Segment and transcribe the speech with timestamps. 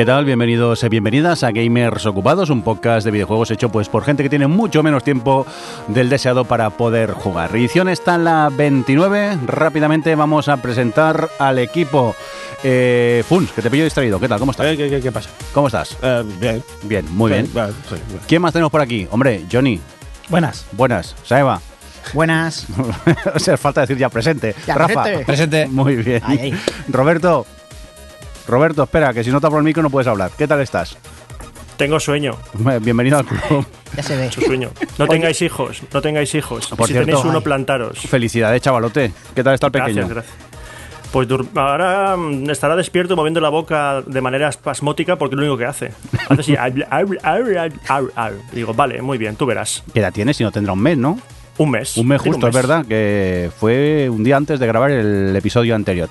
[0.00, 0.24] ¿Qué tal?
[0.24, 4.30] Bienvenidos y bienvenidas a Gamers Ocupados, un podcast de videojuegos hecho pues por gente que
[4.30, 5.46] tiene mucho menos tiempo
[5.88, 7.54] del deseado para poder jugar.
[7.54, 9.40] Edición está en la 29.
[9.46, 12.16] Rápidamente vamos a presentar al equipo.
[12.64, 14.18] Eh, Funs, que te pillo distraído.
[14.18, 14.38] ¿Qué tal?
[14.38, 14.68] ¿Cómo estás?
[14.68, 15.28] Eh, ¿Qué, qué, qué pasa?
[15.52, 15.94] ¿Cómo estás?
[16.00, 16.64] Eh, bien.
[16.84, 17.50] Bien, muy bien.
[18.26, 19.06] ¿Quién más tenemos por aquí?
[19.10, 19.78] Hombre, Johnny.
[20.30, 20.64] Buenas.
[20.72, 21.14] Buenas.
[21.24, 21.60] Saeva.
[22.14, 22.66] Buenas.
[23.34, 24.54] o sea, falta decir ya presente.
[24.66, 25.02] Ya, Rafa.
[25.02, 25.24] presente.
[25.26, 25.66] Presente.
[25.66, 26.22] Muy bien.
[26.88, 27.44] Roberto.
[28.46, 30.30] Roberto, espera, que si no te abro el micro no puedes hablar.
[30.36, 30.96] ¿Qué tal estás?
[31.76, 32.36] Tengo sueño,
[32.82, 33.64] Bienvenido al club.
[33.96, 34.24] Ya se ve.
[34.24, 34.70] mucho sueño.
[34.98, 36.68] No tengáis hijos, no tengáis hijos.
[36.68, 37.44] Por si cierto, tenéis uno, ay.
[37.44, 37.98] plantaros.
[38.00, 39.12] Felicidades, chavalote.
[39.34, 40.06] ¿Qué tal está el pequeño?
[40.06, 40.50] Gracias, gracias.
[41.10, 45.58] Pues ahora mm, estará despierto moviendo la boca de manera espasmótica porque es lo único
[45.58, 45.92] que hace.
[46.28, 46.56] Hace así.
[48.52, 49.82] Digo, vale, muy bien, tú verás.
[49.92, 51.18] ¿Qué edad tiene si no tendrá un mes, no?
[51.58, 51.96] Un mes.
[51.96, 56.08] Un mes justo, es verdad, que fue un día antes de grabar el episodio anterior.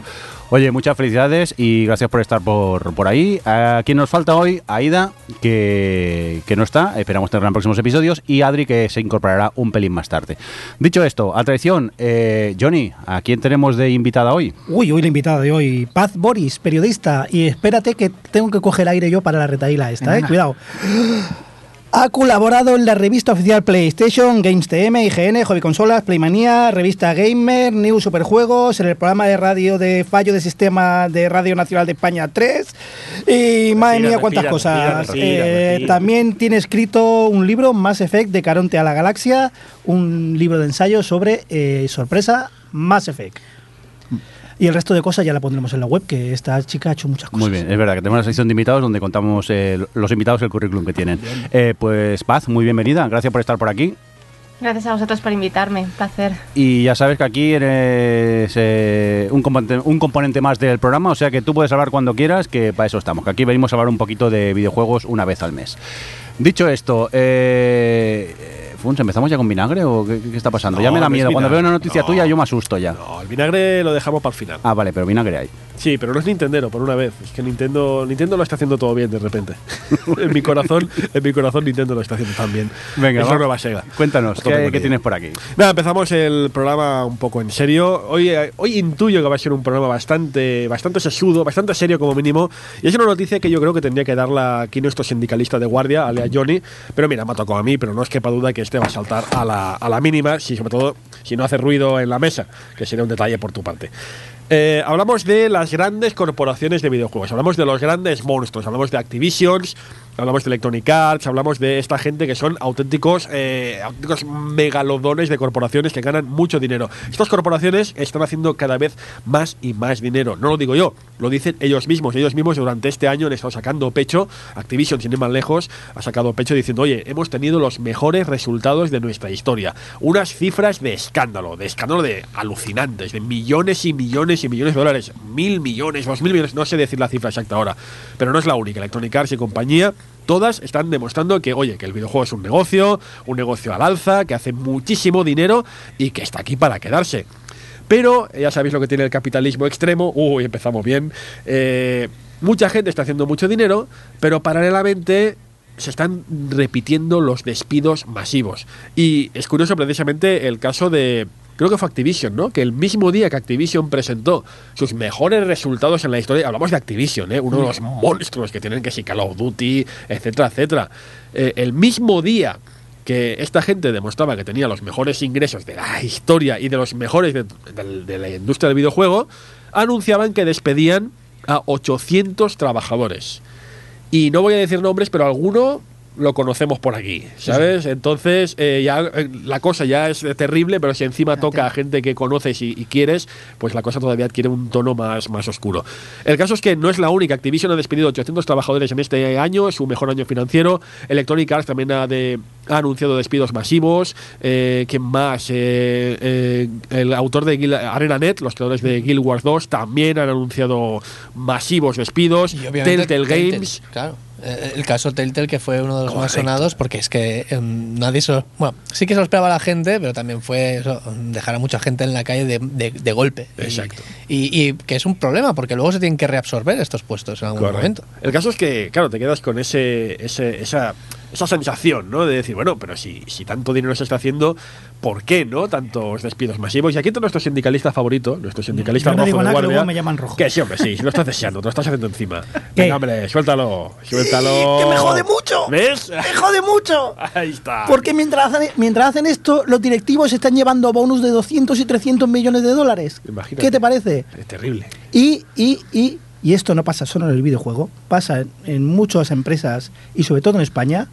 [0.52, 3.40] Oye, muchas felicidades y gracias por estar por, por ahí.
[3.46, 4.64] ¿A quién nos falta hoy?
[4.66, 5.12] Aida,
[5.42, 9.72] que, que no está, esperamos tenerla en próximos episodios, y Adri, que se incorporará un
[9.72, 10.40] pelín más tarde.
[10.80, 14.56] Dicho esto, a traición, eh, Johnny, ¿a quién tenemos de invitada hoy?
[14.68, 17.28] Uy, hoy la invitada de hoy, Paz Boris, periodista.
[17.30, 20.24] Y espérate que tengo que coger aire yo para la retaíla esta, eh.
[20.28, 20.56] Cuidado.
[21.92, 27.74] Ha colaborado en la revista oficial PlayStation, Games TM, IGN, Hobby Consolas, Playmania, revista Gamer,
[27.74, 31.94] New Superjuegos, en el programa de radio de fallo de sistema de Radio Nacional de
[31.94, 32.68] España 3.
[33.26, 35.08] Y madre mía, cuántas respira, cosas.
[35.08, 35.86] respira, Eh.
[35.88, 39.52] También tiene escrito un libro, Mass Effect de Caronte a la Galaxia,
[39.86, 43.40] un libro de ensayo sobre, eh, sorpresa, Mass Effect.
[44.60, 46.94] Y el resto de cosas ya la pondremos en la web, que esta chica ha
[46.94, 47.40] hecho muchas cosas.
[47.40, 50.42] Muy bien, es verdad que tenemos una sección de invitados donde contamos eh, los invitados
[50.42, 51.18] el currículum que tienen.
[51.52, 53.96] Eh, pues Paz, muy bienvenida, gracias por estar por aquí.
[54.60, 56.34] Gracias a vosotros por invitarme, un placer.
[56.54, 61.16] Y ya sabes que aquí eres eh, un, componente, un componente más del programa, o
[61.16, 63.78] sea que tú puedes hablar cuando quieras, que para eso estamos, que aquí venimos a
[63.78, 65.78] hablar un poquito de videojuegos una vez al mes.
[66.38, 70.78] Dicho esto, eh, Funs, ¿empezamos ya con vinagre o qué, qué está pasando?
[70.80, 72.08] No, ya me da miedo, cuando veo una noticia No.
[72.08, 72.94] tuya yo me asusto ya.
[72.94, 74.60] No, el vinagre lo dejamos para el final.
[74.64, 75.50] Ah, vale, pero vinagre hay.
[75.80, 77.14] Sí, pero no es Nintendero, por una vez.
[77.24, 79.54] Es que Nintendo, Nintendo lo está haciendo todo bien de repente.
[80.18, 82.70] en mi corazón, en mi corazón Nintendo lo está haciendo tan bien.
[82.98, 83.32] Venga, es va.
[83.32, 83.86] la nueva Sega.
[83.96, 85.30] Cuéntanos, ¿qué, qué tienes por aquí?
[85.56, 88.10] Nada, empezamos el programa un poco en serio.
[88.10, 91.98] Hoy, eh, hoy intuyo que va a ser un programa bastante, bastante sesudo, bastante serio
[91.98, 92.52] como mínimo.
[92.82, 95.66] Y es una noticia que yo creo que tendría que darla aquí nuestro sindicalista de
[95.66, 96.62] guardia, Alea Johnny.
[96.94, 98.88] Pero mira, me ha tocado a mí, pero no es quepa duda que este va
[98.88, 102.10] a saltar a la, a la mínima, si, sobre todo si no hace ruido en
[102.10, 103.90] la mesa, que sería un detalle por tu parte.
[104.52, 108.98] Eh, hablamos de las grandes corporaciones de videojuegos, hablamos de los grandes monstruos, hablamos de
[108.98, 109.78] Activisions,
[110.20, 115.38] hablamos de Electronic Arts, hablamos de esta gente que son auténticos, eh, auténticos megalodones de
[115.38, 116.90] corporaciones que ganan mucho dinero.
[117.10, 120.36] Estas corporaciones están haciendo cada vez más y más dinero.
[120.36, 122.16] No lo digo yo, lo dicen ellos mismos.
[122.16, 124.28] Ellos mismos durante este año han estado sacando pecho.
[124.56, 128.92] Activision, sin ir más lejos, ha sacado pecho diciendo, oye, hemos tenido los mejores resultados
[128.92, 129.76] de nuestra historia.
[130.00, 134.80] Unas cifras de escándalo, de escándalo de alucinantes, de millones y millones y millones de
[134.80, 135.12] dólares.
[135.34, 137.76] Mil millones, dos mil millones, no sé decir la cifra exacta ahora.
[138.18, 138.80] Pero no es la única.
[138.80, 139.94] Electronic Arts y compañía
[140.26, 144.26] todas están demostrando que, oye, que el videojuego es un negocio, un negocio al alza,
[144.26, 145.66] que hace muchísimo dinero
[145.98, 147.26] y que está aquí para quedarse.
[147.88, 150.14] Pero eh, ya sabéis lo que tiene el capitalismo extremo.
[150.16, 151.12] Uy, empezamos bien.
[151.46, 152.08] Eh,
[152.42, 153.88] mucha gente está haciendo mucho dinero,
[154.20, 155.36] pero paralelamente
[155.78, 158.68] se están repitiendo los despidos masivos.
[158.96, 161.28] Y es curioso precisamente el caso de...
[161.60, 162.52] Creo que fue Activision, ¿no?
[162.52, 164.46] Que el mismo día que Activision presentó
[164.76, 167.40] sus mejores resultados en la historia, hablamos de Activision, ¿eh?
[167.42, 170.90] Uno de los monstruos que tienen que si Call of Duty, etcétera, etcétera.
[171.34, 172.58] Eh, el mismo día
[173.04, 176.94] que esta gente demostraba que tenía los mejores ingresos de la historia y de los
[176.94, 179.28] mejores de, de- de la industria del videojuego,
[179.74, 181.12] anunciaban que despedían
[181.46, 183.42] a 800 trabajadores.
[184.12, 185.82] Y no voy a decir nombres, pero alguno
[186.20, 187.86] lo conocemos por aquí, ¿sabes?
[187.86, 192.02] Entonces, eh, ya eh, la cosa ya es terrible, pero si encima toca a gente
[192.02, 193.28] que conoces y, y quieres,
[193.58, 195.84] pues la cosa todavía adquiere un tono más, más oscuro.
[196.26, 197.36] El caso es que no es la única.
[197.36, 200.82] Activision ha despedido 800 trabajadores en este año, su mejor año financiero.
[201.08, 204.16] Electronic Arts también ha, de, ha anunciado despidos masivos.
[204.42, 205.50] Eh, ¿Quién más?
[205.50, 211.02] Eh, eh, el autor de ArenaNet, los creadores de Guild Wars 2, también han anunciado
[211.36, 212.56] masivos despidos.
[212.56, 213.82] Telltale Games.
[213.92, 214.29] Claro.
[214.44, 217.60] Eh, El caso Telltale, que fue uno de los más sonados, porque es que eh,
[217.62, 218.46] nadie se lo.
[218.58, 221.02] Bueno, sí que se lo esperaba la gente, pero también fue eso,
[221.32, 223.48] dejar a mucha gente en la calle de, de- de golpe.
[223.58, 224.02] Y- Exacto.
[224.28, 227.48] Y, y que es un problema, porque luego se tienen que reabsorber estos puestos en
[227.50, 227.78] algún Correcto.
[227.78, 228.04] momento.
[228.22, 230.94] El caso es que, claro, te quedas con ese, ese- esa,
[231.32, 232.26] esa sensación, ¿no?
[232.26, 234.56] De decir, bueno, pero si, si tanto dinero se está haciendo,
[235.02, 235.68] ¿por qué, no?
[235.68, 236.96] Tantos despidos masivos.
[236.96, 239.68] Y aquí está nuestro sindicalista favorito, nuestro sindicalista Yo no rojo digo de nada, que
[239.68, 240.36] luego me llaman rojo.
[240.36, 242.42] Que sí, hombre, sí, lo estás deseando, te lo estás haciendo encima.
[242.76, 242.84] ¿Qué?
[242.84, 244.78] Venga, hombre, suéltalo, suéltalo.
[244.80, 245.68] ¡Que me jode mucho!
[245.70, 246.10] ¿Ves?
[246.10, 247.16] ¡Me jode mucho!
[247.34, 247.86] Ahí está.
[247.88, 252.28] Porque mientras hacen, mientras hacen esto, los directivos están llevando bonus de 200 y 300
[252.28, 253.22] millones de dólares.
[253.28, 253.62] Imagínate.
[253.66, 254.26] ¿Qué te parece?
[254.38, 254.88] Es terrible.
[255.12, 259.92] Y, y, y, y esto no pasa solo en el videojuego, pasa en muchas empresas
[260.16, 261.08] y sobre todo en España,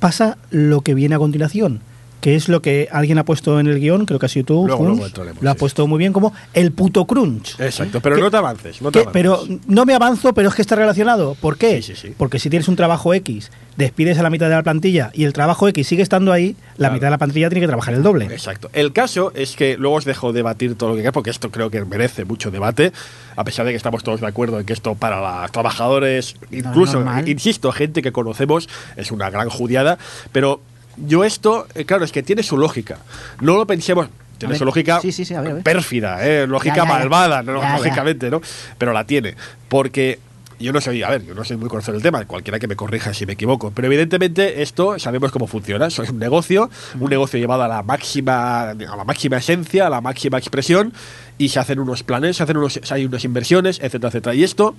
[0.00, 1.80] pasa lo que viene a continuación,
[2.20, 4.64] que es lo que alguien ha puesto en el guion, creo que ha sido tú,
[4.66, 7.58] Luego, Funs, luego entraremos, lo ha sí, puesto muy bien como el puto crunch.
[7.60, 9.12] Exacto, pero ¿Qué- no te avances, no te Que- avances.
[9.12, 11.34] pero no me avanzo, pero es que está relacionado.
[11.40, 11.80] ¿Por qué?
[11.82, 12.14] Sí, sí, sí.
[12.16, 15.32] Porque si tienes un trabajo X, despides a la mitad de la plantilla y el
[15.32, 16.94] trabajo X sigue estando ahí, la Claro.
[16.94, 18.26] mitad de la plantilla tiene que trabajar el doble.
[18.26, 18.68] Exacto.
[18.74, 21.70] El caso es que luego os dejo debatir todo lo que quieras, porque esto creo
[21.70, 22.92] que merece mucho debate,
[23.36, 27.02] a pesar de que estamos todos de acuerdo en que esto para los trabajadores, incluso,
[27.26, 29.98] insisto, gente que conocemos, es una gran judiada,
[30.32, 30.60] pero
[30.96, 32.98] yo esto, eh, claro, es que tiene su lógica.
[33.40, 34.08] No lo pensemos.
[34.38, 35.62] Tiene ver, su lógica sí, sí, sí, a ver, a ver.
[35.62, 38.40] pérfida, eh, lógica Ya, ya, malvada, Ya, lógicamente, ¿no?
[38.78, 39.34] Pero la tiene.
[39.68, 40.18] Porque
[40.60, 42.76] yo no soy, a ver, yo no soy muy conocedor del tema, cualquiera que me
[42.76, 47.38] corrija si me equivoco, pero evidentemente esto sabemos cómo funciona, es un negocio, un negocio
[47.38, 50.92] llevado a la máxima, a la máxima esencia, a la máxima expresión,
[51.38, 54.34] y se hacen unos planes, se hacen unos, hay unas inversiones, etcétera, etcétera.
[54.34, 54.74] Y esto,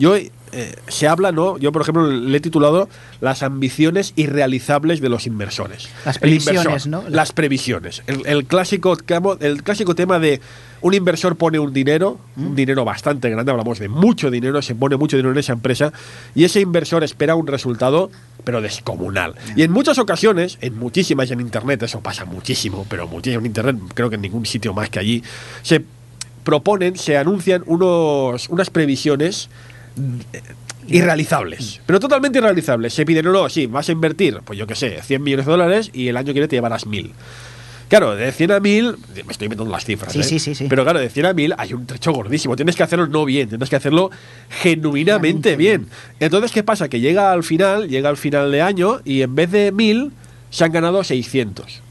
[0.00, 1.58] yo eh, se habla, ¿no?
[1.58, 2.88] Yo, por ejemplo, le he titulado
[3.20, 5.88] Las ambiciones irrealizables de los inversores.
[6.04, 7.04] Las previsiones, inversor, ¿no?
[7.08, 8.02] Las previsiones.
[8.08, 8.96] El, el clásico,
[9.40, 10.40] el clásico tema de
[10.80, 12.46] un inversor pone un dinero, Mm.
[12.46, 15.92] un dinero bastante grande, hablamos de mucho dinero, se pone mucho dinero en esa empresa,
[16.34, 18.10] y ese inversor espera un resultado,
[18.42, 19.34] pero descomunal.
[19.54, 23.76] Y en muchas ocasiones, en muchísimas en Internet, eso pasa muchísimo, pero muchísimo en Internet,
[23.94, 25.22] creo que en ningún sitio más que allí,
[25.62, 25.84] se
[26.42, 29.50] proponen, se anuncian unos, unas previsiones
[30.88, 32.94] irrealizables, pero totalmente irrealizables.
[32.94, 35.52] Se piden, no, no, sí, vas a invertir, pues yo qué sé, 100 millones de
[35.52, 37.12] dólares y el año que viene te llevarás 1000.
[37.88, 38.96] Claro, de 100 a 1000,
[39.26, 40.12] me estoy inventando las cifras.
[40.12, 40.22] Sí, ¿eh?
[40.22, 40.66] sí, sí, sí.
[40.68, 42.54] Pero claro, de 100 a 1000 hay un trecho gordísimo.
[42.54, 44.10] Tienes que hacerlo no bien, tienes que hacerlo
[44.48, 45.88] genuinamente bien.
[46.20, 46.88] Entonces, ¿qué pasa?
[46.88, 50.12] Que llega al final, llega al final de año y en vez de 1000
[50.50, 51.82] se han ganado 600.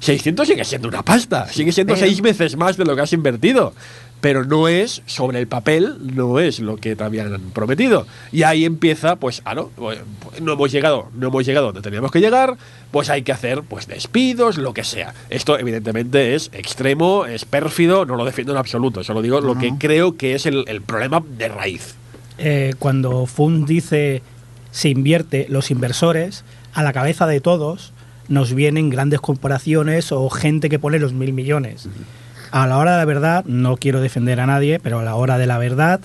[0.00, 3.12] 600 sigue siendo una pasta, sigue siendo pero- seis veces más de lo que has
[3.12, 3.74] invertido.
[4.24, 8.06] Pero no es, sobre el papel, no es lo que te habían prometido.
[8.32, 9.98] Y ahí empieza, pues, ah, no, pues,
[10.40, 12.56] no hemos llegado, no hemos llegado donde teníamos que llegar,
[12.90, 15.12] pues hay que hacer, pues, despidos, lo que sea.
[15.28, 19.74] Esto, evidentemente, es extremo, es pérfido, no lo defiendo en absoluto, solo digo lo que
[19.78, 21.94] creo que es el, el problema de raíz.
[22.38, 24.22] Eh, cuando Fund dice
[24.70, 27.92] se invierte, los inversores, a la cabeza de todos
[28.28, 31.90] nos vienen grandes corporaciones o gente que pone los mil millones.
[32.54, 35.38] A la hora de la verdad, no quiero defender a nadie, pero a la hora
[35.38, 35.98] de la verdad,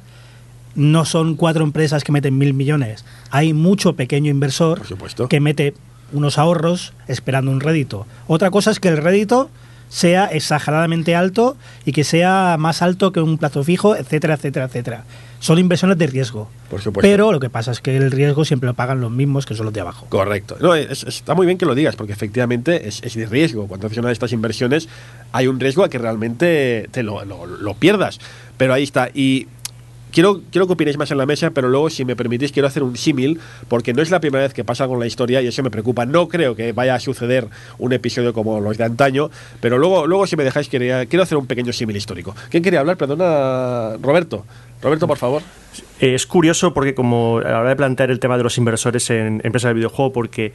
[0.73, 3.05] no son cuatro empresas que meten mil millones.
[3.29, 4.81] Hay mucho pequeño inversor
[5.29, 5.75] que mete
[6.11, 8.07] unos ahorros esperando un rédito.
[8.25, 9.51] Otra cosa es que el rédito
[9.89, 15.03] sea exageradamente alto y que sea más alto que un plazo fijo, etcétera, etcétera, etcétera.
[15.39, 16.49] Son inversiones de riesgo.
[16.69, 17.09] Por supuesto.
[17.09, 19.65] Pero lo que pasa es que el riesgo siempre lo pagan los mismos que son
[19.65, 20.05] los de abajo.
[20.09, 20.57] Correcto.
[20.59, 23.65] No, es- está muy bien que lo digas, porque efectivamente es, es de riesgo.
[23.67, 24.89] Cuando haces una de estas inversiones,
[25.31, 28.19] hay un riesgo a que realmente te lo, lo- lo pierdas.
[28.57, 29.09] Pero ahí está.
[29.13, 29.47] Y
[30.11, 32.83] quiero, quiero que opinéis más en la mesa, pero luego, si me permitís, quiero hacer
[32.83, 35.63] un símil, porque no es la primera vez que pasa con la historia y eso
[35.63, 36.05] me preocupa.
[36.05, 37.47] No creo que vaya a suceder
[37.77, 39.29] un episodio como los de antaño,
[39.61, 42.35] pero luego, luego si me dejáis, quería, quiero hacer un pequeño símil histórico.
[42.49, 42.97] ¿Quién quería hablar?
[42.97, 44.45] Perdona, Roberto.
[44.81, 45.41] Roberto, por favor.
[45.99, 49.09] Eh, Es curioso porque como a la hora de plantear el tema de los inversores
[49.09, 50.53] en empresas de videojuego, porque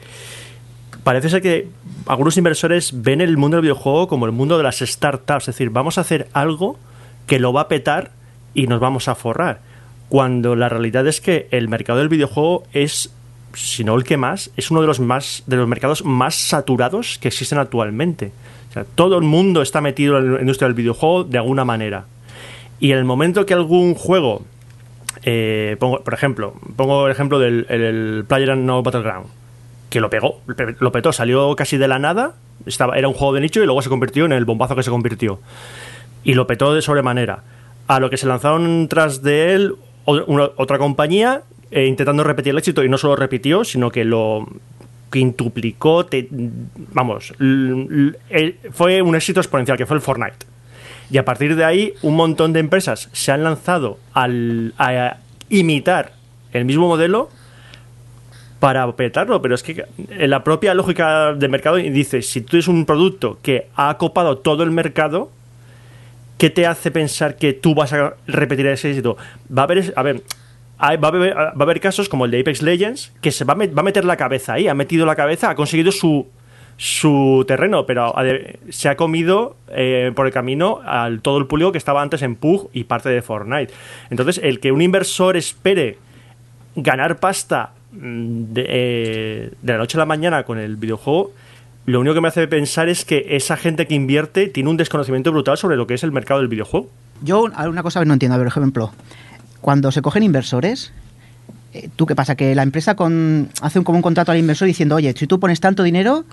[1.03, 1.67] parece ser que
[2.07, 5.69] algunos inversores ven el mundo del videojuego como el mundo de las startups, es decir,
[5.69, 6.77] vamos a hacer algo
[7.27, 8.11] que lo va a petar
[8.55, 9.59] y nos vamos a forrar.
[10.09, 13.13] Cuando la realidad es que el mercado del videojuego es,
[13.53, 17.19] si no el que más, es uno de los más de los mercados más saturados
[17.19, 18.31] que existen actualmente.
[18.95, 22.05] Todo el mundo está metido en la industria del videojuego de alguna manera.
[22.79, 24.41] Y el momento que algún juego
[25.23, 29.27] eh, pongo, por ejemplo, pongo el ejemplo del el, Player No Battleground,
[29.89, 30.41] que lo pegó,
[30.79, 32.35] lo petó, salió casi de la nada,
[32.65, 34.91] estaba, era un juego de nicho y luego se convirtió en el bombazo que se
[34.91, 35.39] convirtió.
[36.23, 37.43] Y lo petó de sobremanera.
[37.87, 39.75] A lo que se lanzaron tras de él
[40.05, 44.47] otra compañía eh, intentando repetir el éxito y no solo repitió, sino que lo
[45.11, 46.05] quintuplicó,
[46.93, 48.17] vamos, el-
[48.71, 50.45] fue un éxito exponencial, que fue el Fortnite.
[51.09, 55.17] Y a partir de ahí, un montón de empresas se han lanzado al, a
[55.49, 56.13] imitar
[56.51, 57.29] el mismo modelo
[58.59, 59.41] para petarlo.
[59.41, 63.37] Pero es que en la propia lógica del mercado dice, si tú eres un producto
[63.41, 65.29] que ha copado todo el mercado,
[66.37, 69.17] ¿qué te hace pensar que tú vas a repetir ese éxito?
[69.55, 70.21] Va a haber, a ver,
[70.77, 73.79] hay- va, a haber, casos como el de Apex Legends que se va a, va
[73.81, 76.27] a meter la cabeza ahí, ha metido la cabeza, ha conseguido su
[76.77, 78.13] su terreno, pero
[78.69, 82.35] se ha comido eh, por el camino al todo el público que estaba antes en
[82.35, 83.73] PUG y parte de Fortnite.
[84.09, 85.97] Entonces, el que un inversor espere
[86.75, 91.31] ganar pasta mm, de, eh, de la noche a la mañana con el videojuego,
[91.85, 95.31] lo único que me hace pensar es que esa gente que invierte tiene un desconocimiento
[95.31, 96.89] brutal sobre lo que es el mercado del videojuego.
[97.21, 98.91] Yo una cosa no entiendo, por ejemplo,
[99.61, 100.91] cuando se cogen inversores,
[101.73, 102.35] eh, ¿tú qué pasa?
[102.35, 102.95] Que la empresa
[103.61, 106.25] hace un, como un contrato al inversor diciendo, oye, si tú pones tanto dinero,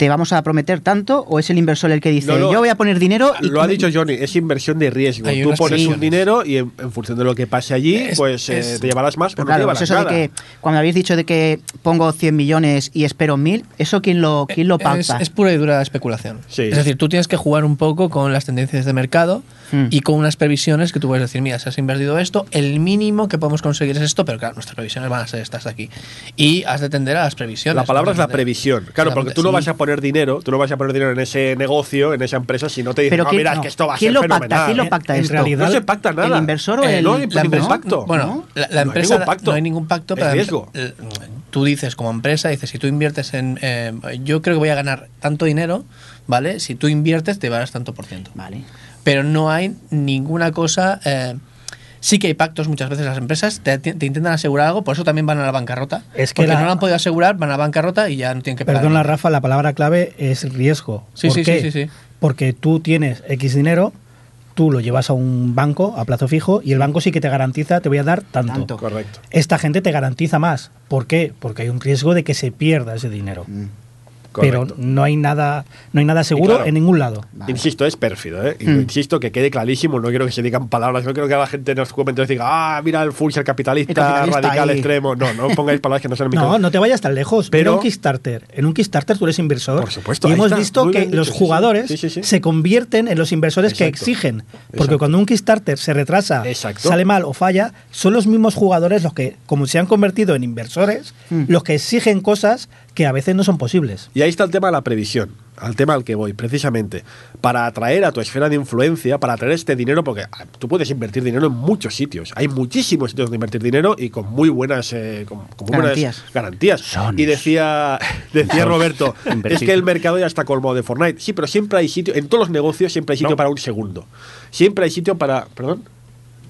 [0.00, 2.50] te vamos a prometer tanto, o es el inversor el que dice, No, no.
[2.50, 5.28] yo voy a poner dinero y Lo ha dicho Johnny, es inversión de riesgo.
[5.28, 8.16] Hay Tú pones un dinero y en, en función de lo que pase allí, Es-
[8.16, 10.10] pues eh, te llevarás más o Pero no te claro, llevarás pues eso nada.
[10.10, 14.22] de que cuando habéis dicho de que pongo 100 millones y espero 1000, ¿eso quién
[14.22, 15.18] lo, quién lo Es, pacta?
[15.18, 16.38] es pura y dura especulación.
[16.48, 16.62] Sí.
[16.62, 19.86] Es decir, tú tienes que jugar un poco con las tendencias de mercado Hmm.
[19.90, 23.28] y con unas previsiones que tú puedes decir, mira, si has invertido esto, el mínimo
[23.28, 25.90] que podemos conseguir es esto, pero claro, nuestras previsiones van a ser estas de aquí.
[26.36, 27.76] Y has de tender a las previsiones.
[27.76, 28.86] La palabra es la previsión.
[28.92, 29.54] Claro, porque tú no Sí.
[29.54, 32.36] vas a poner dinero, tú no vas a poner dinero en ese negocio, en esa
[32.36, 34.08] empresa, si no te dicen, Pero no, ¿quién, mira, no, que esto va a ¿quién
[34.08, 34.48] ser lo fenomenal.
[34.48, 34.64] pacta?
[34.66, 35.32] ¿Quién lo pacta En esto?
[35.34, 36.26] realidad- No se pacta nada.
[36.28, 38.04] ¿El inversor o Eh, el- no la pacto.
[38.06, 38.46] Bueno, ¿no?
[38.54, 39.50] la, la No hay empresa ningún pacto.
[39.50, 40.72] no hay ningún pacto, Es pero riesgo.
[41.50, 43.92] tú dices como empresa, dices, si tú inviertes en, eh,
[44.24, 45.84] yo creo que voy a ganar tanto dinero,
[46.26, 46.60] ¿vale?
[46.60, 48.30] Si tú inviertes te vas tanto por ciento.
[48.34, 48.62] Vale.
[49.04, 51.00] Pero no hay ninguna cosa.
[51.04, 51.36] eh,
[52.00, 55.04] sí que hay pactos muchas veces las empresas te, te intentan asegurar algo, por eso
[55.04, 56.02] también van a la bancarrota.
[56.14, 58.34] Es que porque la- no lo han podido asegurar, van a la bancarrota y ya
[58.34, 58.80] no tienen que pagar.
[58.82, 61.04] Perdona, Rafa, la palabra clave es riesgo.
[61.14, 61.60] Sí, ¿Por sí, qué?
[61.60, 61.90] sí, sí, sí.
[62.18, 63.92] Porque tú tienes X dinero,
[64.54, 67.28] tú lo llevas a un banco a plazo fijo y el banco sí que te
[67.28, 68.52] garantiza, te voy a dar tanto.
[68.52, 68.76] Tanto.
[68.78, 69.20] Correcto.
[69.30, 70.70] Esta gente te garantiza más.
[70.88, 71.32] ¿Por qué?
[71.38, 73.44] Porque hay un riesgo de que se pierda ese dinero.
[73.46, 73.64] Mm,
[74.34, 77.24] Pero no hay nada, no hay nada seguro claro, en ningún lado.
[77.32, 77.50] vale.
[77.52, 78.56] Insisto, es pérfido, ¿eh?
[78.60, 78.80] Y Mm.
[78.82, 81.72] insisto que quede clarísimo, no quiero que se digan palabras, no quiero que la gente
[81.72, 84.76] en los comentarios diga, ah, mira el Fulcher capitalista, El capitalista radical ahí.
[84.76, 85.16] extremo.
[85.16, 87.50] No, no pongáis palabras que no sean mi No, no te vayas tan lejos.
[87.50, 88.44] Pero- Pero un Kickstarter.
[88.52, 89.80] En un Kickstarter tú eres inversor.
[89.80, 90.56] Por supuesto, Y hemos está.
[90.58, 92.22] visto que los jugadores Sí, sí, sí.
[92.22, 94.44] se convierten en los inversores que exigen.
[94.48, 94.98] Porque Exacto.
[94.98, 96.88] cuando un Kickstarter se retrasa, Exacto.
[96.88, 100.44] sale mal o falla, son los mismos jugadores los que, como se han convertido en
[100.44, 101.44] inversores, Hmm.
[101.48, 104.10] los que exigen cosas que a veces no son posibles.
[104.14, 107.04] Y ahí está el tema de la previsión, al tema al que voy, precisamente.
[107.40, 110.90] Para atraer a tu esfera de influencia, para atraer este dinero, porque ah, tú puedes
[110.90, 112.32] invertir dinero en muchos sitios.
[112.34, 116.24] Hay muchísimos sitios donde invertir dinero y con muy buenas, eh, con, con muy buenas
[116.34, 116.80] Garantías.
[116.80, 117.18] Sons.
[117.18, 117.98] Y decía,
[118.32, 118.64] decía.
[118.64, 121.20] Roberto, es que el mercado ya está colmado de Fortnite.
[121.20, 123.36] Sí, pero siempre hay sitio, en todos los negocios siempre hay sitio No.
[123.36, 124.06] para un segundo.
[124.50, 125.46] Siempre hay sitio para...
[125.54, 125.84] ¿Perdón?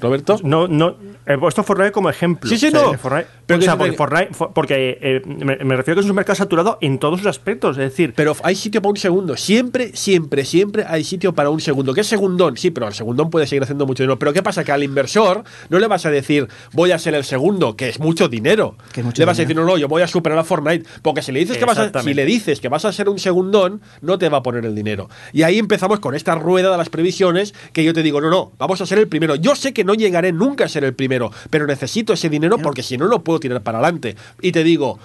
[0.01, 0.39] ¿Roberto?
[0.43, 2.49] No, no, he puesto Fortnite como ejemplo.
[2.49, 2.93] Sí, sí, O sea, no.
[2.95, 3.27] Fortnite-
[3.59, 6.17] Pero o sea, que- porque, Fortnite- for- porque, eh, me, me refiero que es un
[6.17, 7.77] mercado saturado en todos sus aspectos.
[7.79, 9.37] Es decir, Pero hay sitio para un segundo.
[9.37, 11.95] Siempre, siempre, siempre hay sitio para un segundo.
[11.95, 12.57] ¿Qué es segundón?
[12.57, 14.19] Sí, pero el segundón puede seguir haciendo mucho dinero.
[14.19, 14.65] Pero ¿qué pasa?
[14.65, 18.01] Que al inversor no le vas a decir, voy a ser el segundo, que es
[18.01, 18.77] mucho dinero.
[18.93, 20.89] Que es mucho le vas a decir, no, no, yo voy a superar a Fortnite.
[21.03, 23.19] Porque si le dices que vas a, si le dices que vas a ser un
[23.19, 25.09] segundón, no te va a poner el dinero.
[25.33, 28.53] Y ahí empezamos con esta rueda de las previsiones que yo te digo, no, no,
[28.59, 29.35] vamos a ser el primero.
[29.35, 32.83] Yo sé que no llegaré nunca a ser el primero, pero necesito ese dinero porque
[32.83, 34.17] si no, no puedo tirar para adelante.
[34.41, 34.99] Y te digo,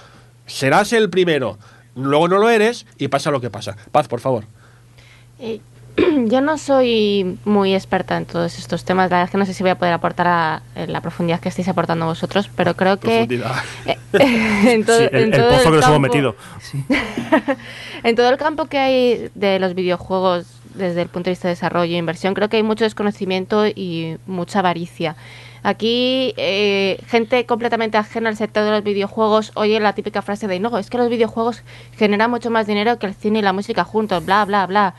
[0.45, 1.57] serás el primero,
[1.95, 3.75] luego no lo eres y pasa lo que pasa.
[3.91, 4.45] Paz, por favor.
[5.39, 5.59] Eh,
[6.25, 9.09] yo no soy muy experta en todos estos temas.
[9.09, 11.39] La verdad es que no sé si voy a poder aportar a, en la profundidad
[11.39, 13.55] que estáis aportando vosotros, pero creo que Profundidad.
[13.85, 13.97] eh,
[14.73, 16.35] en todo, sí, el, en el todo pozo que nos hemos metido.
[18.03, 21.53] en todo el campo que hay de los videojuegos desde el punto de vista de
[21.53, 25.15] desarrollo e inversión, creo que hay mucho desconocimiento y mucha avaricia.
[25.63, 30.59] Aquí, eh, gente completamente ajena al sector de los videojuegos oye la típica frase de
[30.59, 31.63] no, es que los videojuegos
[31.97, 34.93] generan mucho más dinero que el cine y la música juntos, bla, bla, bla.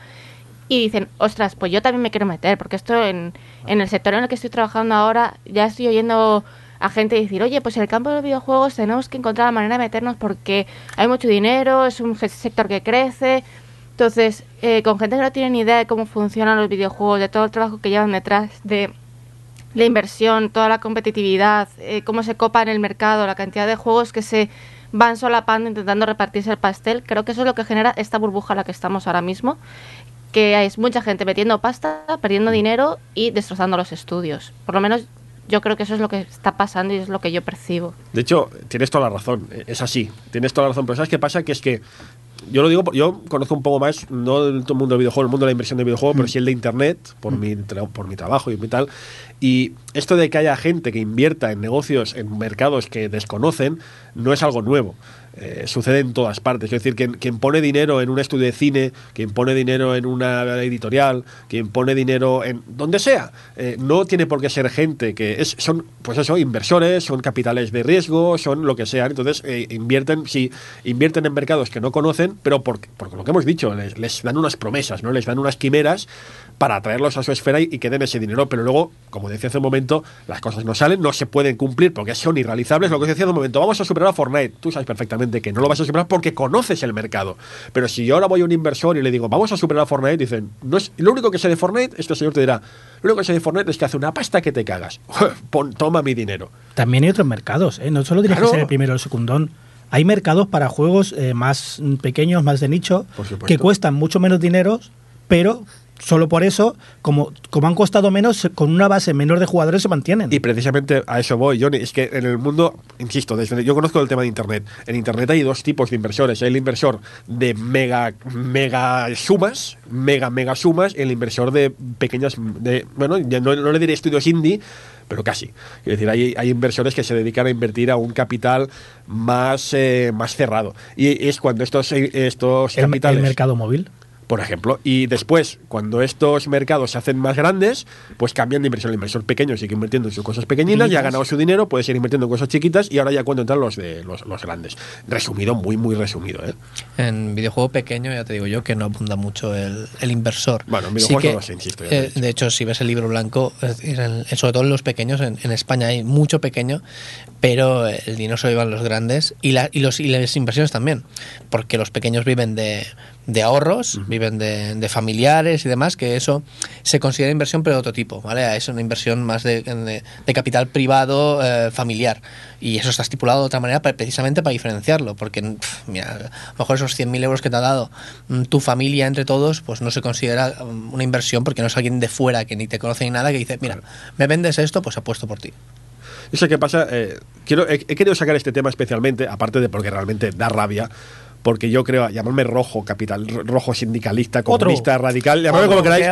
[0.67, 3.33] Y dicen, ostras, pues yo también me quiero meter, porque esto en,
[3.65, 6.43] en el sector en el que estoy trabajando ahora, ya estoy oyendo
[6.79, 9.51] a gente decir, oye, pues en el campo de los videojuegos tenemos que encontrar la
[9.51, 13.43] manera de meternos porque hay mucho dinero, es un sector que crece.
[13.97, 17.29] Entonces, eh, con gente que no tiene ni idea de cómo funcionan los videojuegos, de
[17.29, 18.91] todo el trabajo que llevan detrás, de
[19.73, 23.75] la inversión, toda la competitividad, eh, cómo se copa en el mercado, la cantidad de
[23.75, 24.51] juegos que se
[24.91, 28.53] van solapando intentando repartirse el pastel, creo que eso es lo que genera esta burbuja
[28.53, 29.57] en la que estamos ahora mismo,
[30.31, 34.53] que es mucha gente metiendo pasta, perdiendo dinero y destrozando los estudios.
[34.67, 35.07] Por lo menos
[35.47, 37.93] yo creo que eso es lo que está pasando y es lo que yo percibo.
[38.13, 41.19] De hecho, tienes toda la razón, es así, tienes toda la razón, pero ¿sabes qué
[41.19, 41.43] pasa?
[41.43, 41.81] Que es que
[42.51, 45.45] yo lo digo, yo conozco un poco más, no del mundo del videojuego, el mundo
[45.45, 48.15] de la inversión de videojuegos, pero sí el de internet, por, mi, tra- por mi
[48.15, 48.87] trabajo y mi tal.
[49.39, 53.79] Y esto de que haya gente que invierta en negocios, en mercados que desconocen,
[54.15, 54.95] no es algo nuevo.
[55.39, 56.71] Eh, sucede en todas partes.
[56.71, 60.05] Es decir, quien, quien pone dinero en un estudio de cine, quien pone dinero en
[60.05, 65.13] una editorial, quien pone dinero en donde sea, eh, no tiene por qué ser gente
[65.13, 69.11] que es, son, pues eso, inversores, son capitales de riesgo, son lo que sean.
[69.11, 70.51] Entonces, eh, invierten, sí,
[70.83, 74.37] invierten en mercados que no conocen, pero porque lo que hemos dicho, les, les dan
[74.37, 75.11] unas promesas, ¿no?
[75.11, 76.07] Les dan unas quimeras
[76.57, 78.49] para traerlos a su esfera y, y que den ese dinero.
[78.49, 81.93] Pero luego, como decía hace un momento, las cosas no salen, no se pueden cumplir
[81.93, 82.89] porque son irrealizables.
[82.91, 84.55] Lo que decía hace un momento, vamos a superar a Fortnite.
[84.59, 87.37] Tú sabes perfectamente que no lo vas a superar porque conoces el mercado.
[87.73, 89.85] Pero si yo ahora voy a un inversor y le digo, vamos a superar a
[89.85, 92.61] Fortnite, dicen, no es, lo único que sé de Fortnite, este señor te dirá,
[93.01, 94.99] lo único que sé de Fortnite es que hace una pasta que te cagas.
[95.51, 96.49] Pon, toma mi dinero.
[96.73, 97.91] También hay otros mercados, ¿eh?
[97.91, 98.49] no solo tienes Claro.
[98.51, 99.51] que ser el primero o el secundón.
[99.89, 103.05] Hay mercados para juegos eh, más pequeños, más de nicho,
[103.45, 104.79] que cuestan mucho menos dinero,
[105.27, 105.63] pero
[105.99, 109.87] solo por eso, como, como han costado menos, con una base menor de jugadores se
[109.87, 110.31] mantienen.
[110.31, 111.77] Y precisamente a eso voy, Johnny.
[111.77, 114.65] Es que en el mundo, insisto, desde, yo conozco el tema de Internet.
[114.85, 116.41] En Internet hay dos tipos de inversores.
[116.41, 122.35] Hay el inversor de mega, mega sumas, mega, mega sumas, y el inversor de pequeñas,
[122.37, 124.59] de, bueno, ya no, no le diré estudios indie,
[125.07, 125.51] pero casi.
[125.79, 128.69] Es decir, hay, hay inversores que se dedican a invertir a un capital
[129.07, 130.75] más, eh, más cerrado.
[130.95, 133.89] Y es cuando estos, eh, estos el, el capitales mercado móvil.
[134.27, 134.79] Por ejemplo.
[134.83, 138.91] Y después, cuando estos mercados se hacen más grandes, pues cambian de inversión.
[138.91, 141.83] El inversor pequeño sigue invirtiendo en sus cosas pequeñinas, ya ha ganado su dinero, puede
[141.83, 144.75] seguir invirtiendo en cosas chiquitas y ahora ya cuando entran los de los, los grandes.
[145.07, 146.41] Resumido, muy, muy resumido.
[146.45, 146.53] ¿eh?
[146.97, 150.63] En videojuego pequeño, ya te digo yo, que no abunda mucho el, el inversor.
[150.67, 152.81] Bueno, en Sí videojuegos que, no lo sé, insisto, ya eh, de hecho, si ves
[152.81, 156.41] el libro blanco, en- en- sobre todo en los pequeños, en, en España hay mucho
[156.41, 156.81] pequeño,
[157.39, 160.71] pero el dinero se lo llevan los grandes y, la- y, los, y las inversiones
[160.71, 161.03] también,
[161.49, 162.85] porque los pequeños viven de,
[163.27, 166.43] de ahorros, viven de, de familiares y demás, que eso
[166.83, 168.55] se considera inversión, pero de otro tipo, ¿vale?
[168.55, 172.21] Es una inversión más de, de- de capital privado eh, familiar.
[172.61, 175.55] Y eso está estipulado de otra manera precisamente para diferenciarlo, porque
[175.87, 177.91] mira, a lo mejor esos 100.000 euros que te ha dado
[178.29, 181.75] mm, tu familia entre todos, pues no se considera mm, una inversión porque no es
[181.75, 183.79] alguien de fuera que ni te conoce ni nada que dice, mira,
[184.17, 185.51] me vendes esto, pues apuesto por ti.
[186.33, 186.87] Sé qué pasa.
[186.91, 190.89] eh, quiero, he, he querido sacar este tema especialmente, aparte de porque realmente da rabia.
[191.47, 196.07] Porque yo creo, llamarme rojo capital, ro- rojo sindicalista, comunista, radical, llamarme como queráis.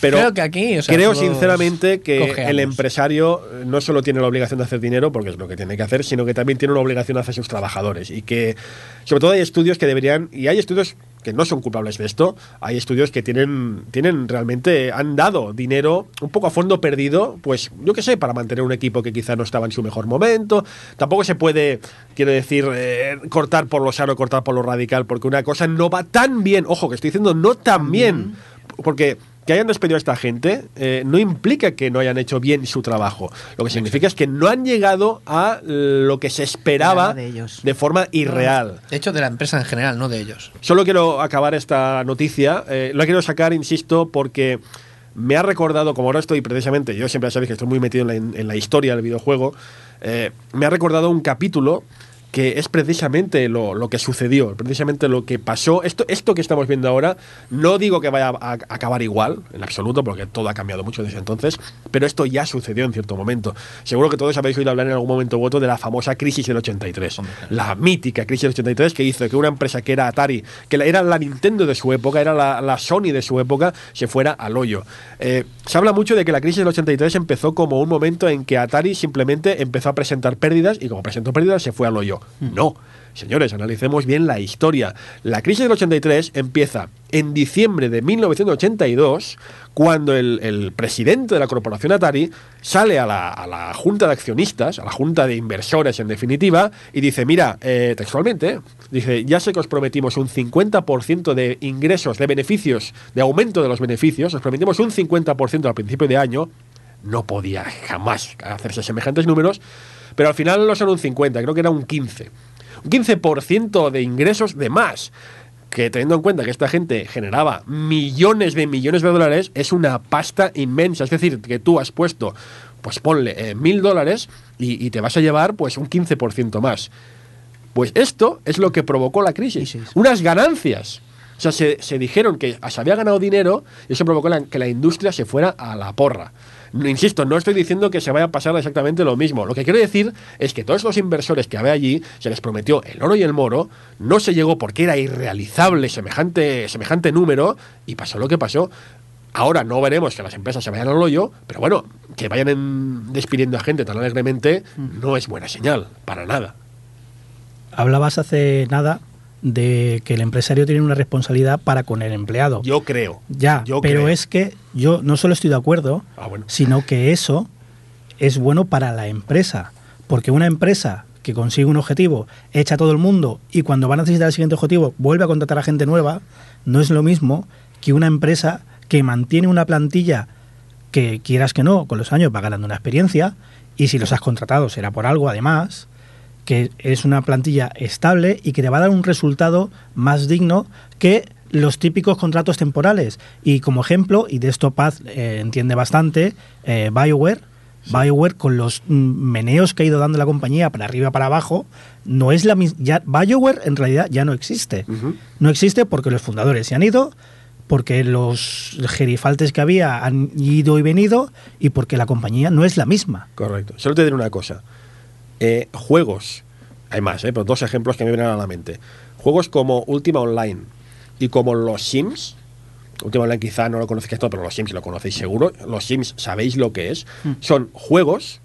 [0.00, 2.18] Pero creo que aquí, o sea, creo sinceramente que
[2.50, 5.54] el empresario eh, no solo tiene la obligación de hacer dinero, porque es lo que
[5.54, 8.10] tiene que hacer, sino que también tiene una obligación hacia sus trabajadores.
[8.10, 8.56] Y que,
[9.04, 12.36] sobre todo, hay estudios que deberían, y hay estudios que no son culpables de esto,
[12.60, 17.70] hay estudios que tienen, tienen realmente, han dado dinero un poco a fondo perdido, pues
[17.84, 20.64] yo qué sé, para mantener un equipo que quizá no estaba en su mejor momento.
[20.96, 21.80] Tampoco se puede,
[22.14, 25.90] quiero decir, eh, cortar por lo sano, cortar por lo radical, porque una cosa no
[25.90, 28.34] va tan bien, ojo, que estoy diciendo no tan bien,
[28.82, 29.18] porque
[29.50, 32.82] que hayan despedido a esta gente eh, no implica que no hayan hecho bien su
[32.82, 33.32] trabajo.
[33.58, 37.58] Lo que significa es que no han llegado a lo que se esperaba de ellos.
[37.64, 38.80] de forma irreal.
[38.90, 40.52] De hecho, de la empresa en general, no de ellos.
[40.60, 42.62] Solo quiero acabar esta noticia.
[42.68, 44.60] eh, la quiero sacar, insisto, porque
[45.16, 48.32] me ha recordado, como ahora estoy precisamente, yo siempre sabéis que estoy muy metido en
[48.32, 49.52] la, en la historia del videojuego,
[50.00, 51.82] eh, me ha recordado un capítulo
[52.30, 55.82] que es precisamente lo, lo que sucedió, precisamente lo que pasó.
[55.82, 57.16] Esto, esto que estamos viendo ahora,
[57.50, 61.02] no digo que vaya a, a acabar igual, en absoluto, porque todo ha cambiado mucho
[61.02, 61.58] desde entonces,
[61.90, 63.54] pero esto ya sucedió en cierto momento.
[63.84, 66.46] Seguro que todos habéis oído hablar en algún momento u otro de la famosa crisis
[66.46, 70.44] del 83, la mítica crisis del 83 que hizo que una empresa que era Atari,
[70.68, 74.06] que era la Nintendo de su época, era la, la Sony de su época, se
[74.06, 74.84] fuera al hoyo.
[75.18, 78.44] Eh, se habla mucho de que la crisis del 83 empezó como un momento en
[78.44, 82.19] que Atari simplemente empezó a presentar pérdidas y como presentó pérdidas se fue al hoyo.
[82.40, 82.74] No.
[83.14, 84.94] Señores, analicemos bien la historia.
[85.24, 89.36] La crisis del 83 empieza en diciembre de 1982,
[89.74, 92.30] cuando el, el presidente de la corporación Atari
[92.60, 96.70] sale a la, a la junta de accionistas, a la junta de inversores en definitiva,
[96.92, 102.16] y dice, mira, eh, textualmente, dice, ya sé que os prometimos un 50% de ingresos,
[102.16, 106.48] de beneficios, de aumento de los beneficios, os prometimos un 50% al principio de año,
[107.02, 109.60] no podía jamás hacerse semejantes números,
[110.16, 112.30] pero al final no son un 50, creo que era un 15.
[112.84, 115.12] Un 15% de ingresos de más.
[115.68, 120.02] Que teniendo en cuenta que esta gente generaba millones de millones de dólares, es una
[120.02, 121.04] pasta inmensa.
[121.04, 122.34] Es decir, que tú has puesto,
[122.82, 126.90] pues ponle eh, mil dólares y, y te vas a llevar pues un 15% más.
[127.72, 129.70] Pues esto es lo que provocó la crisis.
[129.72, 129.90] Crisis.
[129.94, 131.02] Unas ganancias.
[131.38, 134.58] O sea, se, se dijeron que se había ganado dinero y eso provocó la- que
[134.58, 136.32] la industria se fuera a la porra.
[136.72, 139.44] No, insisto, no estoy diciendo que se vaya a pasar exactamente lo mismo.
[139.46, 142.82] Lo que quiero decir es que todos los inversores que había allí se les prometió
[142.84, 147.56] el oro y el moro, no se llegó porque era irrealizable semejante, semejante número
[147.86, 148.70] y pasó lo que pasó.
[149.32, 151.84] Ahora no veremos que las empresas se vayan al hoyo, pero bueno,
[152.16, 156.54] que vayan en- despidiendo a gente tan alegremente no es buena señal, para nada.
[157.72, 159.00] hablabas hace nada
[159.42, 162.60] de que el empresario tiene una responsabilidad para con el empleado.
[162.62, 163.20] Yo creo.
[163.28, 164.08] ya, yo pero creo.
[164.08, 166.44] es que yo no solo estoy de acuerdo, Ah, bueno.
[166.48, 167.48] sino que eso
[168.18, 169.72] es bueno para la empresa.
[170.06, 173.94] Porque una empresa que consigue un objetivo, echa a todo el mundo y cuando va
[173.94, 176.20] a necesitar el siguiente objetivo vuelve a contratar a gente nueva,
[176.64, 177.46] no es lo mismo
[177.80, 180.28] que una empresa que mantiene una plantilla
[180.90, 183.36] que quieras que no, con los años va ganando una experiencia
[183.76, 185.88] y si los has contratado será por algo además,
[186.50, 190.66] que es una plantilla estable y que te va a dar un resultado más digno
[190.98, 193.20] que los típicos contratos temporales.
[193.44, 196.34] Y como ejemplo, y de esto Paz eh, entiende bastante,
[196.64, 197.42] eh, BioWare,
[197.92, 201.66] BioWare con los meneos que ha ido dando la compañía para arriba para abajo,
[202.04, 203.00] no es la misma.
[203.06, 204.86] BioWare en realidad ya no existe.
[205.38, 207.12] No existe porque los fundadores se han ido,
[207.68, 212.76] porque los gerifaltes que había han ido y venido y porque la compañía no es
[212.76, 213.28] la misma.
[213.36, 213.74] Correcto.
[213.76, 214.64] Solo te diré una cosa.
[215.40, 216.44] Eh, juegos,
[216.90, 218.78] hay más, eh, pero dos ejemplos que me vienen a la mente.
[219.16, 220.60] Juegos como Ultima Online
[221.18, 222.36] y como los Sims.
[223.02, 225.52] Ultima Online quizá no lo conocéis todo, pero los Sims lo conocéis seguro.
[225.66, 227.06] Los Sims sabéis lo que es.
[227.40, 228.40] Son juegos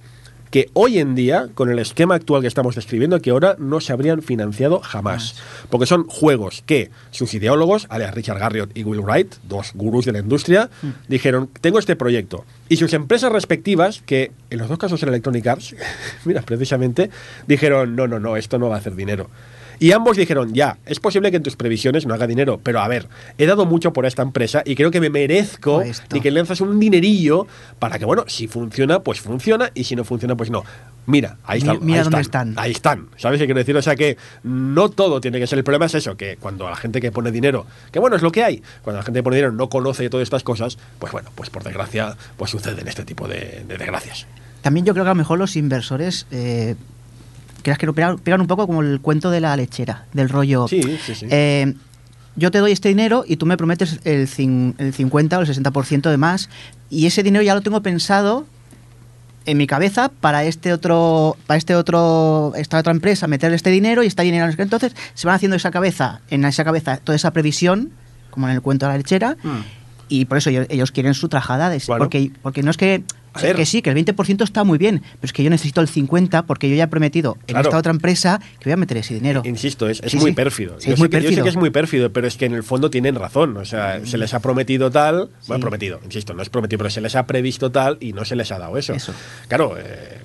[0.52, 3.94] que hoy en día, con el esquema actual que estamos describiendo, que ahora no se
[3.94, 5.36] habrían financiado jamás.
[5.70, 10.14] Porque son juegos que sus ideólogos, alias Richard Garriott y Will Wright, dos gurús de
[10.14, 10.70] la industria,
[11.08, 12.46] dijeron, tengo este proyecto.
[12.70, 15.76] Y sus empresas respectivas, que en los dos casos eran Electronic Arts,
[16.26, 17.10] mira, precisamente,
[17.48, 19.30] dijeron, no, no, no, esto no va a hacer dinero.
[19.80, 22.88] Y ambos dijeron, ya, es posible que en tus previsiones no haga dinero, pero a
[22.88, 23.08] ver,
[23.38, 25.84] he dado mucho por esta empresa y creo que me merezco
[26.14, 27.48] y que lanzas un dinerillo
[27.80, 30.64] para que, bueno, si funciona, pues funciona y si no funciona, pues no.
[31.08, 31.78] Mira, ahí están.
[31.86, 32.64] mira ahí dónde están, están.
[32.64, 33.08] Ahí están.
[33.18, 33.78] ¿Sabes qué quiero decir?
[33.78, 35.60] O sea que no todo tiene que ser.
[35.60, 38.32] El problema es eso, que cuando la gente que pone dinero, que bueno, es lo
[38.32, 41.30] que hay, cuando la gente que pone dinero no conoce todas estas cosas, pues bueno,
[41.36, 44.26] pues por desgracia, pues suceden este tipo de, de desgracias.
[44.66, 46.76] También yo creo que a lo mejor los inversores, eh,
[47.66, 50.68] creas que lo pegan, pegan un poco como el cuento de la lechera, del rollo.
[50.70, 51.26] Sí, sí, sí.
[51.30, 51.74] eh,
[52.38, 55.48] yo te doy este dinero y tú me prometes el, cin- el 50 o el
[55.48, 56.50] 60% de más
[56.90, 58.46] y ese dinero ya lo tengo pensado
[59.46, 64.04] en mi cabeza para este otro para este otro esta otra empresa meterle este dinero
[64.04, 67.92] y este dinero entonces se van haciendo esa cabeza en esa cabeza toda esa previsión
[68.32, 69.38] como en el cuento de la lechera
[70.10, 72.00] y por eso ellos, ellos quieren su trajada de, Bueno.
[72.04, 73.04] porque porque no es que
[73.36, 73.56] A ver.
[73.56, 76.46] que sí que el 20% está muy bien pero es que yo necesito el 50
[76.46, 77.70] porque yo ya he prometido en Claro.
[77.70, 80.36] esta otra empresa que voy a meter ese dinero Insisto, es, es Sí, muy sí.
[80.36, 80.80] pérfido.
[80.80, 81.44] Sí, yo, es sé muy que, yo sé pérfido.
[81.44, 83.58] que es muy pérfido, pero es que en el fondo tienen razón.
[83.58, 87.02] O sea, se les ha prometido tal, bueno, prometido, insisto, no es prometido, pero se
[87.02, 88.94] les ha previsto tal y no se les ha dado eso.
[88.94, 89.14] Eso.
[89.48, 90.20] Claro, eh,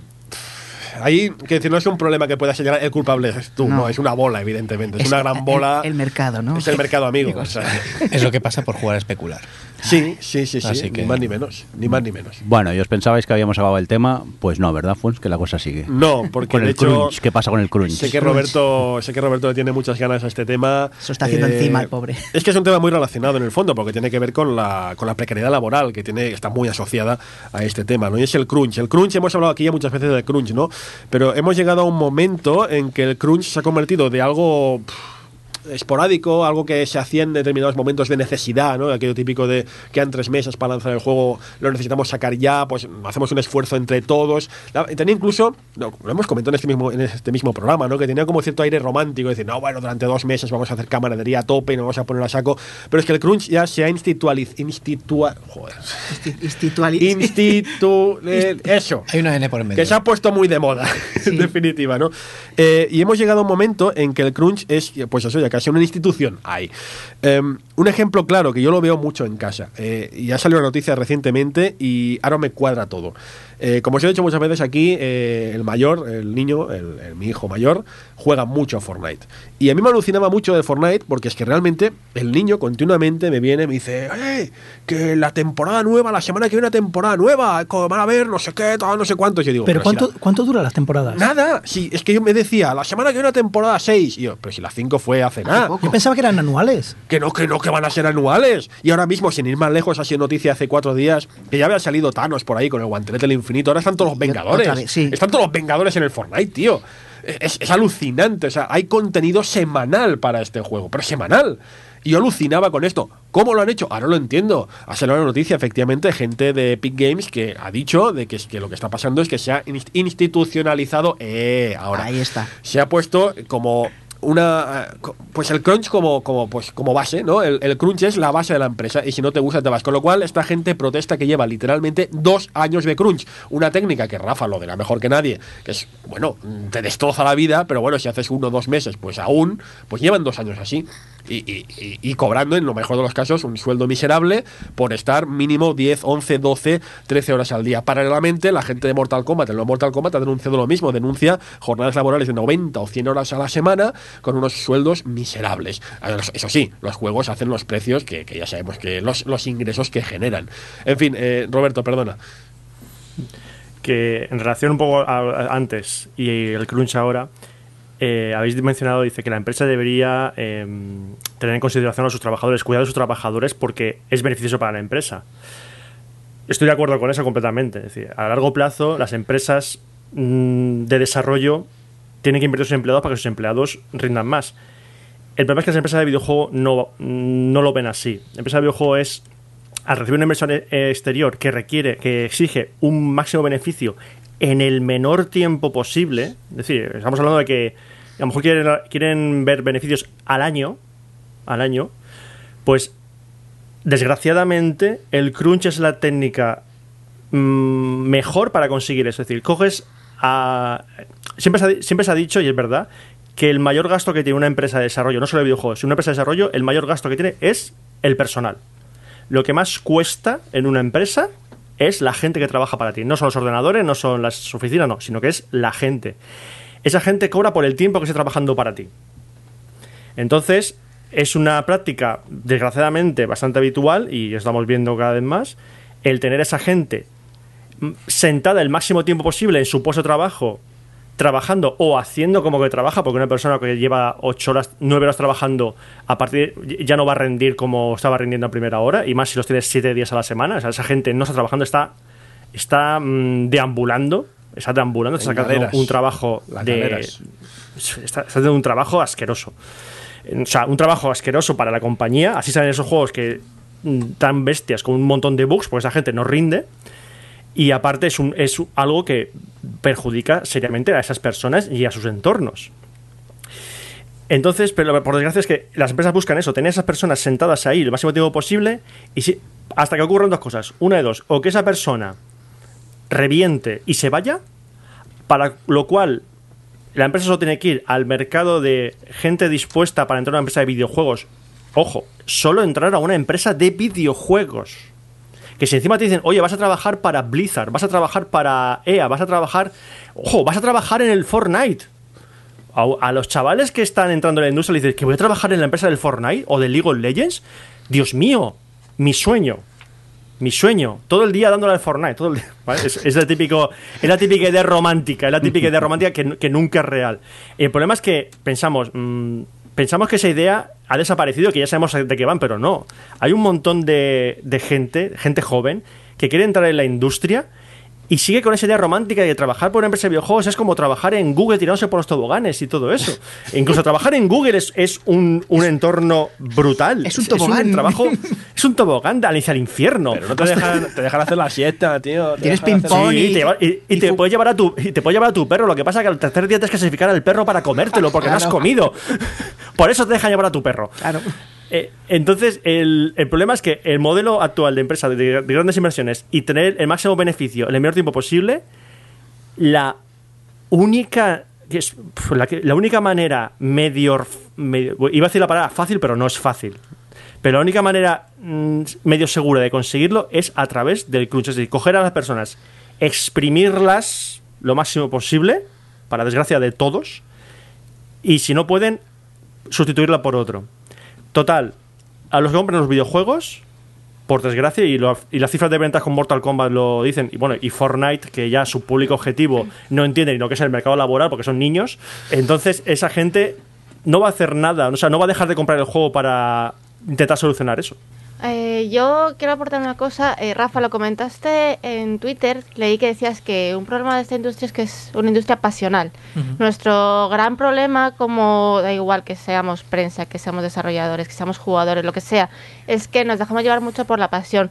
[1.03, 3.77] ahí, que decir, no es un problema que pueda señalar el culpable es tú, no,
[3.77, 3.89] No.
[3.89, 4.99] es una bola, evidentemente.
[4.99, 5.81] Es, Es una gran el- bola.
[5.85, 6.59] el mercado, ¿no?
[6.59, 7.41] Es el mercado amigo.
[7.41, 7.63] o sea,
[8.11, 9.41] Es lo que pasa por jugar a especular.
[9.83, 10.67] Sí, sí, sí, sí.
[10.67, 11.65] Así Ni que- más ni menos.
[11.79, 12.37] Ni más ni menos.
[12.45, 15.21] Bueno, y os pensabais que habíamos acabado el tema, pues no, ¿verdad, Fons?
[15.21, 15.85] Que la cosa sigue.
[15.89, 16.87] No, porque Con de el hecho.
[16.87, 17.93] crunch, ¿qué pasa con el crunch?
[17.93, 20.91] Sé que Roberto, sé que Roberto le tiene muchas ganas a este tema.
[20.99, 22.17] Se lo está haciendo encima el pobre.
[22.33, 24.55] Es que es un tema muy relacionado en el fondo, porque tiene que ver con
[24.57, 27.19] la, con la precariedad laboral, que tiene, está muy asociada
[27.53, 28.19] a este tema, ¿no?
[28.19, 28.79] Y es el crunch.
[28.79, 30.69] El crunch, hemos hablado aquí ya muchas veces del crunch, ¿no?
[31.11, 34.81] Pero hemos llegado a un momento en que el crunch se ha convertido de algo.
[34.87, 34.95] pff,
[35.71, 38.91] esporádico, algo que se hacía en determinados momentos de necesidad, ¿no?
[38.91, 42.89] Aquello típico de quedan tres meses para lanzar el juego, lo necesitamos sacar ya, pues
[43.05, 44.49] hacemos un esfuerzo entre todos.
[44.97, 47.99] Tenía incluso, no, lo hemos comentado en este mismo, en este mismo programa, ¿no?
[47.99, 50.87] Que tenía como cierto aire romántico, decir, no, bueno, durante dos meses vamos a hacer
[50.87, 52.59] camaradería a tope y nos vamos a poner a saco.
[52.89, 54.57] Pero es que el crunch ya se ha institualizado.
[54.59, 55.75] Institua, joder.
[56.43, 59.83] Instituali- Institu, eh, eso Hay una N por en medio.
[59.83, 60.87] que se ha puesto muy de moda,
[61.27, 62.11] en definitiva, ¿no?
[62.57, 65.50] Eh, y hemos llegado a un momento en que el crunch es, pues eso, ya
[65.51, 66.39] casi una institución.
[66.45, 66.71] Hay.
[67.77, 69.69] un ejemplo claro que yo lo veo mucho en casa.
[69.77, 73.15] eh, y ha salido la noticia recientemente y ahora me cuadra todo.
[73.61, 77.15] Eh, como os he dicho muchas veces aquí, eh, el mayor, el niño, el, el-
[77.15, 77.85] mi hijo mayor,
[78.17, 79.27] juega mucho a Fortnite.
[79.59, 83.31] Y a mí me alucinaba mucho de Fortnite porque es que realmente el niño continuamente
[83.31, 84.51] me viene y me dice, "Eh,
[84.87, 88.39] que la temporada nueva, la semana que viene una temporada nueva, van a ver, no
[88.39, 89.43] sé qué, todo, no sé cuánto.
[89.43, 91.17] Y yo digo, Pero si ¿cuánto, la- ¿cuánto duran las temporadas?
[91.17, 94.19] Nada, sí, es que yo me decía, la semana que viene una temporada 6.
[94.19, 95.69] Y yo, pero si la 5 fue hace nada.
[95.69, 95.85] poco.
[95.87, 96.97] Yo pensaba que eran anuales.
[97.09, 98.71] Que no, que no, que van a ser anuales.
[98.83, 101.67] Y ahora mismo, sin ir más lejos, ha sido noticia hace cuatro días que ya
[101.67, 103.71] había salido Thanos por ahí con el guantelete del infinito.
[103.71, 104.75] Ahora están todos los Vengadores.
[104.75, 105.11] vez, sí.
[105.13, 106.81] Están todos los Vengadores en el Fortnite, tío.
[107.23, 108.47] Es, es alucinante.
[108.47, 111.59] O sea, hay contenido semanal para este juego, pero semanal.
[112.03, 113.11] Y yo alucinaba con esto.
[113.31, 113.87] ¿Cómo lo han hecho?
[113.91, 114.69] Ahora lo entiendo.
[114.87, 118.59] Ha salido una noticia, efectivamente, gente de Epic Games que ha dicho de que, que
[118.59, 121.17] lo que está pasando es que se ha inst- institucionalizado.
[121.21, 122.05] Eh, ahora.
[122.05, 122.49] Ahí está.
[122.63, 123.91] Se ha puesto como
[124.23, 128.17] una eh, pues el crunch como como pues como base no el, el crunch es
[128.17, 129.83] la base de la empresa y si no te gusta te vas.
[129.83, 133.27] Con lo cual esta gente protesta que lleva literalmente dos años de crunch.
[133.51, 136.37] Una técnica que Rafa lo dirá mejor que nadie que es bueno
[136.71, 140.03] te destroza la vida pero bueno si haces uno o dos meses pues aún pues
[140.03, 140.87] llevan dos años así
[141.35, 145.27] y, y- y- cobrando en lo mejor de los casos un sueldo miserable por estar
[145.27, 147.83] mínimo 10, 11, 12, 13 horas al día.
[147.83, 151.39] Paralelamente, la gente de Mortal Kombat, en lo Mortal Kombat, ha denunciado lo mismo, denuncia
[151.61, 155.81] jornadas laborales de 90 o 100 horas a la semana con unos sueldos miserables.
[156.35, 160.03] Eso sí, los juegos hacen los precios que, ya sabemos que los, los ingresos que
[160.03, 160.49] generan.
[160.85, 162.17] En fin, eh, Roberto, perdona.
[163.83, 167.29] que en relación un poco a- antes y el crunch ahora,
[168.01, 170.67] eh, habéis mencionado, dice que la empresa debería eh,
[171.39, 174.79] tener en consideración a sus trabajadores, cuidar de sus trabajadores porque es beneficioso para la
[174.79, 175.25] empresa.
[176.49, 177.79] Estoy de acuerdo con eso completamente.
[177.79, 179.81] Es decir, a largo plazo las empresas
[180.13, 181.67] mm, de desarrollo
[182.23, 184.55] tienen que invertir en sus empleados para que sus empleados rindan más.
[185.37, 188.23] El problema es que las empresas de videojuego no, no lo ven así.
[188.33, 189.23] La empresa de videojuego es,
[189.85, 193.97] al recibir una inversión eh, exterior que requiere, que exige un máximo beneficio
[194.41, 197.75] en el menor tiempo posible, es decir, estamos hablando de que
[198.17, 200.79] a lo mejor quieren, quieren ver beneficios al año,
[201.47, 201.91] al año,
[202.65, 202.93] pues
[203.85, 206.63] desgraciadamente el crunch es la técnica
[207.31, 209.23] mm, mejor para conseguir eso.
[209.23, 209.87] Es decir, coges
[210.19, 210.85] a...
[211.37, 212.89] Siempre se, ha, siempre se ha dicho, y es verdad,
[213.37, 215.89] que el mayor gasto que tiene una empresa de desarrollo, no solo de videojuegos, sino
[215.89, 218.57] una empresa de desarrollo, el mayor gasto que tiene es el personal.
[219.29, 221.29] Lo que más cuesta en una empresa
[221.81, 223.05] es la gente que trabaja para ti.
[223.05, 226.15] No son los ordenadores, no son las oficinas, no, sino que es la gente.
[226.85, 228.89] Esa gente cobra por el tiempo que esté trabajando para ti.
[230.17, 230.77] Entonces,
[231.11, 235.57] es una práctica, desgraciadamente, bastante habitual, y estamos viendo cada vez más,
[236.05, 237.07] el tener a esa gente
[237.81, 240.61] mm, sentada el máximo tiempo posible en su puesto de trabajo,
[241.21, 245.19] trabajando o haciendo como que trabaja, porque una persona que lleva 8 horas, 9 horas
[245.19, 249.15] trabajando, a partir ya no va a rendir como estaba rindiendo a primera hora, y
[249.15, 250.57] más si los tienes 7 días a la semana.
[250.57, 251.91] O sea, esa gente no está trabajando, está,
[252.55, 257.01] está mm, deambulando, está deambulando, está sacando un trabajo de.
[258.03, 259.53] está haciendo un trabajo asqueroso.
[260.43, 262.39] O sea, un trabajo asqueroso para la compañía.
[262.39, 263.43] Así salen esos juegos que
[263.83, 266.65] mm, tan bestias con un montón de bugs, porque esa gente no rinde.
[267.55, 269.33] Y aparte es, un, es algo que
[269.81, 272.71] perjudica seriamente a esas personas y a sus entornos.
[274.29, 277.67] Entonces, pero por desgracia es que las empresas buscan eso, tener a esas personas sentadas
[277.67, 278.79] ahí el máximo tiempo posible
[279.15, 279.41] y si,
[279.75, 280.73] hasta que ocurran dos cosas.
[280.79, 282.15] Una de dos, o que esa persona
[283.09, 284.39] reviente y se vaya,
[285.27, 286.23] para lo cual
[286.95, 290.43] la empresa solo tiene que ir al mercado de gente dispuesta para entrar a una
[290.43, 291.27] empresa de videojuegos.
[291.75, 294.77] Ojo, solo entrar a una empresa de videojuegos.
[295.61, 298.81] Que si encima te dicen, oye, vas a trabajar para Blizzard, vas a trabajar para
[298.87, 299.73] EA, vas a trabajar.
[300.15, 301.85] Ojo, vas a trabajar en el Fortnite.
[302.73, 305.19] A, a los chavales que están entrando en la industria le dices que voy a
[305.19, 307.43] trabajar en la empresa del Fortnite o del League of Legends.
[307.91, 308.57] Dios mío,
[308.97, 309.59] mi sueño.
[310.39, 312.51] Mi sueño, todo el día dándole al Fortnite, todo el día,
[312.83, 313.69] es, es la típico,
[314.01, 317.21] es la típica idea romántica, es la típica idea romántica que, que nunca es real.
[317.59, 319.43] El problema es que pensamos, mm,
[319.81, 322.87] pensamos que esa idea ha desaparecido, que ya sabemos de qué van, pero no.
[323.19, 325.83] Hay un montón de, de gente, gente joven,
[326.19, 327.47] que quiere entrar en la industria
[328.11, 330.57] y sigue con esa idea romántica de que trabajar por una empresa de videojuegos es
[330.57, 333.19] como trabajar en Google tirándose por los toboganes y todo eso.
[333.53, 337.07] E incluso trabajar en Google es, es un, un entorno brutal.
[337.07, 337.73] es un tobogán.
[337.73, 338.07] trabajo,
[338.55, 340.13] es un tobogán de el infierno.
[340.13, 342.35] Pero no te dejan, te dejan hacer la siesta, tío.
[342.35, 343.11] te Tienes ping-pong.
[343.13, 345.01] Sí, y- y te, y- y y te fu- puedes llevar a tu y te
[345.01, 345.67] puedes llevar a tu perro.
[345.67, 348.11] Lo que pasa es que al tercer día tienes que sacrificar al perro para comértelo
[348.11, 348.57] porque no has Claro.
[348.57, 348.93] comido.
[349.77, 350.91] Por eso te dejan llevar a tu perro.
[350.99, 351.21] Claro.
[351.71, 355.77] Eh, entonces, el, el problema es que el modelo actual de empresa de, de grandes
[355.77, 358.63] inversiones y tener el máximo beneficio en el menor tiempo posible,
[359.57, 359.97] la
[360.71, 361.95] única es-
[362.35, 366.39] la, la única manera medio, medio- iba a decir la palabra fácil, pero no es
[366.39, 366.77] fácil.
[367.43, 371.49] Pero la única manera mm, medio segura de conseguirlo es a través del crunch.
[371.49, 372.59] Es decir, coger a las personas,
[372.99, 375.63] exprimirlas lo máximo posible,
[376.09, 377.23] para desgracia de todos,
[378.23, 379.01] y si no pueden,
[379.71, 380.65] sustituirla por otro.
[381.33, 381.75] Total,
[382.31, 383.63] a los que compran los videojuegos,
[384.27, 387.37] por desgracia, y, lo- y las cifras de ventas con Mortal Kombat lo dicen, y
[387.37, 390.71] bueno, y Fortnite, que ya su público objetivo no entiende ni lo que es el
[390.71, 391.99] mercado laboral porque son niños,
[392.31, 393.57] entonces esa gente
[394.05, 396.13] no va a hacer nada, o sea, no va a dejar de comprar el juego
[396.13, 396.75] para
[397.09, 397.97] intentar solucionar eso.
[398.43, 400.35] Eh, yo quiero aportar una cosa.
[400.39, 402.65] Eh, Rafa, lo comentaste en Twitter.
[402.75, 406.11] Leí que decías que un problema de esta industria es que es una industria pasional.
[406.59, 412.05] Nuestro gran problema, como da igual que seamos prensa, que seamos desarrolladores, que seamos jugadores,
[412.05, 412.51] lo que sea,
[412.87, 414.71] es que nos dejamos llevar mucho por la pasión.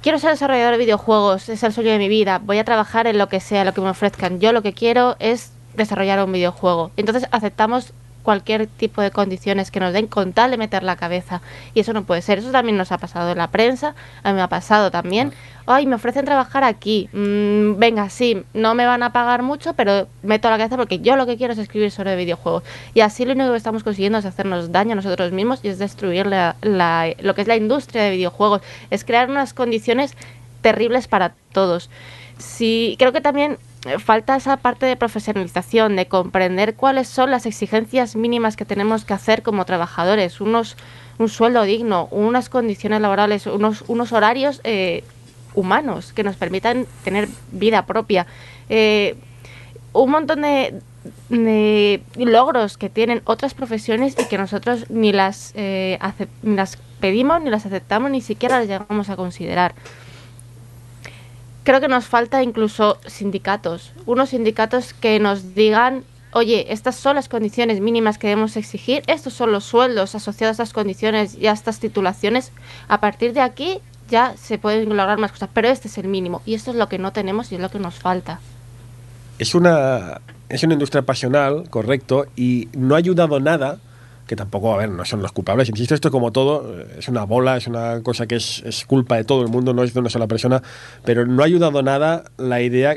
[0.00, 2.40] Quiero ser desarrollador de videojuegos, es el sueño de mi vida.
[2.42, 4.40] Voy a trabajar en lo que sea, lo que me ofrezcan.
[4.40, 6.90] Yo lo que quiero es desarrollar un videojuego.
[6.96, 11.42] Entonces aceptamos cualquier tipo de condiciones que nos den con tal de meter la cabeza.
[11.74, 12.38] Y eso no puede ser.
[12.38, 15.32] Eso también nos ha pasado en la prensa, a mí me ha pasado también.
[15.66, 17.08] Ay, me ofrecen trabajar aquí.
[17.12, 21.14] Mm, venga, sí, no me van a pagar mucho, pero meto la cabeza porque yo
[21.16, 22.64] lo que quiero es escribir sobre videojuegos.
[22.94, 25.78] Y así lo único que estamos consiguiendo es hacernos daño a nosotros mismos y es
[25.78, 28.60] destruir la- la- lo que es la industria de videojuegos.
[28.90, 30.16] Es crear unas condiciones
[30.62, 31.90] terribles para todos.
[32.38, 33.58] Sí, creo que también
[33.98, 39.14] falta esa parte de profesionalización, de comprender cuáles son las exigencias mínimas que tenemos que
[39.14, 40.76] hacer como trabajadores, unos
[41.18, 45.04] un sueldo digno, unas condiciones laborales, unos, unos horarios eh,
[45.54, 48.26] humanos que nos permitan tener vida propia.
[48.68, 49.16] Eh,
[49.92, 50.80] un montón de,
[51.28, 55.98] de logros que tienen otras profesiones y que nosotros ni las, eh,
[56.42, 59.74] ni las pedimos, ni las aceptamos, ni siquiera las llegamos a considerar.
[61.64, 67.28] Creo que nos falta incluso sindicatos, unos sindicatos que nos digan, oye, estas son las
[67.28, 71.52] condiciones mínimas que debemos exigir, estos son los sueldos asociados a estas condiciones y a
[71.52, 72.50] estas titulaciones.
[72.88, 76.42] A partir de aquí ya se pueden lograr más cosas, pero este es el mínimo
[76.44, 78.40] y esto es lo que no tenemos y es lo que nos falta.
[79.38, 83.78] es una, es una industria pasional, correcto, y no ha ayudado nada,
[84.32, 87.24] que tampoco, a ver, no son los culpables, insisto, esto como todo, eh, es una
[87.24, 90.00] bola, es una cosa que es, es culpa de todo el mundo, no es de
[90.00, 90.62] una sola persona,
[91.04, 92.96] pero no ha ayudado nada la idea,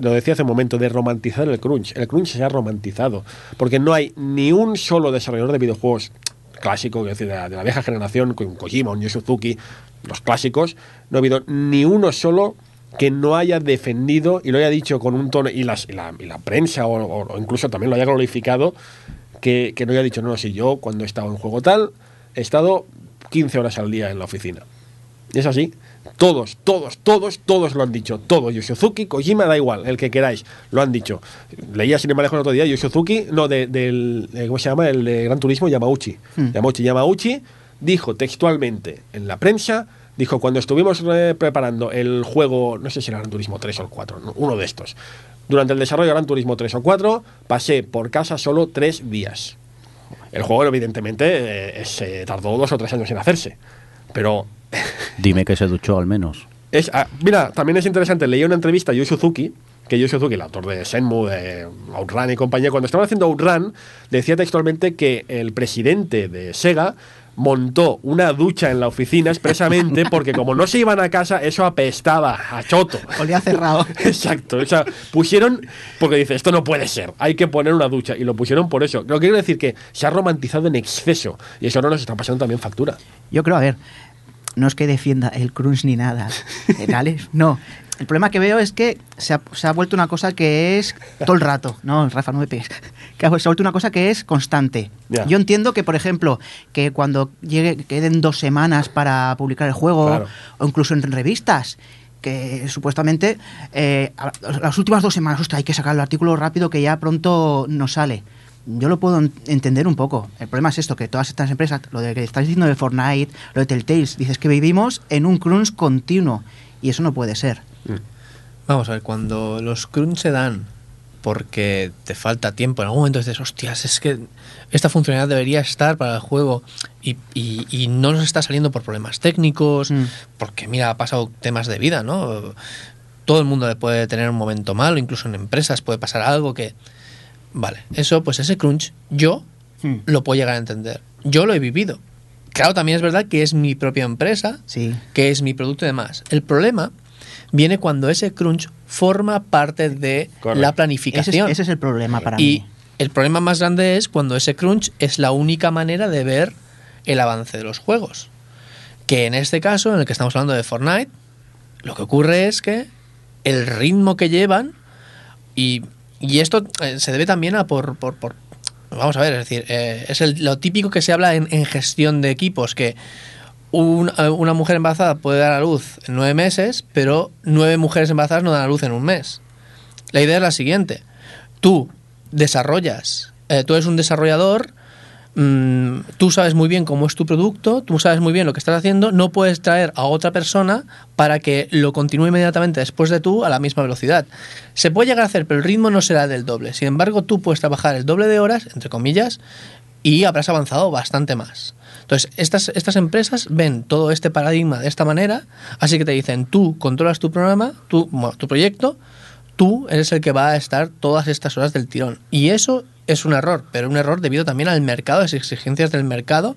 [0.00, 1.92] lo decía hace un momento, de romantizar el crunch.
[1.96, 3.24] El crunch se ha romantizado,
[3.56, 6.12] porque no hay ni un solo desarrollador de videojuegos
[6.60, 9.58] clásico, es decir, de la, de la vieja generación, con Kojima, un Yu Suzuki,
[10.08, 10.76] los clásicos,
[11.10, 12.54] no ha habido ni uno solo
[12.96, 16.12] que no haya defendido y lo haya dicho con un tono, y, las, y, la,
[16.16, 18.72] y la prensa o- o incluso también lo haya glorificado,
[19.40, 21.90] que, que no haya dicho, no, si yo cuando he estado en juego tal,
[22.34, 22.86] he estado
[23.30, 24.62] 15 horas al día en la oficina.
[25.32, 25.72] Es así.
[26.16, 28.18] Todos, todos, todos, todos lo han dicho.
[28.18, 28.52] Todos.
[28.54, 30.44] Yoshizuki, Kojima, da igual, el que queráis.
[30.70, 31.20] Lo han dicho.
[31.74, 34.88] Leía sin embargo el otro día, Yoshizuki, no, de- del, eh, ¿cómo se llama?
[34.88, 36.16] El de Gran Turismo, Yamauchi.
[36.52, 37.42] Yamauchi, Yamauchi
[37.80, 43.10] dijo textualmente en la prensa, dijo, cuando estuvimos eh, preparando el juego, no sé si
[43.10, 44.32] era Gran Turismo 3 o el 4, ¿no?
[44.36, 44.96] uno de estos.
[45.50, 49.56] Durante el desarrollo de Gran Turismo 3 o 4, pasé por casa solo tres días.
[50.32, 53.58] El juego, evidentemente, eh, se tardó dos o tres años en hacerse.
[54.12, 54.46] Pero
[55.18, 56.46] Dime que se duchó al menos.
[56.72, 58.26] es, ah, mira, también es interesante.
[58.26, 59.52] Leí una entrevista a Yu Suzuki,
[59.88, 63.74] que Yu Suzuki, el autor de Senmu, de Outrun y compañía, cuando estaba haciendo Outrun,
[64.10, 66.94] decía textualmente que el presidente de Sega
[67.40, 71.64] montó una ducha en la oficina expresamente porque como no se iban a casa, eso
[71.64, 72.98] apestaba a choto.
[73.18, 73.86] Olía cerrado.
[74.04, 75.66] Exacto, o sea, pusieron,
[75.98, 78.84] porque dice, esto no puede ser, hay que poner una ducha, y lo pusieron por
[78.84, 79.04] eso.
[79.08, 82.14] Lo que quiero decir que se ha romantizado en exceso, y eso no nos está
[82.14, 82.98] pasando también factura.
[83.30, 83.76] Yo creo, a ver,
[84.54, 86.28] no es que defienda el crunch ni nada,
[86.88, 87.16] ¿vale?
[87.32, 87.58] No.
[88.00, 90.94] El problema que veo es que se ha, se ha vuelto una cosa que es
[91.24, 91.76] todo el rato.
[91.82, 92.68] No, Rafa, no me pegues.
[93.18, 94.90] Que se ha vuelto una cosa que es constante.
[95.28, 96.40] Yo entiendo que, por ejemplo,
[96.72, 100.26] que cuando llegue, queden dos semanas para publicar el juego, Claro.
[100.56, 101.76] o incluso en revistas,
[102.22, 103.36] que supuestamente
[103.74, 104.12] eh,
[104.62, 107.92] las últimas dos semanas, ostras, hay que sacar el artículo rápido que ya pronto nos
[107.92, 108.22] sale.
[108.64, 110.30] Yo lo puedo en- entender un poco.
[110.38, 113.30] El problema es esto, que todas estas empresas, lo de que estás diciendo de Fortnite,
[113.52, 116.42] lo de Telltales, dices que vivimos en un crunch continuo
[116.80, 117.60] y eso no puede ser.
[118.66, 120.66] Vamos a ver, cuando los crunch se dan
[121.22, 124.18] porque te falta tiempo, en algún momento dices, hostias, es que
[124.70, 126.62] esta funcionalidad debería estar para el juego
[127.02, 130.04] y, y- y no nos está saliendo por problemas técnicos, Mm.
[130.38, 132.54] porque mira, ha pasado temas de vida, ¿no?
[133.26, 136.74] Todo el mundo puede tener un momento malo, incluso en empresas puede pasar algo que...
[137.52, 139.42] Vale, eso, pues ese crunch, yo
[139.82, 139.96] Hmm.
[140.06, 141.00] lo puedo llegar a entender.
[141.24, 141.98] Yo lo he vivido.
[142.52, 144.94] Claro, también es verdad que es mi propia empresa, Sí.
[145.14, 146.22] que es mi producto y demás.
[146.30, 146.92] El problema
[147.52, 151.50] viene cuando ese crunch forma parte de la Ese es, planificación.
[151.50, 152.66] ese es el problema para y mí.
[152.98, 156.52] el problema más grande es cuando ese crunch es la única manera de ver
[157.06, 158.28] el avance de los juegos.
[159.06, 161.10] Que en este caso, en el que estamos hablando de Fortnite,
[161.82, 162.86] lo que ocurre es que
[163.44, 164.72] el ritmo que llevan
[165.56, 165.82] y,
[166.20, 168.36] y esto eh, se debe también a por, por, por-
[168.90, 171.64] vamos a ver, es decir, eh, es el- lo típico que se habla en, en
[171.64, 172.94] gestión de equipos, que
[173.72, 178.42] eh, una mujer embarazada puede dar a luz en nueve meses, pero nueve mujeres embarazadas
[178.42, 179.40] no dan a luz en un mes.
[180.12, 181.02] La idea es la siguiente.
[181.60, 181.88] Tú
[182.32, 184.72] desarrollas, eh, tú eres un desarrollador,
[185.36, 188.58] mm, tú sabes muy bien cómo es tu producto, tú sabes muy bien lo que
[188.58, 193.20] estás haciendo, no puedes traer a otra persona para que lo continúe inmediatamente después de
[193.20, 194.26] tú a la misma velocidad.
[194.74, 196.72] Se puede llegar a hacer, pero el ritmo no será del doble.
[196.74, 199.38] Sin embargo, tú puedes trabajar el doble de horas, entre comillas,
[200.02, 201.74] y habrás avanzado bastante más.
[202.10, 205.42] Entonces, estas, estas empresas ven todo este paradigma de esta manera,
[205.78, 208.98] así que te dicen, tú controlas tu programa, tu, bueno, tu proyecto,
[209.54, 212.18] tú eres el que va a estar todas estas horas del tirón.
[212.32, 215.92] Y eso es un error, pero un error debido también al mercado, a las exigencias
[215.92, 216.56] del mercado,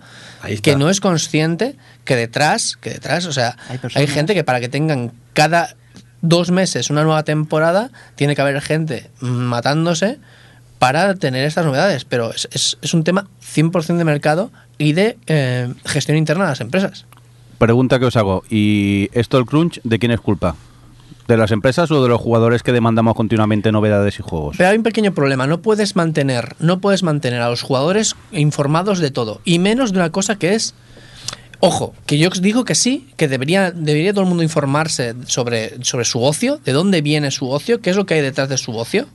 [0.64, 4.60] que no es consciente que detrás, que detrás, o sea, Hay hay, gente que para
[4.60, 5.76] que tengan cada
[6.24, 10.18] dos meses una nueva temporada, tiene que haber gente matándose
[10.92, 15.18] para tener estas novedades, pero es, es- es un tema 100% de mercado y de
[15.28, 17.06] eh, gestión interna de las empresas.
[17.58, 18.44] Pregunta que os hago.
[18.50, 20.56] ¿Y esto el crunch de quién es culpa?
[21.28, 24.58] ¿De las empresas o de los jugadores que demandamos continuamente novedades y juegos?
[24.58, 29.00] Pero hay un pequeño problema, no puedes mantener, no puedes mantener a los jugadores informados
[29.00, 30.74] de todo, y menos de una cosa que es
[31.66, 35.82] Ojo, que yo os digo que sí, que debería, debería todo el mundo informarse sobre,
[35.86, 38.58] sobre su ocio, de dónde viene su ocio, qué es lo que hay detrás de
[38.58, 39.08] su ocio.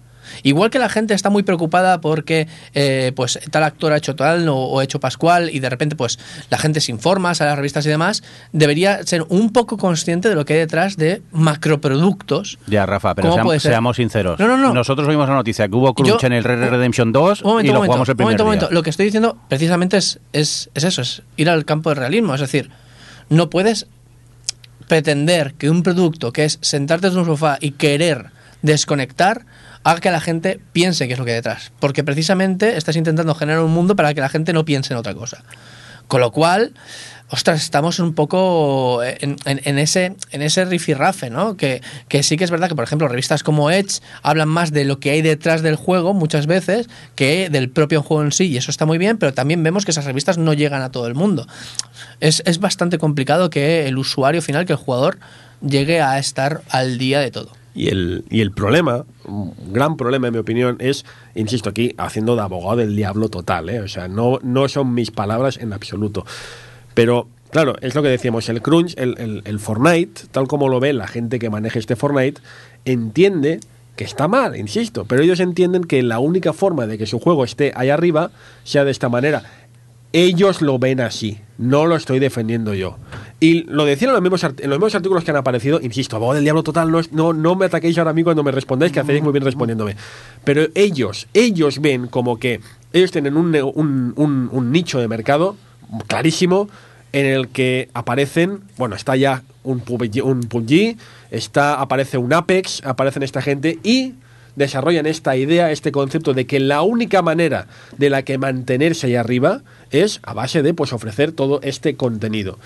[0.43, 4.49] Igual que la gente está muy preocupada porque eh, pues tal actor ha hecho tal
[4.49, 6.19] o, o ha hecho Pascual y de repente pues
[6.51, 8.23] la gente se informa, sale a las revistas y demás,
[8.53, 13.33] debería ser un poco consciente de lo que hay detrás de macroproductos Ya, Rafa, pero
[13.59, 14.39] seamos sinceros.
[14.39, 14.73] No, no, no.
[14.75, 17.51] Nosotros oímos la noticia que hubo crunch Yo- en el Red Dead Redemption 2 Un
[17.51, 18.47] momento, y lo momento, jugamos el primer momento, día.
[18.61, 18.75] momento.
[18.75, 22.35] Lo que estoy diciendo precisamente es, es, es eso, es ir al campo del realismo.
[22.35, 22.71] Es decir,
[23.29, 23.87] no puedes
[24.87, 28.27] pretender que un producto que es sentarte en un sofá y querer
[28.63, 29.45] desconectar
[29.85, 31.73] haga que la gente piense qué es lo que hay detrás.
[31.81, 35.15] Porque precisamente estás intentando generar un mundo para que la gente no piense en otra
[35.15, 35.45] cosa.
[36.09, 36.73] Con lo cual,
[37.29, 41.55] ostras, estamos un poco en, en- ese, en ese rifirrafe, ¿no?
[41.59, 44.87] Que, que sí que es verdad que, por ejemplo, revistas como Edge hablan más de
[44.87, 48.57] lo que hay detrás del juego muchas veces que del propio juego en sí, y
[48.57, 51.15] eso está muy bien, pero también vemos que esas revistas no llegan a todo el
[51.15, 51.47] mundo.
[52.21, 55.19] Es, es bastante complicado que el usuario final, que el jugador,
[55.61, 57.53] llegue a estar al día de todo.
[57.79, 61.05] Y el, y el problema, un gran problema en mi opinión, es,
[61.37, 63.79] insisto aquí, haciendo de abogado del diablo total, ¿eh?
[63.79, 66.27] o sea, no, no son mis palabras en absoluto.
[66.95, 70.81] Pero, claro, es lo que decíamos, el crunch, el, el, el Fortnite, tal como lo
[70.81, 72.41] ve la gente que maneja este Fortnite,
[72.85, 73.61] entiende
[73.95, 77.45] que está mal, insisto, pero ellos entienden que la única forma de que su juego
[77.45, 78.33] esté ahí arriba
[78.65, 79.45] sea de esta manera.
[80.13, 82.97] Ellos lo ven así, no lo estoy defendiendo yo.
[83.41, 86.37] Y lo decían en los mismos, en los mismos artículos que han aparecido, insisto, abogado
[86.37, 89.01] del diablo total, no, no, no me ataquéis ahora a mí cuando me respondáis, que
[89.01, 89.97] hacéis muy bien respondiéndome.
[90.45, 92.61] Pero ellos, ellos ven como que
[92.95, 95.57] ellos tienen un, ne- un, un- un nicho de mercado
[96.07, 96.69] clarísimo
[97.13, 100.97] en el que aparecen, bueno, está ya un PUBG, un PUBG,
[101.31, 104.15] está, aparece un Apex, aparecen esta gente y
[104.57, 109.15] desarrollan esta idea, este concepto de que la única manera de la que mantenerse ahí
[109.15, 112.59] arriba es a base de pues ofrecer todo este contenido.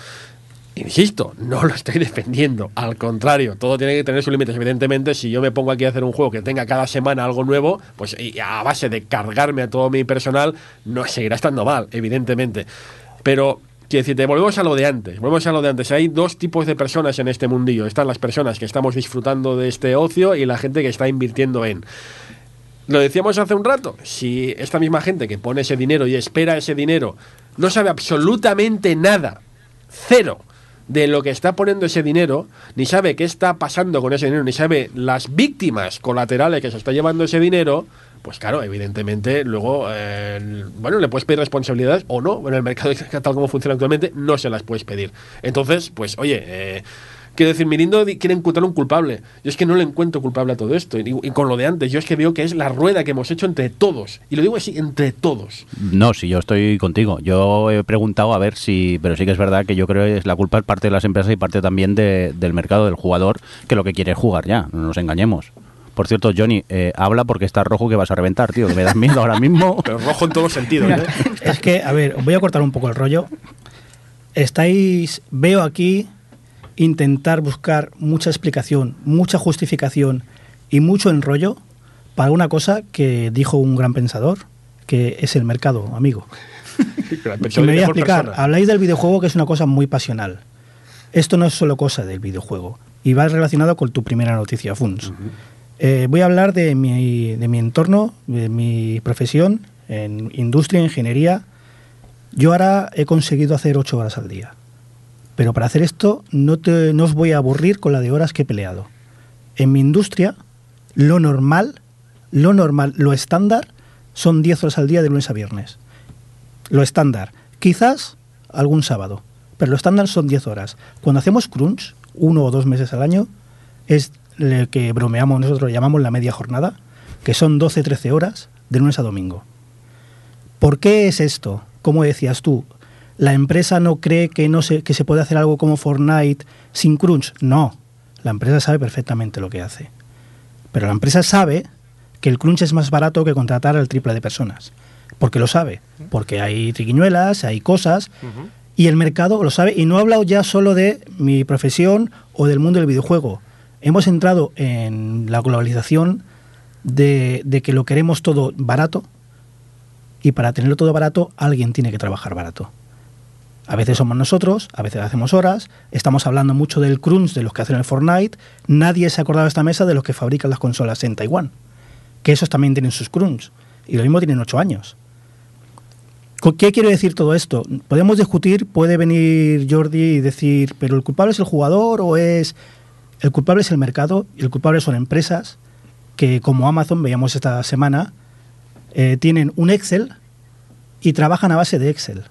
[0.75, 4.55] Insisto, no lo estoy defendiendo, al contrario, todo tiene que tener sus límites.
[4.55, 7.43] Evidentemente, si yo me pongo aquí a hacer un juego que tenga cada semana algo
[7.43, 10.55] nuevo, pues a base de cargarme a todo mi personal,
[10.85, 12.65] no seguirá estando mal, evidentemente.
[13.21, 15.91] Pero, quiero decirte, volvemos a lo de antes, volvemos a lo de antes.
[15.91, 17.85] Hay dos tipos de personas en este mundillo.
[17.85, 21.65] Están las personas que estamos disfrutando de este ocio y la gente que está invirtiendo
[21.65, 21.85] en.
[22.87, 26.57] Lo decíamos hace un rato, si esta misma gente que pone ese dinero y espera
[26.57, 27.15] ese dinero
[27.55, 29.41] no sabe absolutamente nada,
[29.89, 30.41] cero,
[30.87, 34.43] de lo que está poniendo ese dinero, ni sabe qué está pasando con ese dinero,
[34.43, 37.85] ni sabe las víctimas colaterales que se está llevando ese dinero,
[38.21, 42.93] pues claro, evidentemente luego, eh, bueno, le puedes pedir responsabilidades o no, en el mercado
[43.21, 45.11] tal como funciona actualmente, no se las puedes pedir.
[45.41, 46.83] Entonces, pues oye, eh,
[47.35, 49.21] Quiero decir, Mirindo quiere encontrar un culpable.
[49.43, 50.99] Yo es que no le encuentro culpable a todo esto.
[50.99, 53.11] Y, y con lo de antes, yo es que veo que es la rueda que
[53.11, 54.21] hemos hecho entre todos.
[54.29, 55.65] Y lo digo así, entre todos.
[55.91, 57.17] No, si yo estoy contigo.
[57.19, 60.17] Yo he preguntado a ver si, pero sí que es verdad que yo creo que
[60.17, 62.95] es la culpa es parte de las empresas y parte también de- del mercado del
[62.95, 65.51] jugador que lo que quiere es jugar ya, no nos engañemos.
[65.95, 68.81] Por cierto, Johnny, eh, habla porque está rojo que vas a reventar, tío, que me
[68.83, 69.81] das miedo ahora mismo.
[69.85, 70.89] Pero rojo en todos los sentidos.
[70.91, 71.03] ¿eh?
[71.43, 73.25] es que, a ver, os voy a cortar un poco el rollo.
[74.33, 76.07] Estáis, veo aquí
[76.75, 80.23] intentar buscar mucha explicación, mucha justificación
[80.69, 81.57] y mucho enrollo
[82.15, 84.39] para una cosa que dijo un gran pensador,
[84.85, 86.27] que es el mercado, amigo.
[87.41, 88.25] Persona- me voy a explicar.
[88.25, 88.43] persona.
[88.43, 90.39] Habláis del videojuego que es una cosa muy pasional.
[91.11, 92.79] Esto no es solo cosa del videojuego.
[93.03, 95.11] Y va relacionado con tu primera noticia, Funs.
[95.79, 101.43] Eh, voy a hablar de mi, de mi entorno, de mi profesión en industria, ingeniería.
[102.31, 104.53] Yo ahora he conseguido hacer ocho horas al día.
[105.35, 108.33] Pero para hacer esto no, te, no os voy a aburrir con la de horas
[108.33, 108.87] que he peleado.
[109.55, 110.35] En mi industria,
[110.95, 111.81] lo normal,
[112.31, 113.67] lo normal, lo estándar,
[114.13, 115.79] son 10 horas al día de lunes a viernes.
[116.69, 117.31] Lo estándar.
[117.59, 118.17] Quizás
[118.49, 119.23] algún sábado,
[119.57, 120.77] pero lo estándar son 10 horas.
[121.01, 123.27] Cuando hacemos crunch, uno o dos meses al año,
[123.87, 126.79] es lo que bromeamos nosotros, llamamos la media jornada,
[127.23, 129.43] que son 12-13 horas de lunes a domingo.
[130.59, 131.63] ¿Por qué es esto?
[131.81, 132.65] Como decías tú,
[133.17, 136.97] ¿la empresa no cree que, no se, que se puede hacer algo como Fortnite sin
[136.97, 137.33] crunch?
[137.41, 137.77] No,
[138.23, 139.89] la empresa sabe perfectamente lo que hace.
[140.71, 141.65] Pero la empresa sabe
[142.19, 144.73] que el crunch es más barato que contratar al triple de personas.
[145.19, 145.81] Porque lo sabe.
[146.09, 148.09] Porque hay triquiñuelas, hay cosas.
[148.75, 149.73] Y el mercado lo sabe.
[149.75, 153.41] Y no he hablado ya solo de mi profesión o del mundo del videojuego.
[153.81, 156.23] Hemos entrado en la globalización
[156.83, 159.03] de, de que lo queremos todo barato.
[160.21, 162.71] Y para tenerlo todo barato, alguien tiene que trabajar barato.
[163.65, 165.69] A veces somos nosotros, a veces hacemos horas.
[165.91, 168.37] Estamos hablando mucho del crunch de los que hacen el Fortnite.
[168.67, 171.51] Nadie se ha acordado de esta mesa de los que fabrican las consolas en Taiwán.
[172.23, 173.51] Que esos también tienen sus crunch.
[173.87, 174.97] Y lo mismo tienen ocho años.
[176.57, 177.63] ¿Qué quiero decir todo esto?
[177.87, 182.55] Podemos discutir, puede venir Jordi y decir, pero el culpable es el jugador o es...
[183.21, 185.57] El culpable es el mercado y el culpable son empresas
[186.17, 188.13] que como Amazon, veíamos esta semana,
[188.93, 190.13] eh, tienen un Excel
[191.01, 192.23] y trabajan a base de Excel.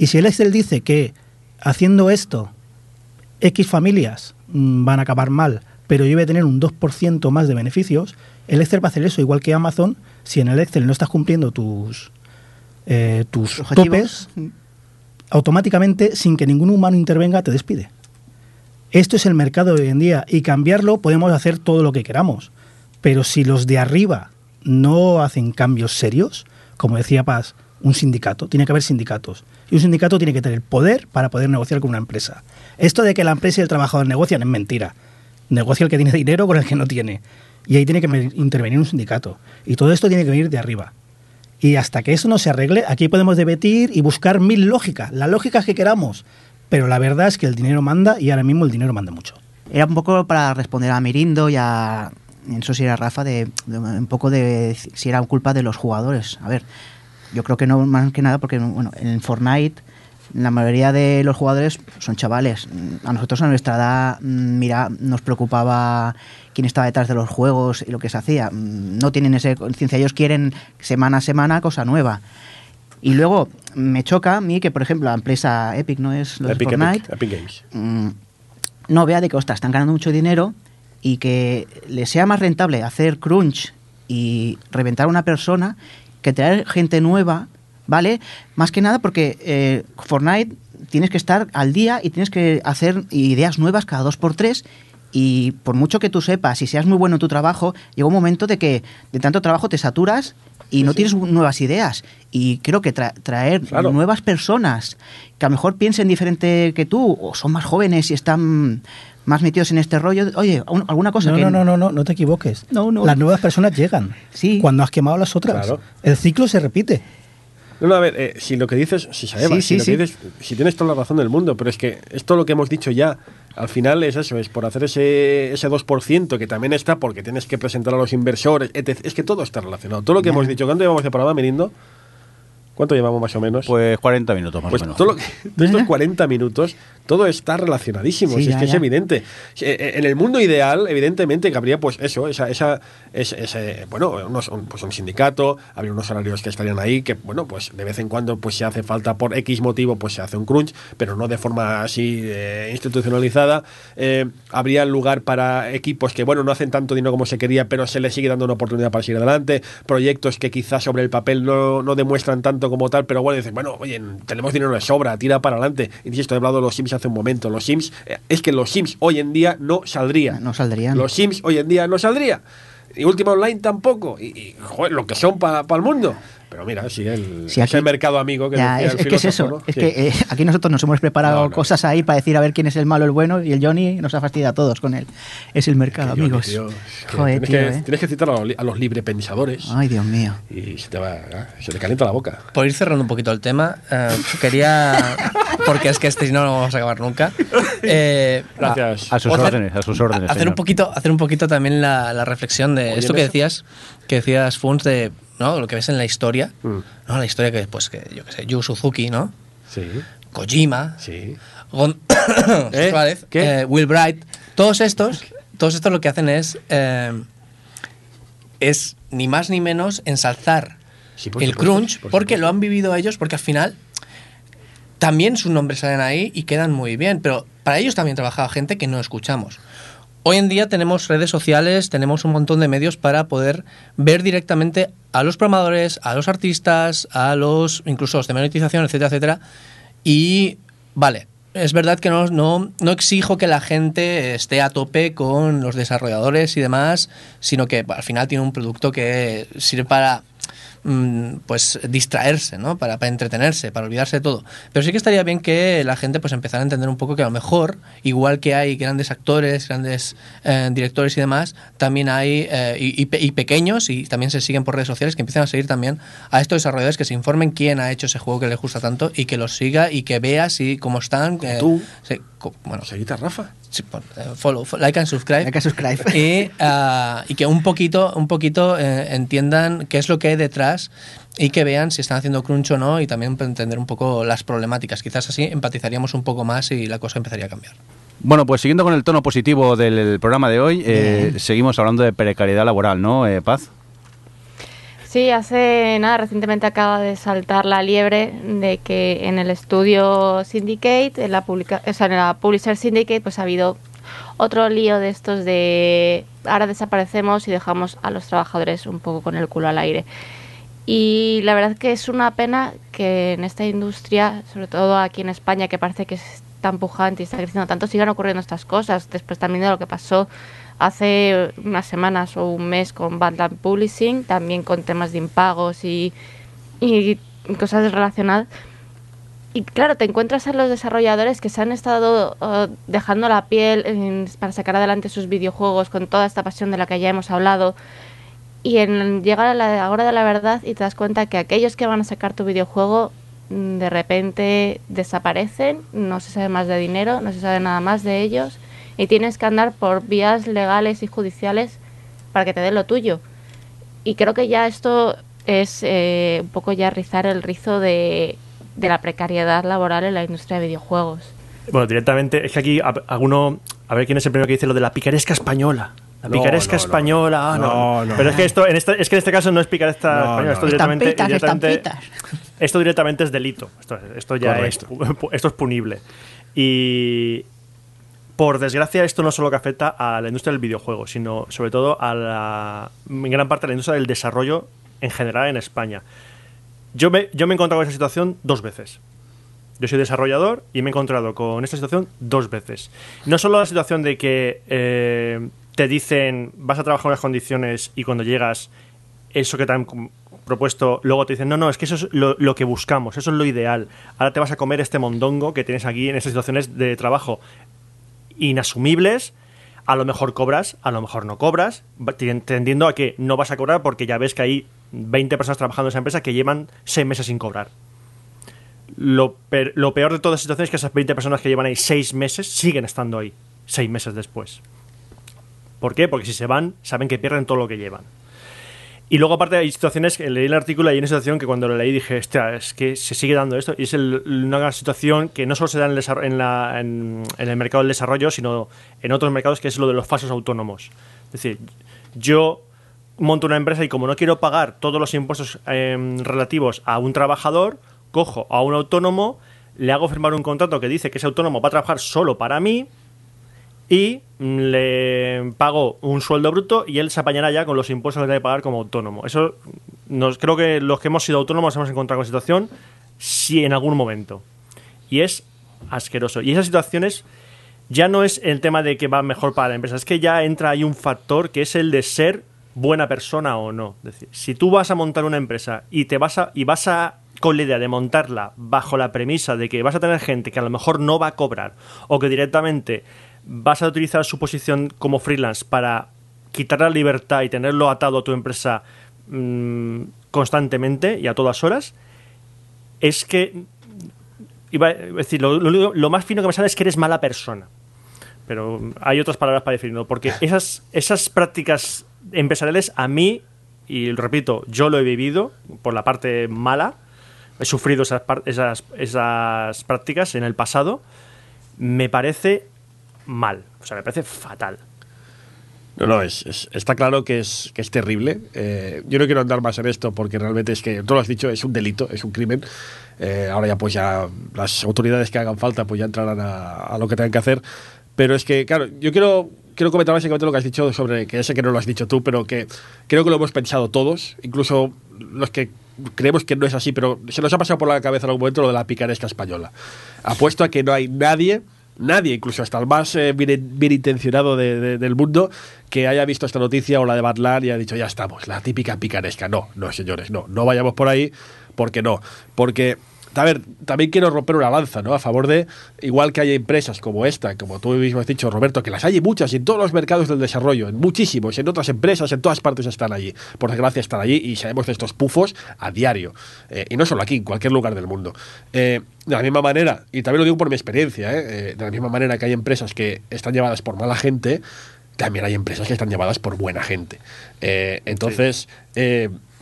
[0.00, 1.12] Y si el Excel dice que
[1.60, 2.50] haciendo esto
[3.42, 7.48] X familias mm, van a acabar mal, pero yo voy a tener un 2% más
[7.48, 8.14] de beneficios,
[8.48, 11.10] el Excel va a hacer eso, igual que Amazon, si en el Excel no estás
[11.10, 12.12] cumpliendo tus,
[12.86, 14.30] eh, tus Objetivos.
[14.34, 14.50] topes,
[15.28, 17.90] automáticamente, sin que ningún humano intervenga, te despide.
[18.92, 22.04] Esto es el mercado de hoy en día y cambiarlo podemos hacer todo lo que
[22.04, 22.52] queramos.
[23.02, 24.30] Pero si los de arriba
[24.62, 26.46] no hacen cambios serios,
[26.78, 29.44] como decía Paz, un sindicato, tiene que haber sindicatos.
[29.70, 32.42] Y un sindicato tiene que tener poder para poder negociar con una empresa.
[32.78, 34.94] Esto de que la empresa y el trabajador negocian es mentira.
[35.48, 37.20] Negocia el que tiene dinero con el que no tiene.
[37.66, 39.38] Y ahí tiene que intervenir un sindicato.
[39.64, 40.92] Y todo esto tiene que venir de arriba.
[41.60, 45.28] Y hasta que eso no se arregle, aquí podemos debatir y buscar mil lógicas, las
[45.28, 46.24] lógicas que queramos.
[46.70, 49.34] Pero la verdad es que el dinero manda y ahora mismo el dinero manda mucho.
[49.70, 52.12] Era un poco para responder a Mirindo y a.
[52.58, 56.38] Eso sí era Rafa, de un poco de si era culpa de los jugadores.
[56.42, 56.62] A ver,
[57.34, 59.82] yo creo que no más que nada porque, bueno, en Fortnite
[60.34, 62.68] la mayoría de los jugadores son chavales.
[63.04, 66.14] A nosotros a nuestra edad, mm, mira, nos preocupaba
[66.54, 68.48] quién estaba detrás de los juegos y lo que se hacía.
[68.50, 72.20] Mm, No tienen esa conciencia, ellos quieren semana a semana cosa nueva.
[73.02, 76.48] Y luego me choca a mí que, por ejemplo, la empresa Epic, ¿no es lo
[76.48, 77.12] de Epic, Fortnite?
[77.12, 77.64] Epic, Epic Games.
[77.72, 78.08] mm,
[78.88, 80.54] no vea de que, ostras, están ganando mucho dinero
[81.02, 83.72] y que les sea más rentable hacer crunch
[84.06, 85.76] y reventar a una persona
[86.22, 87.48] que traer gente nueva,
[87.86, 88.20] ¿vale?
[88.56, 90.56] Más que nada porque eh, Fortnite
[90.90, 94.64] tienes que estar al día y tienes que hacer ideas nuevas cada dos por tres
[95.12, 98.14] y por mucho que tú sepas y seas muy bueno en tu trabajo, llega un
[98.14, 100.34] momento de que de tanto trabajo te saturas
[100.70, 102.04] y no tienes nuevas ideas.
[102.30, 103.92] Y creo que tra- traer Claro.
[103.92, 104.96] nuevas personas
[105.38, 108.82] que a lo mejor piensen diferente que tú o son más jóvenes y están
[109.24, 111.42] más metidos en este rollo, oye, un- alguna cosa No, que...
[111.42, 112.66] no, no, no, no, no te equivoques.
[112.70, 113.04] No, no.
[113.04, 114.14] Las nuevas personas llegan.
[114.32, 114.60] Sí.
[114.60, 115.66] Cuando has quemado las otras.
[115.66, 115.80] Claro.
[116.02, 117.02] El ciclo se repite.
[117.80, 119.84] No, no, a ver, eh, si lo que dices, si sabemos, Sí, si, sí, lo
[119.84, 119.90] sí.
[119.92, 122.52] que dices, si tienes toda la razón del mundo, pero es que esto lo que
[122.52, 123.18] hemos dicho ya,
[123.56, 127.46] al final es eso, es por hacer ese, ese 2% que también está porque tienes
[127.46, 129.00] que presentar a los inversores, etc.
[129.02, 130.02] Es que todo está relacionado.
[130.02, 131.72] Todo lo que hemos dicho, ¿cuánto llevamos de programa, Mirindo?
[132.80, 133.66] ¿Cuánto llevamos más o menos?
[133.66, 134.96] Pues 40 minutos más Pues o menos.
[134.96, 135.22] todo lo que-
[135.54, 138.36] de estos 40 minutos, todo está relacionadísimo.
[138.38, 139.16] Sí, si es ya, que es evidente.
[139.16, 139.22] Eh,
[139.60, 142.80] eh, En el mundo ideal, evidentemente, que habría pues eso, esa, esa,
[143.12, 147.12] ese, ese, bueno, unos- un, pues un sindicato, habría unos salarios que estarían ahí, que
[147.22, 150.22] bueno, pues de vez en cuando, pues si hace falta por X motivo, pues se
[150.22, 153.62] hace un crunch, pero no de forma así eh, institucionalizada.
[153.96, 157.86] Eh, habría lugar para equipos que, bueno, no hacen tanto dinero como se quería, pero
[157.86, 159.60] se les sigue dando una oportunidad para seguir adelante.
[159.84, 163.54] Proyectos que quizás sobre el papel no, no demuestran tanto como tal, pero bueno, dicen,
[163.54, 165.90] bueno, oye, tenemos dinero de sobra, tira para adelante.
[166.04, 167.50] Insisto, he hablado de los Sims hace un momento.
[167.50, 170.42] Los Sims, eh, es que los Sims hoy en día no saldrían.
[170.42, 170.96] No saldrían.
[170.96, 172.42] Los Sims hoy en día no saldría.
[172.94, 174.16] Y Última Online tampoco.
[174.18, 176.14] Y, y, joder, lo que son para el mundo.
[176.50, 179.06] Pero mira, sí, el, Sí, ese aquí- mercado amigo que Ya, decía es, el es
[179.06, 179.48] que es eso.
[179.48, 179.56] ¿no?
[179.66, 179.80] Es Sí.
[179.80, 181.50] que eh, aquí nosotros nos hemos preparado No, no.
[181.54, 183.94] cosas ahí para decir a ver quién es el malo, el bueno, y el Johnny
[184.00, 185.06] nos ha fastidiado a todos con él.
[185.54, 186.46] Es el mercado, amigos.
[186.46, 186.66] tío,
[187.16, 187.82] Joder, tienes, tío, que, eh.
[187.84, 189.68] tienes que citar a los, a los librepensadores.
[189.70, 190.34] Ay, Dios mío.
[190.50, 191.16] Y se te va.
[191.34, 192.40] ah, Se te calienta la boca.
[192.52, 194.08] Por ir cerrando un poquito el tema, eh,
[194.40, 195.16] quería.
[195.64, 197.32] Porque es que este si no, no vamos a acabar nunca.
[197.82, 199.10] Eh, Gracias.
[199.12, 200.24] A sus Hacer- órdenes, a sus órdenes.
[200.30, 200.48] hacer señor.
[200.48, 203.64] un poquito hacer un poquito también la, la reflexión de Oye, esto que decías
[204.10, 205.60] que decías Funs de ¿no?
[205.60, 206.78] lo que ves en la historia Mm.
[207.06, 209.32] no la historia que pues que yo qué sé Yu Suzuki no
[209.72, 209.86] Sí,
[210.32, 211.36] Kojima sí.
[211.70, 211.96] Gon-
[212.72, 212.88] ¿Eh?
[212.90, 213.60] Suárez, ¿Qué?
[213.60, 214.24] eh, Will Bright
[214.56, 215.22] todos estos
[215.58, 217.12] todos estos lo que hacen es eh,
[218.58, 220.76] es ni más ni menos ensalzar
[221.16, 222.40] Sí, por el supuesto, crunch por porque supuesto.
[222.40, 223.76] lo han vivido ellos porque al final
[224.98, 228.76] también sus nombres salen ahí y quedan muy bien, pero para ellos también trabajaba gente
[228.76, 229.58] que no escuchamos.
[230.22, 233.64] Hoy en día tenemos redes sociales, tenemos un montón de medios para poder
[233.96, 239.06] ver directamente a los programadores, a los artistas, a los incluso los de monetización, etcétera,
[239.06, 239.40] etcétera.
[240.04, 240.58] Y
[240.94, 245.62] vale, es verdad que no, no, no exijo que la gente esté a tope con
[245.62, 247.08] los desarrolladores y demás,
[247.40, 250.22] sino que al final tiene un producto que sirve para
[251.46, 252.78] pues distraerse, ¿no?
[252.78, 254.44] Para, para entretenerse, para olvidarse de todo.
[254.72, 257.22] Pero sí que estaría bien que la gente pues empezara a entender un poco que
[257.22, 262.46] a lo mejor, igual que hay grandes actores, grandes eh, directores y demás, también hay
[262.50, 265.42] eh, y, y pe- y pequeños y también se siguen por redes sociales que empiezan
[265.42, 265.98] a seguir también
[266.30, 269.12] a estos desarrolladores que se informen quién ha hecho ese juego que les gusta tanto
[269.14, 271.38] y que los siga y que vea si cómo están.
[271.42, 271.82] eh, tú.
[272.64, 273.50] Bueno, Seguita, Rafa.
[273.68, 275.44] sí, pon, eh, follow, fo- like and subscribe.
[275.46, 275.98] Hay que subscribe.
[276.18, 280.36] y, ah, y que un poquito, un poquito eh, entiendan qué es lo que hay
[280.36, 280.90] detrás
[281.38, 284.42] y que vean si están haciendo crunch o no y también entender un poco las
[284.42, 285.02] problemáticas.
[285.02, 287.74] Quizás así empatizaríamos un poco más y la cosa empezaría a cambiar.
[288.22, 292.12] Bueno, pues siguiendo con el tono positivo del programa de hoy, eh, seguimos hablando de
[292.12, 293.70] precariedad laboral, ¿no, eh, Paz?
[295.10, 301.14] Sí, hace nada, recientemente acaba de saltar la liebre de que en el estudio Syndicate,
[301.16, 303.76] en la, publica, o sea, en la Publisher Syndicate, pues ha habido
[304.36, 309.34] otro lío de estos de ahora desaparecemos y dejamos a los trabajadores un poco con
[309.34, 310.04] el culo al aire.
[310.86, 315.28] Y la verdad que es una pena que en esta industria, sobre todo aquí en
[315.28, 319.10] España, que parece que es tan pujante y está creciendo tanto, sigan ocurriendo estas cosas.
[319.10, 320.28] Después también de lo que pasó
[320.80, 326.12] hace unas semanas o un mes con Badland Publishing, también con temas de impagos y,
[327.58, 328.48] cosas relacionadas.
[329.52, 334.26] Y claro, te encuentras a los desarrolladores que se han estado eh, dejando la piel
[334.38, 337.74] para sacar adelante sus videojuegos con toda esta pasión de la que ya hemos hablado.
[338.62, 341.86] Y en, llega la hora de la verdad y te das cuenta que aquellos que
[341.86, 343.12] van a sacar tu videojuego
[343.50, 348.02] mm, de repente desaparecen, no se sabe más de dinero, no se sabe nada más
[348.02, 348.58] de ellos
[348.96, 351.78] y tienes que andar por vías legales y judiciales
[352.32, 353.20] para que te den lo tuyo.
[354.04, 355.16] Y creo que ya esto
[355.46, 358.36] es eh, un poco ya rizar el rizo de,
[358.76, 361.20] de la precariedad laboral en la industria de videojuegos.
[361.72, 364.66] Bueno, directamente, es que aquí a- alguno, a ver quién es el primero que dice
[364.66, 365.92] lo de la picaresca española.
[366.22, 366.84] La picaresca no, no.
[366.84, 367.66] española, ah, no.
[367.66, 368.14] No, no.
[368.16, 370.20] Pero es que esto, en este, es que en este caso no es picaresca No,
[370.20, 370.52] española, no.
[370.52, 372.50] esto directamente, Estampitas, directamente- estampitas.
[372.60, 373.70] esto directamente es delito.
[373.80, 374.78] Esto, esto ya es,
[375.32, 376.00] esto es punible.
[376.54, 377.44] Y
[378.40, 382.00] por desgracia esto no solo que afecta a la industria del videojuego, sino sobre todo
[382.00, 384.66] a la en gran parte a la industria del desarrollo
[385.02, 386.00] en general en España.
[386.94, 388.98] Yo me, yo me he encontrado con esa situación dos veces.
[389.78, 392.90] Yo soy desarrollador y me he encontrado con esta situación dos veces.
[393.26, 397.92] No solo la situación de que eh, te dicen vas a trabajar en unas condiciones
[397.94, 398.70] y cuando llegas
[399.34, 399.86] eso que te han
[400.46, 403.30] propuesto, luego te dicen no, no, es que eso es lo, lo que buscamos, eso
[403.32, 403.88] es lo ideal.
[404.16, 407.38] Ahora te vas a comer este mondongo que tienes aquí en estas situaciones de trabajo
[408.40, 409.32] inasumibles.
[409.86, 411.84] A lo mejor cobras, a lo mejor no cobras,
[412.44, 415.88] tendiendo a que no vas a cobrar porque ya ves que hay 20 personas trabajando
[415.88, 417.68] en esa empresa que llevan 6 meses sin cobrar.
[418.96, 419.36] Lo,
[419.74, 422.14] lo peor de toda esa situación es que esas 20 personas que llevan ahí 6
[422.14, 423.32] meses siguen estando ahí
[423.66, 424.60] 6 meses después.
[425.80, 426.08] ¿Por qué?
[426.08, 428.02] Porque si se van, saben que pierden todo lo que llevan.
[429.12, 431.66] Y luego, aparte, hay situaciones que leí el artículo y hay una situación que cuando
[431.66, 433.74] lo leí dije, hostia, es que se sigue dando esto.
[433.76, 435.98] Y es el- una situación que no solo se da en
[436.32, 438.68] el, en el mercado del desarrollo, sino
[439.02, 440.90] en otros mercados, que es lo de los falsos autónomos.
[441.26, 441.58] Es decir,
[442.14, 442.62] yo
[443.18, 447.12] monto una empresa y como no quiero pagar todos los impuestos em, relativos a un
[447.12, 447.80] trabajador,
[448.12, 449.40] cojo a un autónomo,
[449.76, 452.60] le hago firmar un contrato que dice que ese autónomo va a trabajar solo para
[452.60, 452.86] mí
[453.90, 458.22] y mm, le pago un sueldo bruto y él se apañará ya con los impuestos
[458.22, 459.26] que tiene que pagar como autónomo.
[459.26, 459.56] Eso
[460.08, 462.70] nos creo que los que hemos sido autónomos hemos encontrado con situación
[463.18, 464.42] sí en algún momento.
[465.10, 465.42] Y es
[465.90, 466.40] asqueroso.
[466.40, 467.24] Y esas situaciones
[467.88, 470.44] ya no es el tema de que va mejor para la empresa, es que ya
[470.44, 472.44] entra ahí un factor que es el de ser
[472.76, 473.96] buena persona o no.
[474.04, 476.86] Es decir, si tú vas a montar una empresa y te vas a y vas
[476.86, 480.52] a con la idea de montarla bajo la premisa de que vas a tener gente
[480.52, 481.74] que a lo mejor no va a cobrar
[482.06, 483.02] o que directamente
[483.44, 486.08] vas a utilizar su posición como freelance para
[486.52, 488.82] quitar la libertad y tenerlo atado a tu empresa
[489.28, 491.94] mm, constantemente y a todas horas,
[493.00, 493.64] es que
[494.70, 497.20] iba a decir, lo, lo- lo más fino que me sale es que eres mala
[497.20, 497.66] persona.
[498.46, 500.06] Pero hay otras palabras para definirlo.
[500.06, 503.42] Porque esas, esas prácticas empresariales a mí,
[503.88, 506.94] y repito, yo lo he vivido por la parte mala,
[507.58, 511.00] he sufrido esas, esas, esas prácticas en el pasado,
[511.78, 512.66] me parece
[513.30, 513.62] mal.
[513.80, 514.78] O sea, me parece fatal.
[515.96, 518.40] No, no, es, es- está claro que es, que es terrible.
[518.54, 521.28] Eh, yo no quiero andar más en esto porque realmente es que, tú lo has
[521.28, 522.62] dicho, es un delito, es un crimen.
[523.18, 526.98] Eh, ahora ya pues ya las autoridades que hagan falta pues ya entrarán a, a
[526.98, 527.62] lo que tengan que hacer.
[528.16, 531.42] Pero es que, claro, yo quiero, quiero comentar básicamente lo que has dicho sobre, que
[531.42, 532.66] sé que no lo has dicho tú, pero que
[533.06, 535.70] creo que lo hemos pensado todos, incluso los que
[536.14, 538.40] creemos que no es así, pero se nos ha pasado por la cabeza en algún
[538.40, 539.70] momento lo de la picaresca española.
[540.22, 541.62] Apuesto a que no hay nadie
[542.00, 545.50] nadie, incluso hasta el más eh, bien, intencionado de- de- del mundo,
[545.88, 548.60] que haya visto esta noticia o la de Batlan y haya dicho, ya estamos, la
[548.60, 549.48] típica picaresca.
[549.48, 551.32] No, no, señores, no, no vayamos por ahí,
[551.74, 552.20] porque no.
[552.54, 552.96] Porque,
[553.34, 555.14] a ver, también quiero romper una lanza, ¿no?
[555.14, 555.66] A favor de,
[556.00, 559.20] igual que hay empresas como esta, como tú mismo has dicho, Roberto, que las hay
[559.20, 562.86] muchas en todos los mercados del desarrollo, en muchísimos, en otras empresas, en todas partes
[562.86, 563.34] están allí.
[563.58, 566.34] Por desgracia están allí y sabemos de estos pufos a diario.
[566.68, 568.32] Eh, y no solo aquí, en cualquier lugar del mundo.
[568.72, 571.70] Eh, de la misma manera, y también lo digo por mi experiencia, ¿eh?
[571.70, 574.60] Eh, de la misma manera que hay empresas que están llevadas por mala gente,
[575.16, 577.20] también hay empresas que están llevadas por buena gente.
[577.60, 578.68] Entonces,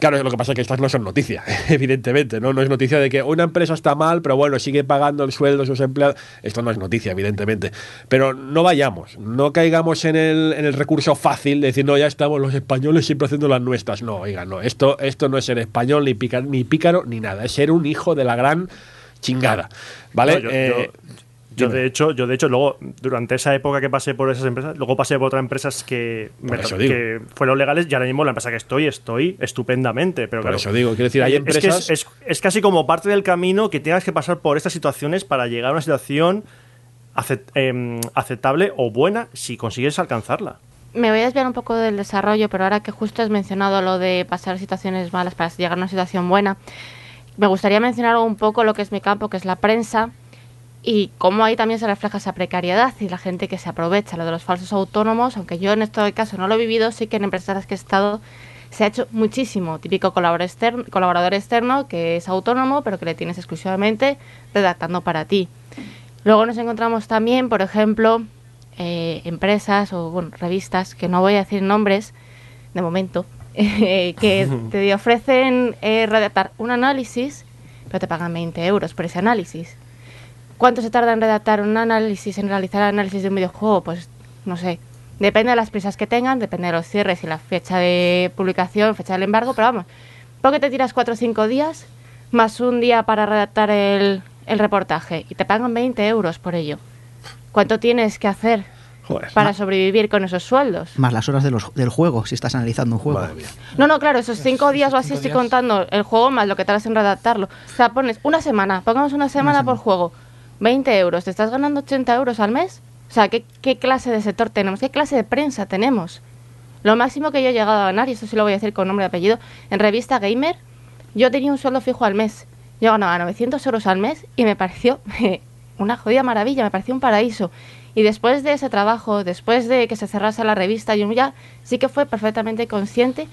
[0.01, 2.53] claro, lo que pasa es que estas no son noticia, evidentemente, ¿no?
[2.53, 5.63] No es noticia de que una empresa está mal, pero bueno, sigue pagando el sueldo
[5.63, 6.17] a sus empleados.
[6.43, 7.73] Esto no es noticia, evidentemente.
[8.09, 12.07] Pero no vayamos, no caigamos en el, en el recurso fácil de decir, no, ya
[12.07, 14.03] estamos los españoles siempre haciendo las nuestras.
[14.03, 16.17] No, oiga, no, esto, esto no es ser español, ni,
[16.49, 17.45] ni pícaro, ni nada.
[17.45, 18.69] Es ser un hijo de la gran
[19.21, 19.69] chingada.
[20.13, 20.35] ¿Vale?
[20.35, 21.15] No, yo, Eh, yo-
[21.59, 21.81] yo, dime.
[21.81, 24.97] de hecho, yo de hecho luego durante esa época que pasé por esas empresas, luego
[24.97, 26.57] pasé por otras empresas que, me-
[27.35, 30.29] fueron legales y ahora mismo la empresa que estoy estoy estupendamente.
[30.29, 32.61] Pero Por claro, eso digo, quiero decir, hay es que es- empresas- es, es casi
[32.61, 35.81] como parte del camino que tengas que pasar por estas situaciones para llegar a una
[35.83, 36.45] situación
[37.55, 40.57] em, aceptable o buena si consigues alcanzarla.
[40.95, 43.99] Me voy a desviar un poco del desarrollo, pero ahora que justo has mencionado lo
[43.99, 46.57] de pasar situaciones malas para llegar a una situación buena,
[47.37, 50.11] me gustaría mencionar un poco lo que es mi campo, que es la prensa,
[50.83, 54.25] y cómo ahí también se refleja esa precariedad y la gente que se aprovecha, lo
[54.25, 57.17] de los falsos autónomos, aunque yo en este caso no lo he vivido, sí que
[57.17, 58.21] en empresas en las que he estado
[58.71, 59.79] se ha hecho muchísimo.
[59.79, 64.19] Típico colaborador externo, colaborador externo que es autónomo, pero que le tienes exclusivamente
[64.55, 65.49] redactando para ti.
[66.25, 68.23] Luego nos encontramos también, por ejemplo,
[68.77, 72.15] eh, empresas o bueno, revistas, que no voy a decir nombres
[72.75, 77.45] de momento, eh, que te ofrecen eh, redactar un análisis,
[77.89, 79.77] pero te pagan 20 euros por ese análisis.
[80.59, 83.83] ¿Cuánto se tarda en redactar un análisis, en realizar análisis de un videojuego?
[83.83, 84.09] Pues
[84.45, 84.79] no sé.
[85.21, 88.95] Depende de las prisas que tengan, depende de los cierres y la fecha de publicación,
[88.95, 89.85] fecha del embargo, pero vamos,
[90.41, 91.87] porque te tiras 4 o 5 días
[92.31, 96.79] más un día para redactar el, el reportaje y te pagan 20 euros por ello.
[97.51, 98.65] ¿Cuánto tienes que hacer
[99.09, 99.33] Joder.
[99.35, 100.97] para sobrevivir con esos sueldos?
[100.99, 103.27] Más las horas de los- del juego, si estás analizando un juego.
[103.77, 105.39] No, no, claro, esos cinco días o así cinco estoy días.
[105.39, 107.47] contando el juego más lo que tardas en redactarlo.
[107.47, 110.13] O sea, pones una semana, pongamos una semana por juego,
[110.61, 112.81] 20 euros, ¿te estás ganando 80 euros al mes?
[113.09, 114.81] O sea, ¿qué, ¿qué clase de sector tenemos?
[114.81, 116.23] ¿Qué clase de prensa tenemos?
[116.83, 118.73] Lo máximo que yo he llegado a ganar, y esto sí lo voy a decir
[118.73, 119.39] con nombre y apellido,
[119.71, 120.57] en revista Gamer,
[121.15, 122.47] yo tenía un sueldo fijo al mes.
[122.81, 125.01] Yo ganaba 900 euros al mes y me pareció
[125.79, 127.51] una jodida maravilla, me pareció un paraíso.
[127.95, 131.35] Y después de ese trabajo, después de que se cerrase la revista, yo ya
[131.65, 133.27] sí que fue perfectamente consciente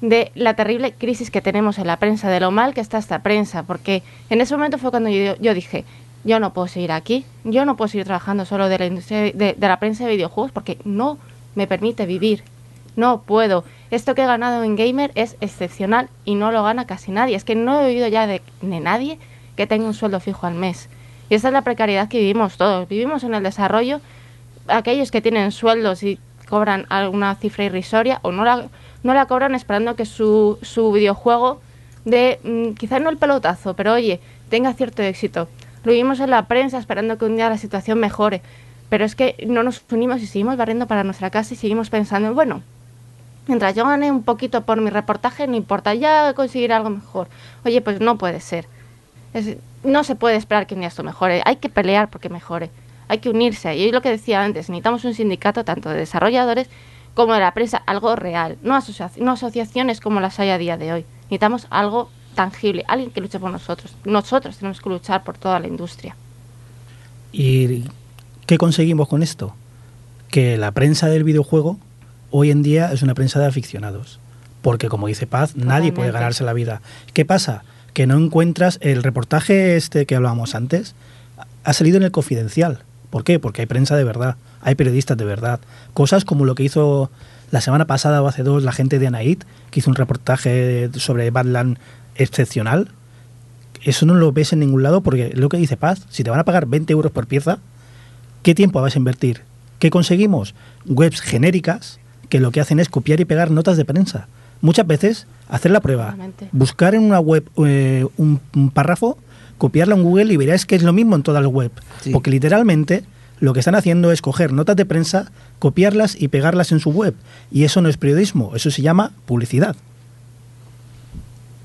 [0.00, 3.22] de la terrible crisis que tenemos en la prensa, de lo mal que está esta
[3.22, 5.84] prensa, porque en ese momento fue cuando yo dije,
[6.24, 9.56] yo no puedo seguir aquí, yo no puedo seguir trabajando solo de la industria de,
[9.58, 11.18] la prensa de videojuegos porque no
[11.54, 12.42] me permite vivir.
[12.96, 13.64] No puedo.
[13.90, 17.36] Esto que he ganado en Gamer es excepcional y no lo gana casi nadie.
[17.36, 19.18] Es que no he oído ya de, de nadie
[19.56, 20.88] que tenga un sueldo fijo al mes.
[21.28, 22.88] Y esta es la precariedad que vivimos todos.
[22.88, 24.00] Vivimos en el desarrollo.
[24.66, 26.18] Aquellos que tienen sueldos y
[26.48, 28.66] cobran alguna cifra irrisoria o no la,
[29.02, 31.60] no la cobran esperando que su, su videojuego
[32.04, 35.48] de mm, quizás no el pelotazo, pero oye, tenga cierto éxito.
[35.84, 38.42] Lo vivimos en la prensa esperando que un día la situación mejore.
[38.88, 42.34] Pero es que no nos unimos y seguimos barriendo para nuestra casa y seguimos pensando,
[42.34, 42.62] bueno,
[43.46, 47.28] mientras yo gane un poquito por mi reportaje, no importa, ya conseguir algo mejor.
[47.64, 48.66] Oye, pues no puede ser.
[49.84, 51.40] No se puede esperar que un día esto mejore.
[51.44, 52.70] Hay que pelear porque mejore.
[53.08, 53.76] Hay que unirse.
[53.76, 56.68] Y es lo que decía antes, necesitamos un sindicato tanto de desarrolladores
[57.14, 60.76] como de la prensa, algo real, no, asocia- no asociaciones como las hay a día
[60.76, 61.04] de hoy.
[61.22, 62.08] Necesitamos algo
[62.40, 63.94] tangible, alguien que luche por nosotros.
[64.04, 66.16] Nosotros tenemos que luchar por toda la industria.
[67.32, 67.84] ¿Y
[68.46, 69.54] qué conseguimos con esto?
[70.30, 71.78] Que la prensa del videojuego
[72.30, 74.20] hoy en día es una prensa de aficionados.
[74.62, 76.80] Porque como dice Paz, nadie puede ganarse la vida.
[77.12, 77.62] ¿Qué pasa?
[77.92, 80.94] Que no encuentras el reportaje este que hablábamos antes,
[81.64, 82.84] ha salido en el confidencial.
[83.10, 83.38] ¿Por qué?
[83.38, 85.60] Porque hay prensa de verdad, hay periodistas de verdad.
[85.92, 87.10] Cosas como lo que hizo
[87.50, 91.30] la semana pasada o hace dos la gente de Anaid, que hizo un reportaje sobre
[91.30, 91.78] Badland
[92.22, 92.88] excepcional.
[93.82, 96.30] Eso no lo ves en ningún lado porque es lo que dice Paz, si te
[96.30, 97.58] van a pagar 20 euros por pieza,
[98.42, 99.42] ¿qué tiempo vas a invertir?
[99.78, 100.54] ¿Qué conseguimos?
[100.86, 101.98] Webs genéricas
[102.28, 104.28] que lo que hacen es copiar y pegar notas de prensa.
[104.60, 106.16] Muchas veces hacer la prueba,
[106.52, 109.16] buscar en una web eh, un, un párrafo,
[109.56, 111.74] copiarlo en Google y verás que es lo mismo en todas las webs.
[112.02, 112.10] Sí.
[112.10, 113.04] Porque literalmente
[113.40, 117.14] lo que están haciendo es coger notas de prensa, copiarlas y pegarlas en su web.
[117.50, 119.76] Y eso no es periodismo, eso se llama publicidad.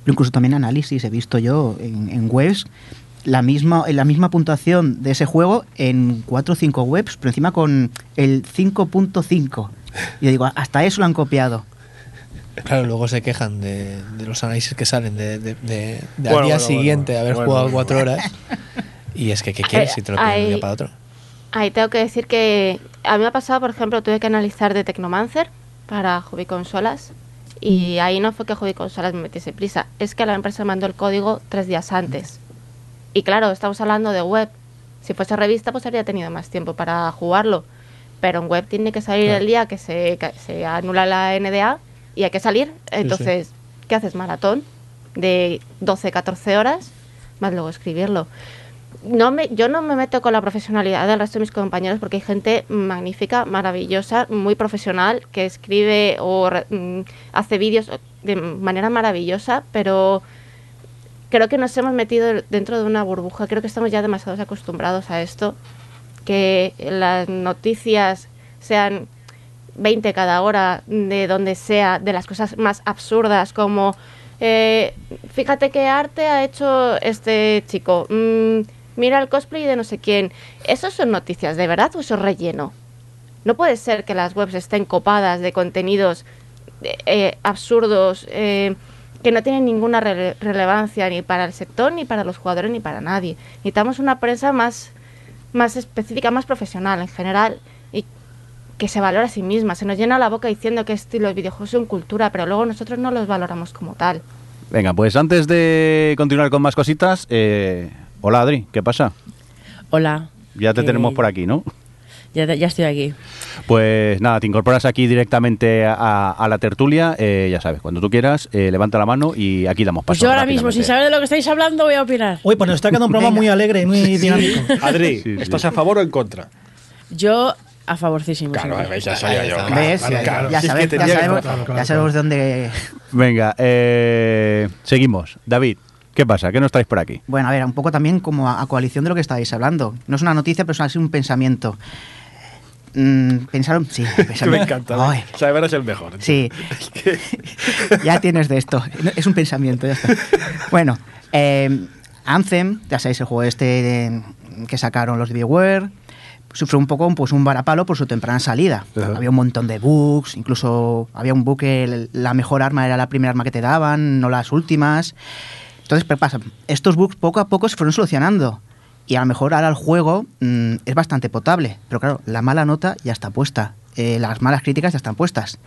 [0.05, 2.65] Pero incluso también análisis he visto yo en, en webs
[3.25, 7.51] la misma, la misma puntuación de ese juego en 4 o 5 webs, pero encima
[7.51, 9.69] con el 5.5.
[10.21, 11.65] Y yo digo, hasta eso lo han copiado.
[12.63, 16.37] Claro, luego se quejan de, de los análisis que salen de, de- de- de Bueno,
[16.37, 17.21] al día bueno, siguiente bueno.
[17.21, 17.73] haber Bueno, jugado bueno.
[17.75, 18.31] cuatro horas.
[19.15, 20.89] Y es que, ¿qué quieres si te lo de un día para otro?
[21.51, 24.73] Ahí tengo que decir que a mí me ha pasado, por ejemplo, tuve que analizar
[24.75, 25.49] de Tecnomancer
[25.87, 27.11] para Hobby Consolas
[27.61, 30.85] y ahí no fue que Hobby Consolas me metiese prisa, es que la empresa mandó
[30.85, 32.39] el código tres días antes.
[33.13, 34.49] Y claro, estamos hablando de web.
[35.01, 37.63] Si fuese revista, pues habría tenido más tiempo para jugarlo.
[38.19, 41.79] Pero en web tiene que salir el día que se, que se anula la NDA
[42.15, 42.73] y hay que salir.
[42.91, 43.51] Entonces,
[43.87, 44.15] ¿qué haces?
[44.15, 44.63] Maratón
[45.15, 46.91] de 12, 14 horas,
[47.39, 48.27] más luego escribirlo
[49.07, 52.17] no me, yo no me meto con la profesionalidad del resto de mis compañeros porque
[52.17, 57.01] hay gente magnífica, maravillosa, muy profesional, que escribe o mm,
[57.31, 57.89] hace vídeos
[58.23, 60.21] de manera maravillosa, pero
[61.29, 65.09] creo que nos hemos metido dentro de una burbuja, creo que estamos ya demasiado acostumbrados
[65.11, 65.55] a esto,
[66.25, 68.27] que las noticias
[68.59, 69.07] sean
[69.75, 73.95] 20 cada hora de donde sea, de las cosas más absurdas como
[74.39, 74.93] eh,
[75.33, 78.61] fíjate qué arte ha hecho este chico, mm,
[78.95, 80.31] mira el cosplay de no sé quién.
[80.65, 82.73] ¿Eso son noticias de verdad o eso es relleno?
[83.43, 86.25] No puede ser que las webs estén copadas de contenidos
[86.81, 88.75] eh, eh, absurdos eh,
[89.23, 92.79] que no tienen ninguna rele- relevancia ni para el sector, ni para los jugadores, ni
[92.79, 93.37] para nadie.
[93.57, 94.91] Necesitamos una prensa más,
[95.53, 97.59] más específica, más profesional en general
[97.91, 98.05] y
[98.77, 99.75] que se valora a sí misma.
[99.75, 102.97] Se nos llena la boca diciendo que este- los videojuegos son cultura, pero luego nosotros
[102.99, 104.21] no los valoramos como tal.
[104.71, 107.91] Venga, pues antes de continuar con más cositas, eh,
[108.27, 109.11] hola Adri, ¿qué pasa?
[109.91, 110.29] Hola.
[110.55, 111.63] Ya te Que- tenemos por aquí, ¿no?
[112.33, 113.13] Ya, ya estoy aquí.
[113.67, 118.09] Pues nada, te incorporas aquí directamente a, a la tertulia, eh, ya sabes, cuando tú
[118.09, 120.07] quieras, eh, levanta la mano y aquí damos paso.
[120.07, 122.39] Pues yo ahora mismo, sin saber de lo que estáis hablando, voy a opinar.
[122.43, 124.59] Uy, pues nos está quedando un programa muy alegre y muy dinámico.
[124.81, 125.41] Adri, Sí, sí.
[125.41, 126.49] ¿estás a favor o en contra?
[127.09, 127.53] Yo
[127.85, 128.51] a favorcísimo.
[128.51, 128.99] Claro, siempre.
[128.99, 129.55] ya sabía yo.
[131.75, 132.71] ya sabemos de dónde...
[133.13, 135.37] Venga, eh, seguimos.
[135.45, 135.77] David,
[136.15, 136.51] ¿qué pasa?
[136.51, 137.21] ¿Qué nos traes por aquí?
[137.27, 139.93] Bueno, a ver, un poco también como a, a coalición de lo que estáis hablando.
[140.07, 141.77] No es una noticia, pero es un pensamiento.
[142.95, 144.95] Mm, pensaron, sí, pensaron- me encanta.
[145.11, 146.13] Ay, Saber es el mejor.
[146.19, 146.49] sí,
[148.03, 148.83] ya tienes de esto.
[149.15, 150.13] Es un pensamiento, ya está.
[150.71, 150.97] Bueno,
[151.31, 151.85] eh,
[152.25, 154.21] Anthem, ya sabéis, el juego este de-
[154.67, 155.43] que sacaron los de
[156.53, 158.85] sufrió un poco pues, un varapalo por su temprana salida.
[158.95, 159.13] Ajá.
[159.17, 163.09] Había un montón de bugs, incluso había un bug que la mejor arma era la
[163.09, 165.15] primera arma que te daban, no las últimas.
[165.85, 166.39] Entonces, ¿qué pasa?
[166.67, 168.59] Estos bugs poco a poco se fueron solucionando.
[169.07, 171.77] Y a lo mejor ahora el juego mm, es bastante potable.
[171.89, 173.75] Pero claro, la mala nota ya está puesta.
[173.95, 175.59] Eh, las malas críticas ya están puestas.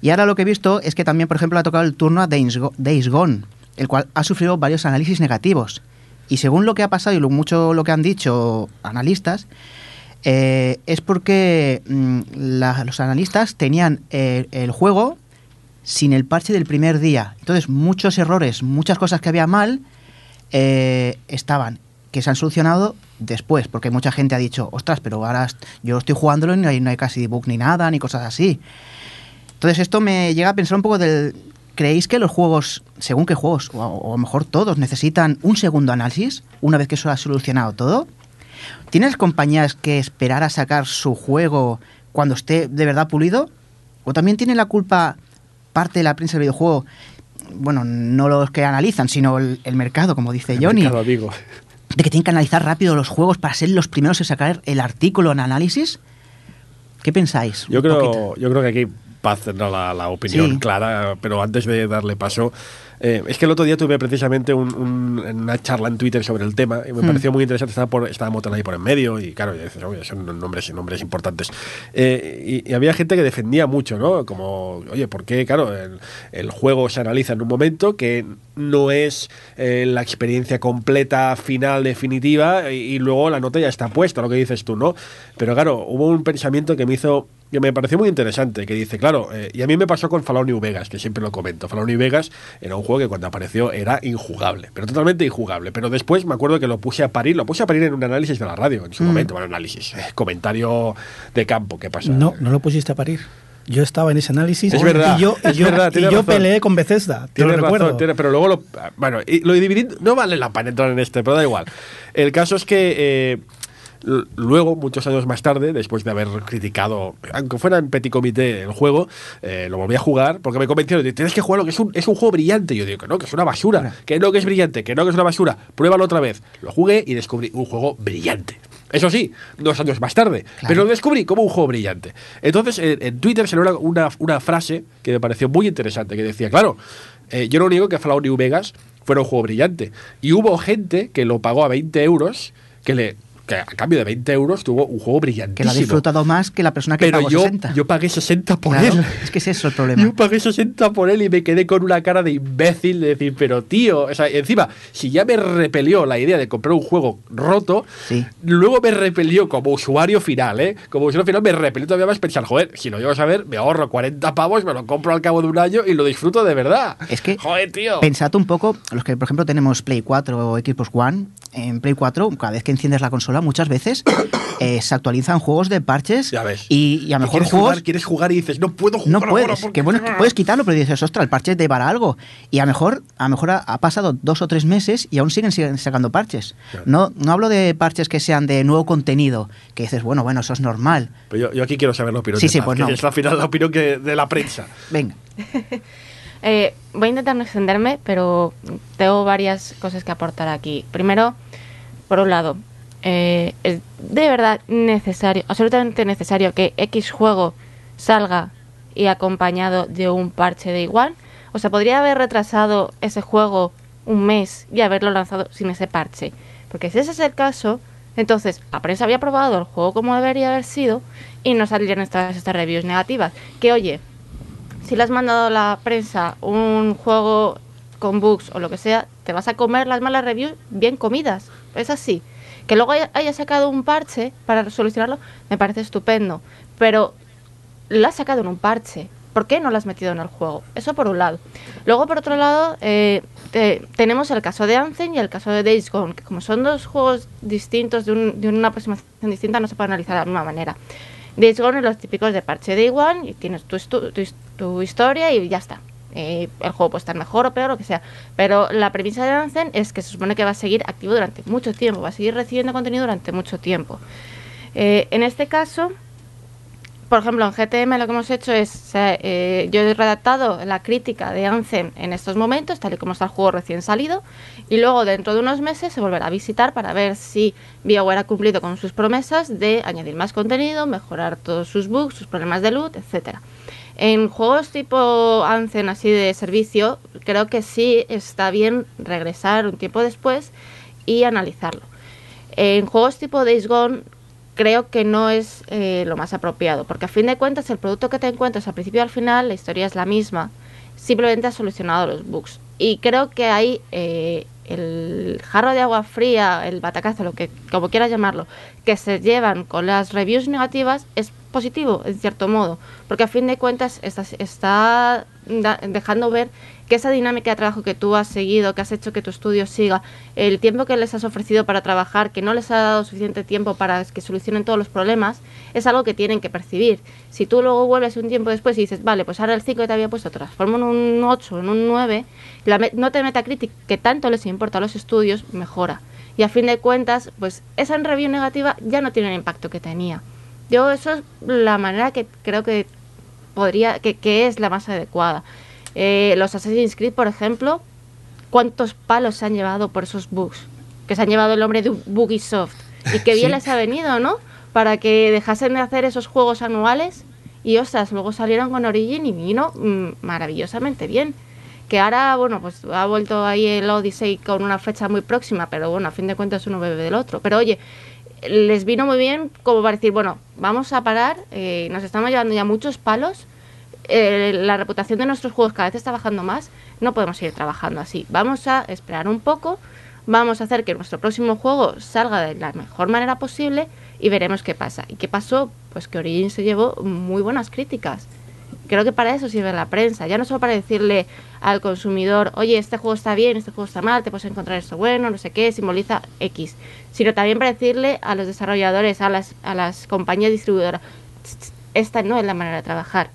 [0.00, 2.22] Y ahora lo que he visto es que también, por ejemplo, ha tocado el turno
[2.22, 3.42] a Days, Go- Days Gone,
[3.76, 5.82] el cual ha sufrido varios análisis negativos.
[6.28, 9.48] Y según lo que ha pasado y mucho lo que han dicho analistas,
[10.24, 15.18] eh, es porque mm, los analistas tenían eh, el juego
[15.88, 17.34] sin el parche del primer día.
[17.38, 19.80] Entonces, muchos errores, muchas cosas que había mal,
[20.52, 21.78] eh, estaban,
[22.10, 25.48] que se han solucionado después, porque mucha gente ha dicho, ostras, pero ahora
[25.82, 28.60] yo estoy jugándolo y no hay, casi bug ni nada, ni cosas así.
[29.54, 31.34] Entonces, esto me llega a pensar un poco del...
[31.74, 35.38] ¿Creéis que los juegos, según qué juegos, o a, o a lo mejor todos, necesitan
[35.40, 38.06] un segundo análisis una vez que eso ha solucionado todo?
[38.90, 41.80] ¿Tienes compañías que esperar a sacar su juego
[42.12, 43.48] cuando esté de verdad pulido?
[44.04, 45.16] ¿O también tiene la culpa
[45.78, 46.84] parte de la prensa del videojuego?
[47.54, 50.82] Bueno, no los que analizan, sino el, el mercado, como dice Johnny.
[50.82, 51.30] Mercado, amigo.
[51.96, 54.80] De que tienen que analizar rápido los juegos para ser los primeros en sacar el
[54.80, 55.98] artículo en análisis.
[57.02, 57.66] ¿Qué pensáis?
[57.68, 58.86] Yo creo, yo creo que aquí
[59.22, 60.58] Paz tendrá la, la opinión Sí.
[60.58, 62.52] clara, pero antes de darle paso,
[63.00, 66.44] eh, es que el otro día tuve precisamente un- un- una charla en Twitter sobre
[66.44, 67.06] el tema y me Hmm.
[67.06, 67.70] pareció muy interesante.
[67.70, 70.72] Estaba, por, estaba Motel ahí por en medio y claro, y dices, "Oye, son nombres,
[70.72, 71.50] nombres importantes.
[71.94, 74.24] Eh, y, y había gente que defendía mucho, ¿no?
[74.26, 75.46] Como, oye, ¿por qué?
[75.46, 75.98] Claro, el,
[76.32, 78.24] el juego se analiza en un momento que
[78.56, 83.88] no es eh, la experiencia completa, final, definitiva, y, y luego la nota ya está
[83.88, 84.94] puesta, lo que dices tú, ¿no?
[85.36, 88.98] Pero claro, hubo un pensamiento que me hizo que me pareció muy interesante, que dice,
[88.98, 91.66] claro, eh, y a mí me pasó con Fallout New Vegas, que siempre lo comento.
[91.66, 92.30] Fallout New Vegas
[92.60, 95.70] era un juego que cuando apareció era injugable, pero totalmente injugable.
[95.72, 98.02] Pero después me acuerdo que lo puse a parir, lo puse a parir en un
[98.02, 100.94] análisis de la radio en su momento, bueno, análisis, eh, comentario
[101.34, 102.10] de campo, ¿qué pasa?
[102.10, 103.20] No, no lo pusiste a parir.
[103.66, 106.22] Yo estaba en ese análisis Es verdad, y yo, es yo, verdad, y tienes yo
[106.22, 107.28] peleé con Bethesda.
[107.34, 107.96] Te lo razón, recuerdo.
[107.98, 108.62] tiene- pero luego lo.
[108.96, 109.86] Bueno, y lo dividí.
[110.00, 111.66] No vale la pena entrar en este, pero da igual.
[112.14, 112.94] El caso es que.
[112.96, 113.38] eh,
[114.36, 118.72] Luego, muchos años más tarde, después de haber criticado, aunque fuera en petit comité el
[118.72, 119.08] juego,
[119.42, 121.90] eh, lo volví a jugar porque me convencieron de tienes que jugarlo, que es un,
[121.94, 122.76] es un juego brillante.
[122.76, 125.04] Yo digo que no, que es una basura, que no, que es brillante, que no,
[125.04, 125.56] que es una basura.
[125.74, 126.42] Pruébalo otra vez.
[126.62, 128.58] Lo jugué y descubrí un juego brillante.
[128.90, 132.14] Eso sí, dos años más tarde, pero lo descubrí como un juego brillante.
[132.40, 136.22] Entonces, en, en Twitter se una, una, una frase que me pareció muy interesante, que
[136.22, 136.78] decía, claro,
[137.30, 138.72] eh, yo no digo que Fallout New Vegas
[139.04, 139.92] fuera un juego brillante.
[140.20, 142.52] Y hubo gente que lo pagó a 20 euros,
[142.84, 143.16] que le
[143.48, 145.64] que a cambio de 20 euros tuvo un juego Que brillantísimo.
[145.64, 147.74] lo ha disfrutado más que la persona que Pero pagó yo, 60.
[147.74, 149.04] yo pagué 60 por Claro, él.
[149.24, 150.02] es que es eso el problema.
[150.02, 153.34] Yo pagué 60 por él y me quedé con una cara de imbécil de decir,
[153.36, 157.18] pero tío, o sea, encima, si ya me repelió la idea de comprar un juego
[157.30, 158.24] roto, Sí.
[158.44, 160.76] luego me repelió como usuario final, ¿eh?
[160.90, 163.56] Como usuario final me repelió todavía más pensar, joder, si lo llego a saber, me
[163.56, 166.54] ahorro 40 pavos, me lo compro al cabo de un año y lo disfruto de
[166.54, 166.96] verdad.
[167.08, 168.00] Es que, joder, tío.
[168.00, 171.94] pensad un poco, los que por ejemplo tenemos Play 4 o Xbox One, en Play
[171.94, 174.04] 4, cada vez que enciendes la consola, muchas veces
[174.60, 176.66] eh, se actualizan juegos de parches Ya ves.
[176.68, 177.68] y, y a lo mejor quieres juegos...
[177.70, 180.10] jugar, quieres jugar y dices, no puedo jugar No ahora puedes, porque- que bueno, que
[180.12, 182.16] puedes quitarlo, pero dices, ostras, el parche te para algo.
[182.50, 185.18] Y a lo mejor, a lo mejor ha, ha pasado dos o tres meses y
[185.18, 186.54] aún siguen, siguen sacando parches.
[186.86, 190.52] No, no hablo de parches que sean de nuevo contenido, que dices, bueno, bueno, eso
[190.52, 191.10] es normal.
[191.28, 192.88] Pero yo, yo aquí quiero saber la opinión Sí, de sí, Paz, pues que no.
[192.90, 194.66] es al final la opinión que, de la prensa.
[194.90, 195.14] Venga,
[196.42, 198.54] Eh, voy a intentar no extenderme, pero
[198.96, 200.84] tengo varias cosas que aportar aquí.
[200.92, 201.34] Primero,
[202.06, 202.56] por un lado,
[203.02, 207.54] eh, es de verdad necesario, absolutamente necesario que X juego
[207.96, 208.50] salga
[208.94, 211.14] y acompañado de un parche de igual.
[211.52, 213.72] O sea, podría haber retrasado ese juego
[214.06, 216.32] un mes y haberlo lanzado sin ese parche.
[216.70, 217.80] Porque si ese es el caso,
[218.16, 221.02] entonces la prensa había probado el juego como debería haber sido
[221.44, 223.32] y no salían estas, estas reviews negativas.
[223.60, 224.00] Que oye,
[224.84, 227.58] si le has mandado a la prensa un juego
[227.98, 231.50] con bugs o lo que sea, te vas a comer las malas reviews bien comidas.
[231.74, 232.22] Es así.
[232.68, 235.18] Que luego haya, sacado un parche para solucionarlo,
[235.50, 236.40] me parece estupendo.
[236.78, 237.14] Pero
[237.88, 239.08] lo has sacado en un parche.
[239.32, 240.62] ¿Por qué no lo has metido en el juego?
[240.74, 241.38] Eso por un lado.
[241.86, 245.62] Luego, por otro lado, eh, te- tenemos el caso de Anthem y el caso de
[245.62, 249.68] Days Gone, que como son dos juegos distintos, de, un- de una aproximación distinta, no
[249.68, 250.76] se puede analizar de la misma manera.
[251.36, 254.12] Days Gone es los típicos de parche Day One y tienes tu, tu,
[254.56, 255.80] tu historia y ya está.
[256.14, 258.02] Eh, el juego puede estar mejor o peor, lo que sea.
[258.36, 261.42] Pero la premisa de Anthem es que se supone que va a seguir activo durante
[261.46, 263.98] mucho tiempo, va a seguir recibiendo contenido durante mucho tiempo.
[264.74, 265.92] Eh, en este caso,
[267.08, 271.32] por ejemplo, en GTM lo que hemos hecho es, eh, yo he redactado la crítica
[271.32, 274.22] de Anthem en estos momentos, tal y como está el juego recién salido,
[274.68, 277.54] y luego dentro de unos meses se volverá a visitar para ver si
[277.84, 282.26] BioWare ha cumplido con sus promesas de añadir más contenido, mejorar todos sus bugs, sus
[282.26, 283.40] problemas de loot, etcétera.
[283.98, 290.00] En juegos tipo Anthem así de servicio, creo que sí está bien regresar un tiempo
[290.02, 290.52] después
[291.04, 291.82] y analizarlo.
[292.52, 294.02] En juegos tipo Days Gone
[294.54, 298.08] creo que no es eh, lo más apropiado, porque a fin de cuentas el producto
[298.08, 300.50] que te encuentras al principio y al final, la historia es la misma,
[300.96, 302.60] simplemente has solucionado los bugs.
[302.78, 307.88] Y creo que ahí eh, el jarro de agua fría, el batacazo, lo que como
[307.88, 308.46] quieras llamarlo,
[308.84, 313.46] que se llevan con las reviews negativas es positivo, en cierto modo, porque a fin
[313.46, 315.26] de cuentas está, está
[315.82, 316.50] dejando ver
[316.88, 319.66] que esa dinámica de trabajo que tú has seguido, que has hecho que tu estudio
[319.66, 320.02] siga,
[320.36, 323.74] el tiempo que les has ofrecido para trabajar, que no les ha dado suficiente tiempo
[323.74, 325.40] para que solucionen todos los problemas,
[325.74, 327.00] es algo que tienen que percibir.
[327.30, 329.86] Si tú luego vuelves un tiempo después y dices, vale, pues ahora el 5 que
[329.86, 332.24] te había puesto transformo en un 8, en un 9,
[332.64, 336.00] la nota de Metacritic que tanto les importa a los estudios mejora.
[336.36, 339.80] Y a fin de cuentas, pues esa review negativa ya no tiene el impacto que
[339.80, 340.22] tenía.
[340.70, 342.86] Yo eso es la manera que creo que
[343.54, 345.42] podría, que, que es la más adecuada.
[346.00, 347.82] Eh, los Assassin's Creed, por ejemplo,
[348.50, 350.60] ¿cuántos palos se han llevado por esos bugs?
[351.08, 352.76] Que se han llevado el nombre de Bugisoft.
[353.12, 353.54] Y qué bien Sí.
[353.56, 354.36] les ha venido, ¿no?
[354.72, 357.24] Para que dejasen de hacer esos juegos anuales
[357.64, 361.34] y, ostras, luego salieron con Origin y vino mm, maravillosamente bien.
[361.88, 365.90] Que ahora, bueno, pues ha vuelto ahí el Odyssey con una fecha muy próxima, pero
[365.90, 367.40] bueno, a fin de cuentas uno bebe del otro.
[367.40, 367.78] Pero oye,
[368.46, 372.54] les vino muy bien como para decir, bueno, vamos a parar, eh, nos estamos llevando
[372.54, 373.46] ya muchos palos,
[374.08, 378.00] eh, la reputación de nuestros juegos cada vez está bajando más, no podemos seguir trabajando
[378.00, 378.26] así.
[378.28, 379.78] Vamos a esperar un poco,
[380.26, 383.86] vamos a hacer que nuestro próximo juego salga de la mejor manera posible
[384.18, 385.04] y veremos qué pasa.
[385.08, 385.70] ¿Y qué pasó?
[385.92, 388.26] Pues que Origin se llevó muy buenas críticas.
[388.86, 391.26] Creo que para eso sirve la prensa, ya no solo para decirle
[391.60, 394.96] al consumidor, oye, este juego está bien, este juego está mal, te puedes encontrar esto
[394.96, 396.74] bueno, no sé qué, simboliza X,
[397.12, 401.02] sino también para decirle a los desarrolladores, a las, a las compañías distribuidoras,
[401.42, 403.30] "Tss, tss, esta no es la manera de trabajar.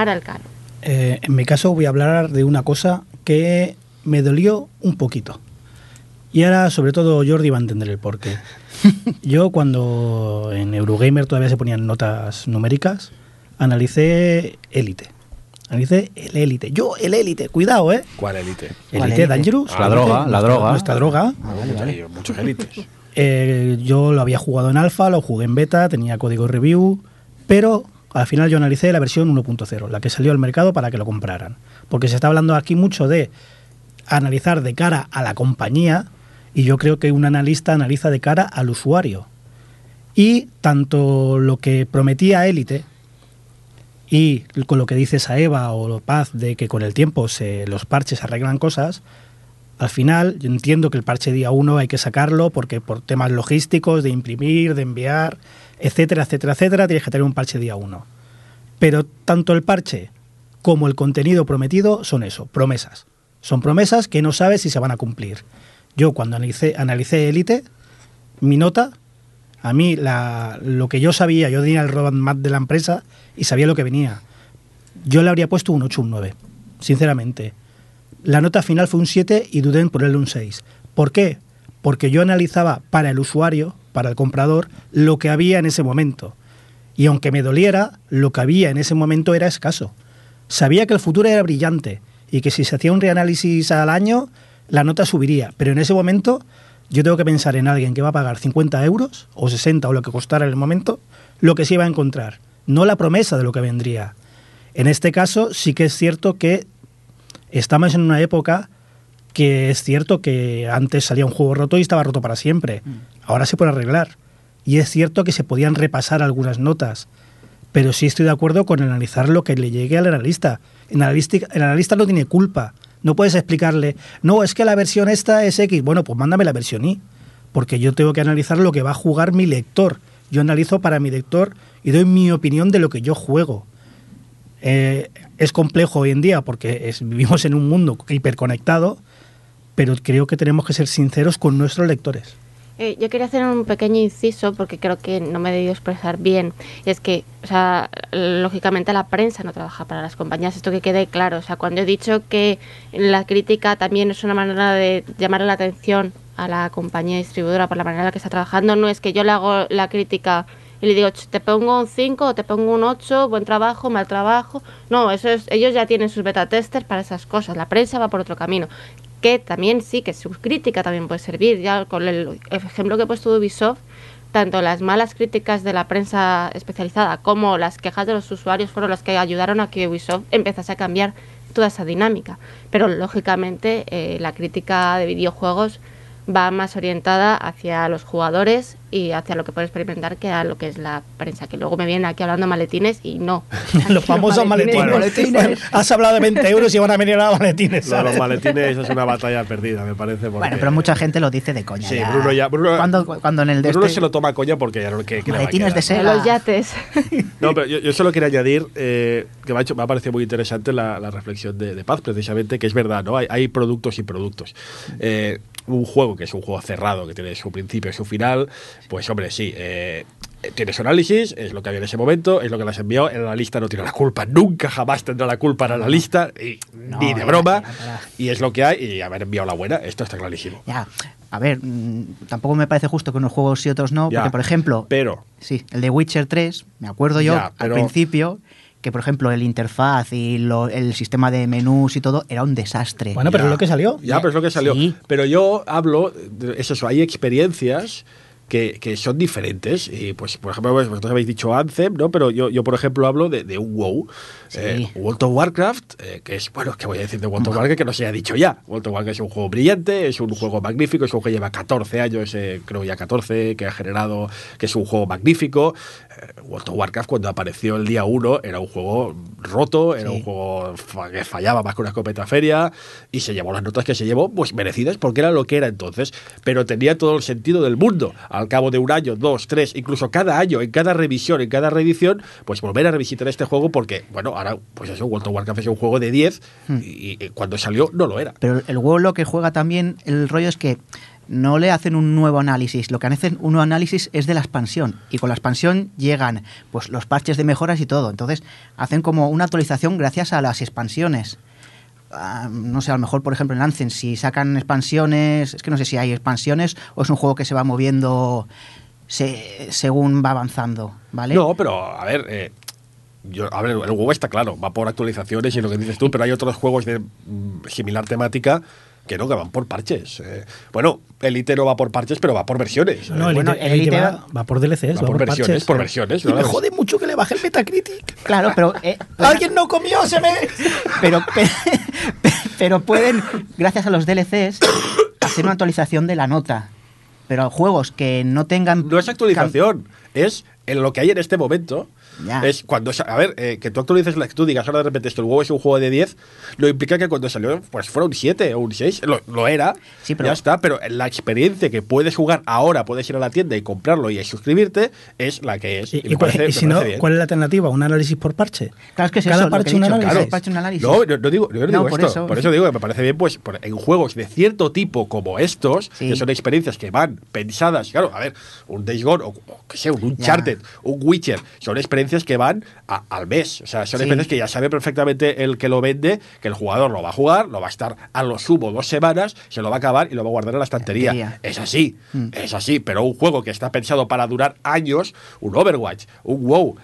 [0.00, 0.44] Para el caro.
[0.80, 5.40] Eh, en mi caso voy a hablar de una cosa que me dolió un poquito.
[6.32, 8.38] Y ahora, sobre todo, Jordi va a entender el porqué.
[9.22, 13.12] Yo, cuando en Eurogamer todavía se ponían notas numéricas,
[13.58, 15.10] analicé Elite.
[15.68, 16.72] Analicé el Elite.
[16.72, 18.02] Yo, el Elite, cuidado, ¿eh?
[18.16, 18.70] ¿Cuál élite?
[18.90, 19.26] ¿Cuál Elite Elite?
[19.26, 19.78] Dangerous.
[19.78, 20.70] La droga, la droga.
[20.70, 21.34] Nuestra droga.
[21.84, 22.68] Hay muchos élites.
[23.16, 27.02] Eh, yo lo había jugado en alfa, lo jugué en beta, tenía código review,
[27.48, 27.82] pero
[28.12, 31.04] al final yo analicé la versión 1.0, la que salió al mercado para que lo
[31.04, 31.56] compraran.
[31.88, 33.30] Porque se está hablando aquí mucho de
[34.06, 36.06] analizar de cara a la compañía
[36.54, 39.26] y yo creo que un analista analiza de cara al usuario.
[40.14, 42.84] Y tanto lo que prometía Elite
[44.08, 47.86] y con lo que dice Saeva o Paz de que con el tiempo se, los
[47.86, 49.02] parches arreglan cosas,
[49.80, 53.30] al final, yo entiendo que el parche día 1 hay que sacarlo porque por temas
[53.30, 55.38] logísticos, de imprimir, de enviar,
[55.78, 58.04] etcétera, etcétera, etcétera, tienes que tener un parche día 1.
[58.78, 60.10] Pero tanto el parche
[60.60, 63.06] como el contenido prometido son eso, promesas.
[63.40, 65.44] Son promesas que no sabes si se van a cumplir.
[65.96, 67.64] Yo cuando analicé, analicé Elite,
[68.40, 68.90] mi nota,
[69.62, 73.02] a mí la, lo que yo sabía, yo tenía el roadmap de la empresa
[73.34, 74.20] y sabía lo que venía.
[75.06, 76.34] Yo le habría puesto un 8, un 9,
[76.80, 77.54] sinceramente.
[78.22, 80.62] La nota final fue un 7 y dudé en ponerle un 6.
[80.94, 81.38] ¿Por qué?
[81.80, 86.34] Porque yo analizaba para el usuario, para el comprador, lo que había en ese momento.
[86.96, 89.94] Y aunque me doliera, lo que había en ese momento era escaso.
[90.48, 94.28] Sabía que el futuro era brillante y que si se hacía un reanálisis al año,
[94.68, 95.54] la nota subiría.
[95.56, 96.44] Pero en ese momento
[96.90, 99.92] yo tengo que pensar en alguien que va a pagar 50 euros o 60 o
[99.94, 101.00] lo que costara en el momento,
[101.40, 104.14] lo que se iba a encontrar, no la promesa de lo que vendría.
[104.74, 106.66] En este caso sí que es cierto que
[107.52, 108.70] estamos en una época
[109.32, 112.82] que es cierto que antes salía un juego roto y estaba roto para siempre.
[113.24, 114.16] Ahora se puede arreglar.
[114.64, 117.08] Y es cierto que se podían repasar algunas notas.
[117.72, 120.60] Pero sí estoy de acuerdo con analizar lo que le llegue al analista.
[120.88, 122.74] El analista, el analista no tiene culpa.
[123.02, 125.82] No puedes explicarle, no, es que la versión esta es X.
[125.82, 127.00] Bueno, pues mándame la versión Y.
[127.52, 130.00] Porque yo tengo que analizar lo que va a jugar mi lector.
[130.30, 133.66] Yo analizo para mi lector y doy mi opinión de lo que yo juego.
[134.62, 135.10] Eh,
[135.40, 138.98] es complejo hoy en día porque es- vivimos en un mundo hiperconectado,
[139.74, 142.36] pero creo que tenemos que ser sinceros con nuestros lectores.
[142.78, 146.16] Eh, yo quería hacer un pequeño inciso porque creo que no me he debido expresar
[146.16, 146.52] bien.
[146.86, 150.80] Y es que, o sea, lógicamente la prensa no trabaja para las compañías, esto que
[150.80, 151.38] quede claro.
[151.38, 152.58] O sea, cuando he dicho que
[152.92, 157.76] la crítica también es una manera de llamar la atención a la compañía distribuidora por
[157.76, 160.46] la manera en la que está trabajando, no es que yo le hago la crítica
[160.80, 163.90] y le digo, "Ch, te pongo un 5 o te pongo un 8, buen trabajo,
[163.90, 164.62] mal trabajo.
[164.88, 167.56] No, eso es, ellos ya tienen sus beta testers para esas cosas.
[167.56, 168.68] La prensa va por otro camino
[169.20, 171.60] que también sí, que su crítica también puede servir.
[171.60, 173.78] Ya con el ejemplo que he puesto de Ubisoft,
[174.32, 178.90] tanto las malas críticas de la prensa especializada como las quejas de los usuarios fueron
[178.90, 181.14] las que ayudaron a que Ubisoft empezase a cambiar
[181.52, 182.38] toda esa dinámica.
[182.70, 185.80] Pero lógicamente eh, la crítica de videojuegos
[186.34, 190.58] va más orientada hacia los jugadores y hacia lo que puede experimentar que a lo
[190.58, 193.44] que es la prensa, que luego me vienen aquí hablando maletines y no.
[193.88, 195.32] Los famosos maletines.
[195.32, 197.88] Bueno, has hablado de 20 euros y van a venir a maletines.
[197.88, 200.22] Lo los maletines es una batalla perdida, me parece.
[200.22, 201.88] porque- Bueno, pero mucha gente lo dice de coña.
[201.88, 202.48] Sí, Bruno ya.
[202.48, 205.04] Bruno, cuando, cuando en el Bruno este- se lo toma a coña porque ya no
[205.04, 206.14] que, Maletines de seda.
[206.14, 206.72] Los yates.
[207.40, 210.12] No, pero yo, yo solo quería añadir eh, que me ha, hecho, me ha parecido
[210.12, 213.16] muy interesante la, la reflexión de, de Paz, precisamente, que es verdad, ¿no?
[213.16, 214.54] Hay, hay productos y productos.
[214.98, 218.48] Eh, un juego que es un juego cerrado, que tiene su principio y su final,
[218.88, 220.04] pues hombre, sí, eh,
[220.54, 222.78] tiene su análisis, es lo que había en ese momento, es lo que le has
[222.78, 226.58] enviado, el analista no tiene la culpa, nunca jamás tendrá la culpa el analista, y,
[226.98, 228.00] ni de broma, ya, ya.
[228.18, 230.62] y es lo que hay, y haber enviado la buena, esto está clarísimo.
[230.66, 230.86] Ya,
[231.30, 234.40] a ver, mm, tampoco me parece justo que unos juegos y otros no, porque por
[234.40, 238.38] ejemplo, Pero, sí, el de Witcher 3, me acuerdo yo al principio
[238.80, 242.54] que por ejemplo el interfaz y lo- el sistema de menús y todo era un
[242.54, 243.14] desastre.
[243.14, 243.48] Bueno, pero Ya.
[243.48, 243.98] es lo que salió.
[244.02, 244.72] Ya, pero es lo que salió.
[244.74, 244.94] Sí.
[245.06, 248.04] Pero yo hablo, de- es eso, hay experiencias
[248.50, 249.88] que, que son diferentes.
[249.88, 252.10] Y pues, por ejemplo, pues, vosotros habéis dicho Anthem, ¿no?
[252.10, 254.08] Pero yo, yo por ejemplo, hablo de, de un WoW.
[254.48, 254.58] Sí.
[254.60, 257.54] Eh, World of Warcraft, eh, que es, bueno, ¿qué voy a decir de World of
[257.56, 258.58] Warcraft que no se ha dicho ya?
[258.66, 261.32] World of Warcraft es un juego brillante, es un juego magnífico, es un juego que
[261.38, 264.28] lleva 14 años, eh, creo ya 14, que ha generado,
[264.58, 265.74] que es un juego magnífico.
[266.20, 270.16] Eh, World of Warcraft cuando apareció el día 1 era un juego roto, era Sí.
[270.16, 270.74] un juego
[271.12, 272.72] que fallaba más que una escopeta feria
[273.12, 275.68] y se llevó las notas que se llevó, pues merecidas porque era lo que era
[275.68, 276.12] entonces,
[276.42, 278.12] pero tenía todo el sentido del mundo.
[278.40, 281.70] Al cabo de un año, dos, tres, incluso cada año, en cada revisión, en cada
[281.70, 285.60] reedición, pues volver a revisitar este juego porque, bueno, ahora, pues eso, World of Warcraft
[285.60, 286.40] es un juego de 10
[286.82, 288.34] y, y cuando salió no lo era.
[288.38, 290.78] Pero el WoW lo que juega también, el rollo es que
[291.30, 294.40] no le hacen un nuevo análisis, lo que hacen un nuevo análisis es de la
[294.40, 296.42] expansión y con la expansión llegan
[296.72, 298.42] pues los parches de mejoras y todo, entonces
[298.76, 301.38] hacen como una actualización gracias a las expansiones.
[302.10, 305.70] Ah, no sé, a lo mejor, por ejemplo, en Lancen, si sacan expansiones, es que
[305.70, 308.48] no sé si hay expansiones o es un juego que se va moviendo
[309.06, 311.34] se- según va avanzando, ¿vale?
[311.34, 312.52] No, pero a ver, eh,
[313.24, 316.10] yo, a ver, el juego está claro, va por actualizaciones y lo que dices tú,
[316.10, 318.62] pero hay otros juegos de mm, similar temática
[319.10, 320.20] que no, que van por parches.
[320.20, 320.44] eh.
[320.72, 323.10] bueno, Elite no va por parches, pero va por versiones.
[323.10, 323.28] No, eh.
[323.30, 325.64] el bueno, Elite, el Elite Elite va, por DLCs, va va por por versiones, parches.
[325.64, 326.24] por versiones.
[326.24, 326.36] Y ¿no?
[326.36, 328.22] me jode mucho que le baje el Metacritic.
[328.22, 328.72] Claro, pero...
[328.84, 330.06] eh, ¡Alguien no comió!
[330.06, 330.30] ¡Se me...!
[331.00, 331.50] pero, pe-
[332.58, 333.20] pero pueden,
[333.58, 334.60] gracias a los DLCs,
[335.20, 336.68] hacer una actualización de la nota.
[337.26, 338.88] Pero juegos que no tengan...
[338.88, 341.88] No es actualización, es en lo que hay en este momento.
[342.26, 342.40] Ya.
[342.46, 345.08] Es cuando, a ver, eh, que tú actualices, la, que tú digas ahora de repente
[345.08, 346.16] esto, el juego es un juego de 10,
[346.58, 349.74] no implica que cuando salió pues fuera un 7 o un 6, lo, lo era,
[350.02, 353.30] Sí, pero- ya está, pero la experiencia que puedes jugar ahora, puedes ir a la
[353.30, 355.94] tienda y comprarlo y suscribirte, es la que es.
[355.94, 356.98] Y, Y y me cuál- parece- y me si no, bien.
[356.98, 357.68] ¿cuál es la alternativa?
[357.68, 358.70] ¿Un análisis por parche?
[358.94, 360.14] Claro, es que es Cada eso, lo parche que he un dicho, análisis.
[360.14, 360.82] cada parche un análisis.
[360.82, 362.10] No, no, no digo, yo no digo No, por esto.
[362.10, 362.26] eso.
[362.26, 365.38] Por eso digo que me parece bien, pues, por- en juegos de cierto tipo como
[365.38, 366.08] estos, Sí.
[366.10, 368.34] que son experiencias que van pensadas, claro, a ver,
[368.68, 372.64] un Days Gone o, o que sé, un Uncharted, un Witcher, son experiencias que van
[372.88, 373.60] a- al mes.
[373.60, 374.04] O sea, son Sí.
[374.04, 377.12] experiencias que ya sabe perfectamente el que lo vende, que el jugador lo va a
[377.12, 380.08] jugar, lo va a estar a lo sumo dos semanas, se lo va a acabar
[380.10, 381.38] y lo va a guardar en la estantería.
[381.42, 382.28] Es así, Mm.
[382.32, 386.76] es así, pero un juego que está pensado para durar años, un Overwatch, un WoW,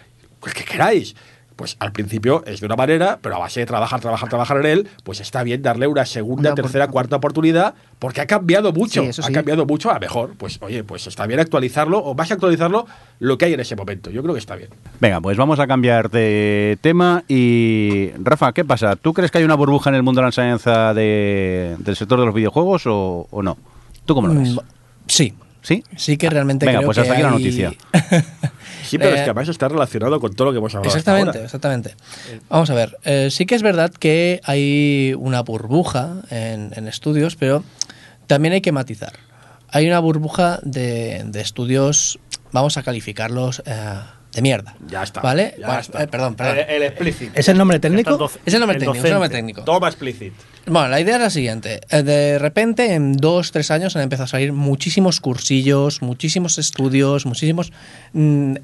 [0.46, 1.16] el que queráis.
[1.56, 4.66] Pues al principio es de una manera, pero a base de trabajar, trabajar, trabajar en
[4.66, 9.00] él, pues está bien darle una segunda, Una tercera, cuarta oportunidad, porque ha cambiado mucho.
[9.02, 9.32] Sí, eso ha sí.
[9.32, 10.34] cambiado mucho a mejor.
[10.36, 12.86] Pues oye, pues está bien actualizarlo, o vas a actualizarlo
[13.20, 14.10] lo que hay en ese momento.
[14.10, 14.68] Yo creo que está bien.
[15.00, 18.10] Venga, pues vamos a cambiar de tema y...
[18.22, 18.94] Rafa, ¿qué pasa?
[18.96, 22.20] ¿Tú crees que hay una burbuja en el mundo de la enseñanza de- del sector
[22.20, 23.56] de los videojuegos o, o no?
[24.04, 24.52] ¿Tú cómo lo ves?
[24.54, 24.58] Mm,
[25.08, 25.32] Sí,
[25.66, 25.82] ¿Sí?
[25.96, 27.72] sí que realmente Venga, creo pues que hasta aquí la noticia.
[28.86, 30.86] Sí, pero Eh, es que además está relacionado con todo lo que hemos hablado.
[30.96, 31.44] hasta Exactamente, ahora.
[31.44, 31.94] exactamente.
[32.48, 37.34] Vamos a ver, eh, sí que es verdad que hay una burbuja en, en estudios,
[37.34, 37.64] pero
[38.28, 39.14] también hay que matizar.
[39.70, 42.20] Hay una burbuja de, de estudios,
[42.52, 43.94] vamos a calificarlos eh,
[44.36, 44.76] de mierda.
[44.88, 45.54] Ya está, ¿Vale?
[45.58, 46.02] ya Bueno, está.
[46.04, 46.58] eh, perdón, perdón.
[46.58, 47.32] El, el explícito.
[47.34, 48.30] ¿Es el nombre técnico?
[48.44, 49.62] Es el nombre el técnico, es el nombre técnico.
[49.62, 50.32] Toma explícit.
[50.66, 51.80] Bueno, la idea es la siguiente.
[51.90, 57.26] Eh, De repente, en dos, tres años han empezado a salir muchísimos cursillos, muchísimos estudios,
[57.26, 57.72] muchísimos...
[58.12, 58.54] mm,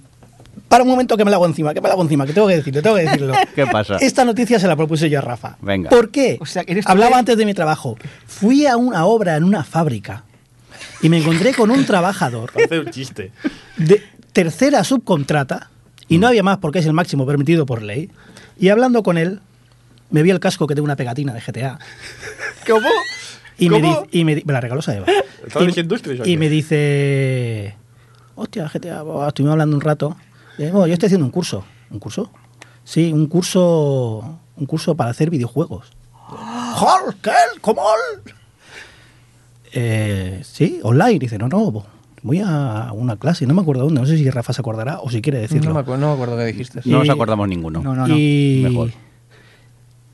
[0.68, 2.46] Para un momento que me la hago encima, que me la hago encima, que tengo
[2.48, 3.34] que decirlo, tengo que decirlo.
[3.54, 3.96] ¿Qué pasa?
[3.96, 5.56] Esta noticia se la propuse yo a Rafa.
[5.62, 5.88] Venga.
[5.90, 6.36] ¿Por qué?
[6.40, 7.96] O sea, eres Hablaba que- antes de mi trabajo.
[8.26, 10.24] Fui a una obra en una fábrica
[11.00, 13.32] y me encontré con un trabajador Parece un chiste.
[13.76, 15.70] de tercera subcontrata
[16.08, 18.10] y no había más porque es el máximo permitido por ley.
[18.58, 19.40] Y hablando con él,
[20.10, 21.78] me vi el casco que tengo una pegatina de GTA.
[22.66, 22.88] ¿Cómo?
[23.58, 23.78] Y me,
[24.10, 25.06] y me la regaló Saeva.
[25.46, 25.66] ¿Estás Y-
[26.26, 27.76] Y me dice,
[28.34, 30.16] hostia, GTA, estuvimos hablando un rato.
[30.58, 31.64] Y digo, yo estoy haciendo un curso.
[31.90, 32.30] ¿Un curso?
[32.84, 35.92] Sí, un curso, un curso para hacer videojuegos.
[36.28, 37.14] ¡Hol!
[37.22, 37.30] ¿Qué?
[37.60, 37.82] ¿Cómo?
[39.72, 41.18] Eh, sí, online.
[41.18, 41.86] Dice, no, no,
[42.22, 44.00] voy a una clase, no me acuerdo dónde.
[44.00, 45.68] No sé si Rafa se acuerda o si quiere decirlo.
[45.68, 46.80] No me, acuerdo, no me acuerdo qué dijiste.
[46.84, 47.82] No nos acordamos ninguno.
[47.82, 48.16] No, no, no.
[48.16, 48.90] y, Mejor.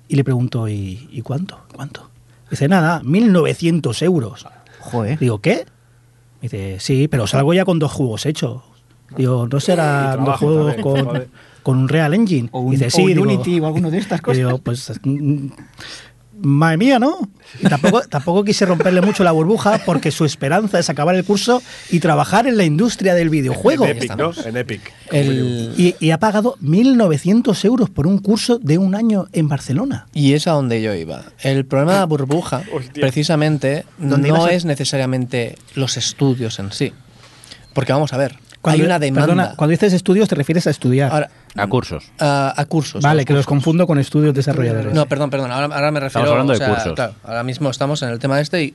[0.08, 1.60] y le pregunto, ¿y, y cuánto?
[1.74, 2.10] ¿Cuánto?
[2.50, 4.46] Dice, nada, 1.900 euros.
[4.80, 5.18] Joder.
[5.18, 5.66] Digo, ¿qué?
[6.40, 8.62] Dice, sí, pero salgo ya con dos juegos hechos.
[9.16, 11.28] Digo, ¿no será dos juegos también,
[11.62, 12.48] con, un Real Engine?
[12.52, 14.36] O un, Dice, o sí, digo, Unity o alguno de estas cosas.
[14.36, 14.92] digo, pues,
[16.40, 17.28] madre mía, ¿no?
[17.60, 21.62] Y tampoco, tampoco quise romperle mucho la burbuja porque su esperanza es acabar el curso
[21.90, 23.84] y trabajar en la industria del videojuego.
[23.86, 24.32] En Epic, ¿no?
[24.44, 24.92] En Epic.
[25.10, 30.06] El- Y, y ha pagado 1.900 euros por un curso de un año en Barcelona.
[30.14, 31.24] Y es a donde yo iba.
[31.42, 33.00] El problema de la burbuja, Hostia.
[33.00, 36.92] precisamente, ¿Dónde no a- es necesariamente los estudios en sí.
[37.74, 40.70] Porque vamos a ver, Cuando- hay una demanda perdona, cuando dices estudios te refieres a
[40.70, 41.12] estudiar.
[41.12, 42.10] Ahora, A cursos.
[42.18, 43.04] a, a cursos.
[43.04, 44.92] a vale, los que los confundo con estudios desarrolladores.
[44.92, 45.52] No, perdón, perdón.
[45.52, 46.24] Ahora, ahora me refiero.
[46.26, 46.94] Estamos hablando o de cursos.
[46.94, 48.74] Claro, ahora mismo estamos en el tema este y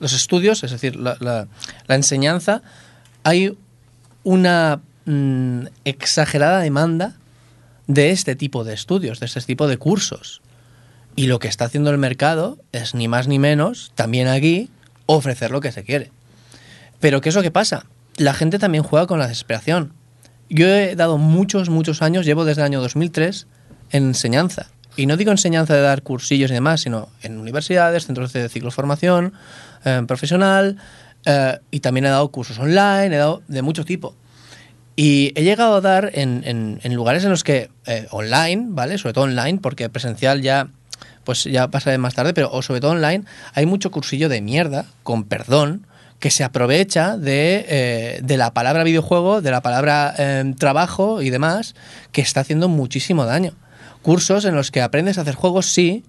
[0.00, 1.46] los estudios, es decir, la, la-
[1.86, 2.62] la enseñanza,
[3.22, 3.56] hay
[4.24, 7.14] una mm, exagerada demanda
[7.86, 10.42] de este tipo de estudios, de este tipo de cursos.
[11.16, 14.70] Y lo que está haciendo el mercado es ni más ni menos, también aquí,
[15.06, 16.10] ofrecer lo que se quiere.
[17.00, 17.86] Pero ¿qué es lo que pasa?
[18.20, 19.94] La gente también juega con la desesperación.
[20.50, 23.46] Yo he dado muchos, muchos años, llevo desde el año 2003
[23.92, 24.66] en enseñanza.
[24.94, 28.70] Y no digo enseñanza de dar cursillos y demás, sino en universidades, centros de ciclo
[28.70, 29.32] formación,
[29.86, 30.76] eh, profesional,
[31.24, 34.14] eh, y también he dado cursos online, he dado de mucho tipo.
[34.96, 38.98] Y he llegado a dar en, lugares en los que eh, online, ¿vale?
[38.98, 40.68] Sobre todo online, porque presencial ya
[41.24, 43.24] pues ya pasaré más tarde, pero o sobre todo online,
[43.54, 45.86] hay mucho cursillo de mierda, con perdón,
[46.20, 51.30] que se aprovecha de, eh, de la palabra videojuego, de la palabra eh, trabajo y
[51.30, 51.74] demás,
[52.12, 53.54] que está haciendo muchísimo daño.
[54.02, 56.04] Cursos en los que aprendes a hacer juegos, sí,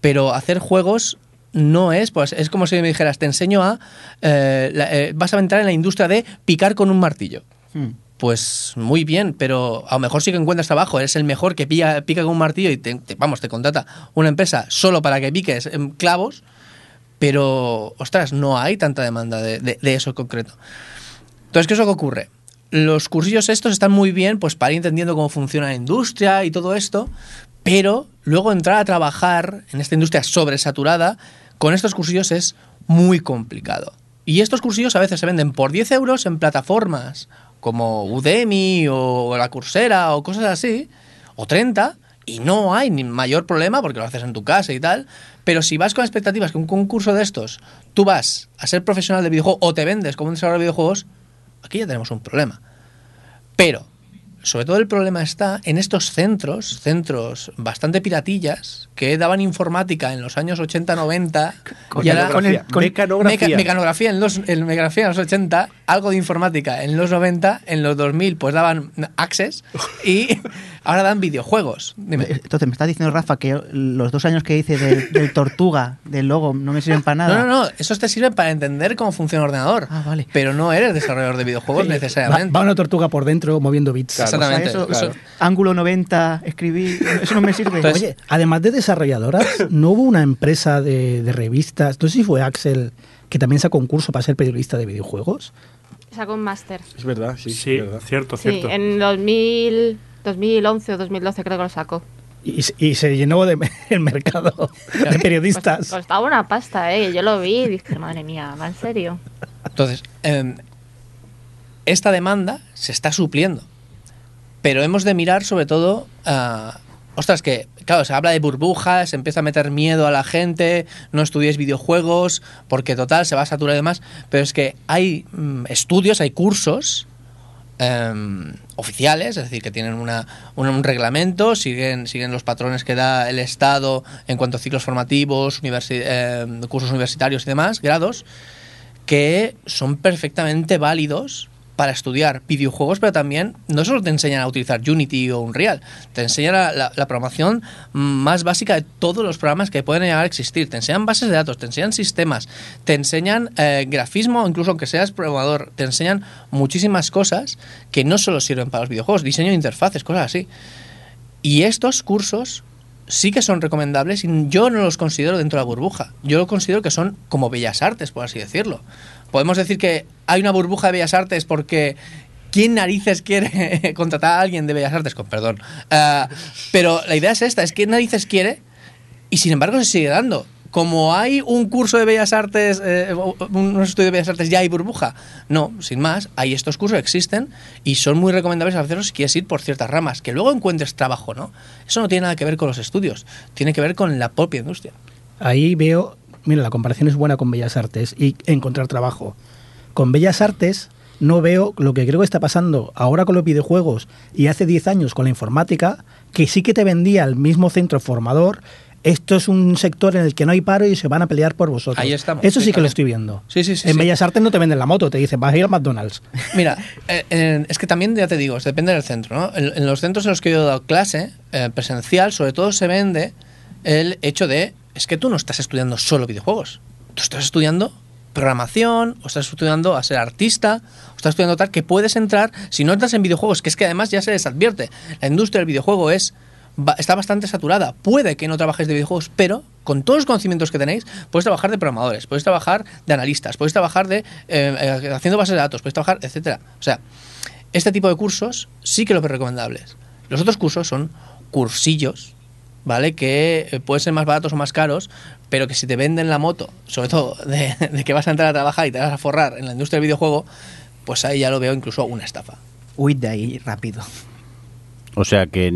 [0.00, 1.18] pero hacer juegos
[1.52, 3.78] no es, pues es como si me dijeras, te enseño a,
[4.22, 7.42] eh, la- eh, vas a entrar en la industria de picar con un martillo.
[7.74, 7.90] Hmm.
[8.16, 11.66] Pues muy bien, pero a lo mejor sí que encuentras trabajo, eres el mejor que
[11.66, 13.84] pica, pica con un martillo y te, te- vamos, te contrata
[14.14, 16.42] una empresa solo para que piques em, clavos,
[17.22, 20.54] pero ostras, no hay tanta demanda de, de- de eso en concreto.
[21.46, 22.30] Entonces, ¿qué es lo que ocurre?
[22.72, 26.50] Los cursillos estos están muy bien pues para ir entendiendo cómo funciona la industria y
[26.50, 27.08] todo esto,
[27.62, 31.16] pero luego entrar a trabajar en esta industria sobresaturada
[31.58, 32.56] con estos cursillos es
[32.88, 33.92] muy complicado.
[34.24, 37.28] Y estos cursillos a veces se venden por 10 euros en plataformas
[37.60, 40.88] como Udemy o la Coursera o cosas así,
[41.36, 44.80] o 30, y no hay ni mayor problema porque lo haces en tu casa y
[44.80, 45.06] tal.
[45.44, 47.60] Pero si vas con expectativas que un concurso de estos,
[47.94, 51.06] tú vas a ser profesional de videojuego o te vendes como un desarrollador de videojuegos,
[51.62, 52.60] aquí ya tenemos un problema.
[53.56, 53.86] Pero,
[54.42, 60.20] sobre todo el problema está en estos centros, centros bastante piratillas, que daban informática en
[60.20, 61.54] los años 80-90.
[61.88, 63.48] Con y ahora- mecanografía, con- mecanografía.
[63.48, 67.60] Meca- mecanografía en los, en mecanografía en los 80, algo de informática en los 90,
[67.66, 69.64] en los 2000 pues daban Access
[70.04, 70.40] y
[70.84, 71.94] ahora dan videojuegos.
[71.96, 72.26] Dime.
[72.28, 76.28] Entonces, me está diciendo Rafa que los dos años que hice del, del Tortuga, del
[76.28, 77.38] logo, no me sirven para nada.
[77.38, 79.86] No, no, no, esos te sirven para entender cómo funciona un ordenador.
[79.90, 80.26] Ah, vale.
[80.32, 82.52] Pero no eres desarrollador de videojuegos Va, necesariamente.
[82.52, 84.16] va una tortuga por dentro moviendo bits.
[84.16, 84.30] Claro.
[84.36, 84.92] Exactamente.
[84.92, 87.76] Eso- Ángulo 90, escribir, eso no me sirve.
[87.76, 91.98] Entonces- Oye, además de desarrolladoras, ¿no hubo una empresa de, de revistas?
[92.00, 92.92] No sé si fue Axel,
[93.28, 95.52] que también sacó un curso para ser periodista de videojuegos.
[96.14, 96.80] Sacó un máster.
[96.96, 97.50] Es verdad, sí.
[97.50, 98.00] Sí, verdad.
[98.04, 98.68] cierto, Sí, cierto.
[98.70, 102.02] en 2000, 2011 o 2012 creo que lo sacó.
[102.44, 103.56] Y, se- y se llenó de,
[103.88, 104.70] el mercado
[105.10, 105.78] de periodistas.
[105.78, 107.12] Pues, costaba una pasta, ¿eh?
[107.12, 109.18] Yo lo vi y dije, madre mía, ¿va en serio?
[109.64, 110.56] Entonces, em,
[111.86, 113.62] esta demanda se está supliendo.
[114.62, 116.78] Pero hemos de mirar sobre todo a...
[117.16, 120.86] ostras, que, claro, se habla de burbujas, se empieza a meter miedo a la gente,
[121.10, 124.02] no estudies videojuegos, porque total, se va a saturar y demás.
[124.30, 127.08] Pero es que hay mm, estudios, hay cursos
[127.78, 132.94] em, oficiales, es decir, que tienen una, un, un reglamento, siguen, siguen los patrones que
[132.94, 138.24] da el Estado en cuanto a ciclos formativos, universi- em, cursos universitarios y demás, grados,
[139.06, 144.80] que son perfectamente válidos para estudiar videojuegos, pero también no solo te enseñan a utilizar
[144.88, 145.80] Unity o Unreal,
[146.12, 147.62] te enseñan la, programación
[147.92, 151.34] más básica de todos los programas que pueden llegar a existir, te enseñan bases de
[151.34, 152.48] datos, te enseñan sistemas,
[152.84, 157.58] te enseñan eh, grafismo, incluso aunque seas programador, te enseñan muchísimas cosas
[157.90, 160.48] que no solo sirven para los videojuegos, diseño de interfaces, cosas así.
[161.42, 162.62] Y estos cursos
[163.08, 166.12] sí que son recomendables y yo no los considero dentro de la burbuja.
[166.22, 168.80] Yo considero que son como bellas artes, por así decirlo.
[169.32, 171.96] Podemos decir que hay una burbuja de bellas artes porque
[172.52, 175.16] ¿quién narices quiere contratar a alguien de bellas artes?
[175.16, 175.58] Con perdón.
[175.90, 176.28] Ah,
[176.70, 178.60] pero la idea es esta, es ¿quién narices quiere?
[179.30, 180.46] Y sin embargo se sigue dando.
[180.70, 184.68] Como hay un curso de bellas artes, eh, un estudio de bellas artes, ya hay
[184.68, 185.14] burbuja.
[185.50, 187.50] No, sin más, hay estos cursos, existen
[187.84, 190.22] y son muy recomendables hacerlos si quieres ir por ciertas ramas.
[190.22, 191.52] Que luego encuentres trabajo, ¿no?
[191.86, 194.60] Eso no tiene nada que ver con los estudios, tiene que ver con la propia
[194.60, 194.94] industria.
[195.40, 199.34] Ahí veo, mira, la comparación es buena con Bellas Artes y encontrar trabajo.
[199.94, 200.88] Con Bellas Artes
[201.20, 204.88] no veo lo que creo que está pasando ahora con los videojuegos y hace 10
[204.88, 208.60] años con la informática, que sí que te vendía el mismo centro formador.
[209.04, 211.56] Esto es un sector en el que no hay paro y se van a pelear
[211.56, 211.98] por vosotros.
[212.02, 213.42] Ahí estamos, Eso sí, que lo estoy viendo.
[213.48, 213.96] Sí, sí, sí, en.
[213.96, 216.22] Bellas Artes no te venden la moto, te dicen, vas a ir al McDonald's.
[216.54, 216.78] Mira,
[217.08, 219.50] eh, eh, es que también ya te digo, es- depende del centro, ¿no?
[219.56, 222.70] En, en los centros en los que yo he dado clase eh, presencial, sobre todo
[222.70, 223.32] se vende
[223.82, 226.80] el hecho de, es que tú no estás estudiando solo videojuegos,
[227.14, 227.92] tú estás estudiando
[228.32, 230.80] programación, o estás estudiando a ser artista,
[231.12, 233.84] o estás estudiando tal, que puedes entrar, si no entras en videojuegos, que es que
[233.84, 234.90] además ya se les advierte,
[235.20, 236.34] la industria del videojuego es
[236.98, 237.92] está bastante saturada.
[237.92, 241.70] Puede que no trabajes de videojuegos, pero con todos los conocimientos que tenéis, puedes trabajar
[241.70, 245.82] de programadores, puedes trabajar de analistas, puedes trabajar de eh, eh, haciendo bases de datos,
[245.82, 246.60] puedes trabajar, etcétera.
[246.78, 247.00] O sea,
[247.72, 249.96] este tipo de cursos sí que lo veo recomendables.
[250.28, 251.10] Los otros cursos son
[251.50, 252.34] cursillos,
[252.84, 253.12] ¿vale?
[253.14, 255.10] Que eh, pueden ser más baratos o más caros,
[255.48, 258.48] pero que si te venden la moto, sobre todo de, de que vas a entrar
[258.48, 260.44] a trabajar y te vas a forrar en la industria del videojuego,
[261.04, 262.54] pues ahí ya lo veo incluso una estafa.
[262.96, 264.02] Huid de ahí rápido.
[265.14, 265.70] O sea que,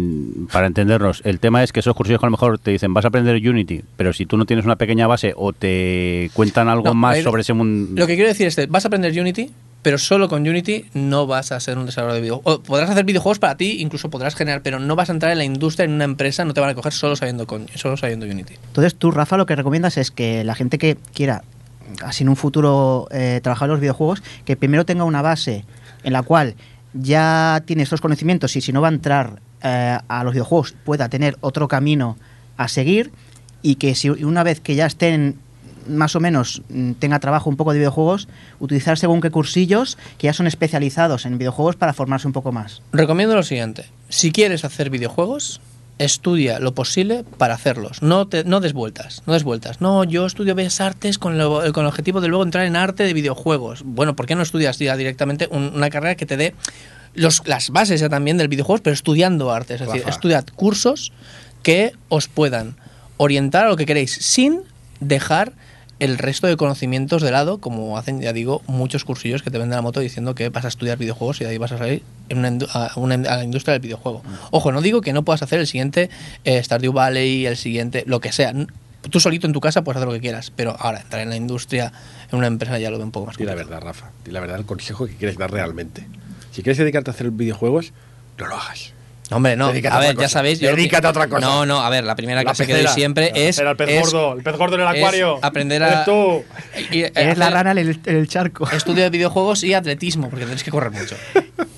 [0.50, 3.04] para entendernos, el tema es que esos cursillos que a lo mejor te dicen vas
[3.04, 6.84] a aprender Unity, pero si tú no tienes una pequeña base o te cuentan algo
[6.86, 8.00] No, más ahí- sobre ese mundo...
[8.00, 9.50] Lo que quiero decir es que vas a aprender Unity,
[9.86, 12.58] pero solo con Unity no vas a ser un desarrollador de videojuegos.
[12.58, 15.38] O podrás hacer videojuegos para ti, incluso podrás generar, pero no vas a entrar en
[15.38, 18.26] la industria, en una empresa, no te van a coger solo sabiendo, con, solo sabiendo
[18.26, 18.54] Unity.
[18.66, 21.44] Entonces tú, Rafa, lo que recomiendas es que la gente que quiera,
[22.02, 25.64] así en un futuro, eh, trabajar en los videojuegos, que primero tenga una base
[26.02, 26.56] en la cual
[26.92, 31.08] ya tiene estos conocimientos y si no va a entrar eh, a los videojuegos pueda
[31.08, 32.16] tener otro camino
[32.56, 33.12] a seguir
[33.62, 35.38] y que si una vez que ya estén
[35.88, 38.28] más o menos mm, tenga trabajo un poco de videojuegos,
[38.60, 42.82] utilizar según qué cursillos que ya son especializados en videojuegos para formarse un poco más.
[42.92, 43.86] Recomiendo lo siguiente.
[44.08, 45.60] Si quieres hacer videojuegos,
[45.98, 48.02] estudia lo posible para hacerlos.
[48.02, 49.22] No, te, no des vueltas.
[49.26, 49.80] No des vueltas.
[49.80, 53.04] No, yo estudio Bellas Artes con, lo- con el objetivo de luego entrar en arte
[53.04, 53.82] de videojuegos.
[53.84, 56.54] Bueno, ¿por qué no estudias ya directamente un- una carrera que te dé
[57.14, 59.74] los, las bases ya también del videojuego, pero estudiando arte?
[59.74, 60.10] Es decir, Rafa.
[60.10, 61.12] estudiad cursos
[61.62, 62.76] que os puedan
[63.16, 64.60] orientar a lo que queréis sin
[65.00, 65.52] dejar
[65.98, 69.76] el resto de conocimientos de lado, como hacen, ya digo, muchos cursillos que te venden
[69.76, 72.38] la moto diciendo que vas a estudiar videojuegos y de ahí vas a salir en
[72.38, 74.22] una a, una- a la industria del videojuego.
[74.50, 76.10] Ojo, no digo que no puedas hacer el siguiente
[76.44, 78.52] eh, Stardew Valley, el siguiente, lo que sea.
[79.10, 81.36] Tú solito en tu casa puedes hacer lo que quieras, pero ahora entrar en la
[81.36, 81.92] industria,
[82.30, 83.70] en una empresa ya lo veo un poco más Di la complicado.
[83.80, 84.10] verdad, Rafa.
[84.24, 86.06] Di la verdad el consejo que quieres dar realmente.
[86.50, 87.92] Si quieres dedicarte a hacer videojuegos,
[88.38, 88.92] no lo hagas.
[89.30, 90.60] No, Hombre, no, Dedícate a a ver, ya sabéis.
[90.60, 91.40] yo que- Dedícate a otra cosa.
[91.40, 92.94] No, no, a ver, la primera La clase que doy pecera.
[92.94, 93.46] siempre La es.
[93.56, 95.38] pecera, el pez es- gordo, el pez gordo en el es acuario.
[95.42, 95.88] Aprender a.
[95.88, 96.44] Eres tú.
[96.92, 98.70] y- Eres la rana en el, en el charco.
[98.70, 101.16] Estudio de videojuegos y atletismo, porque tenéis que correr mucho.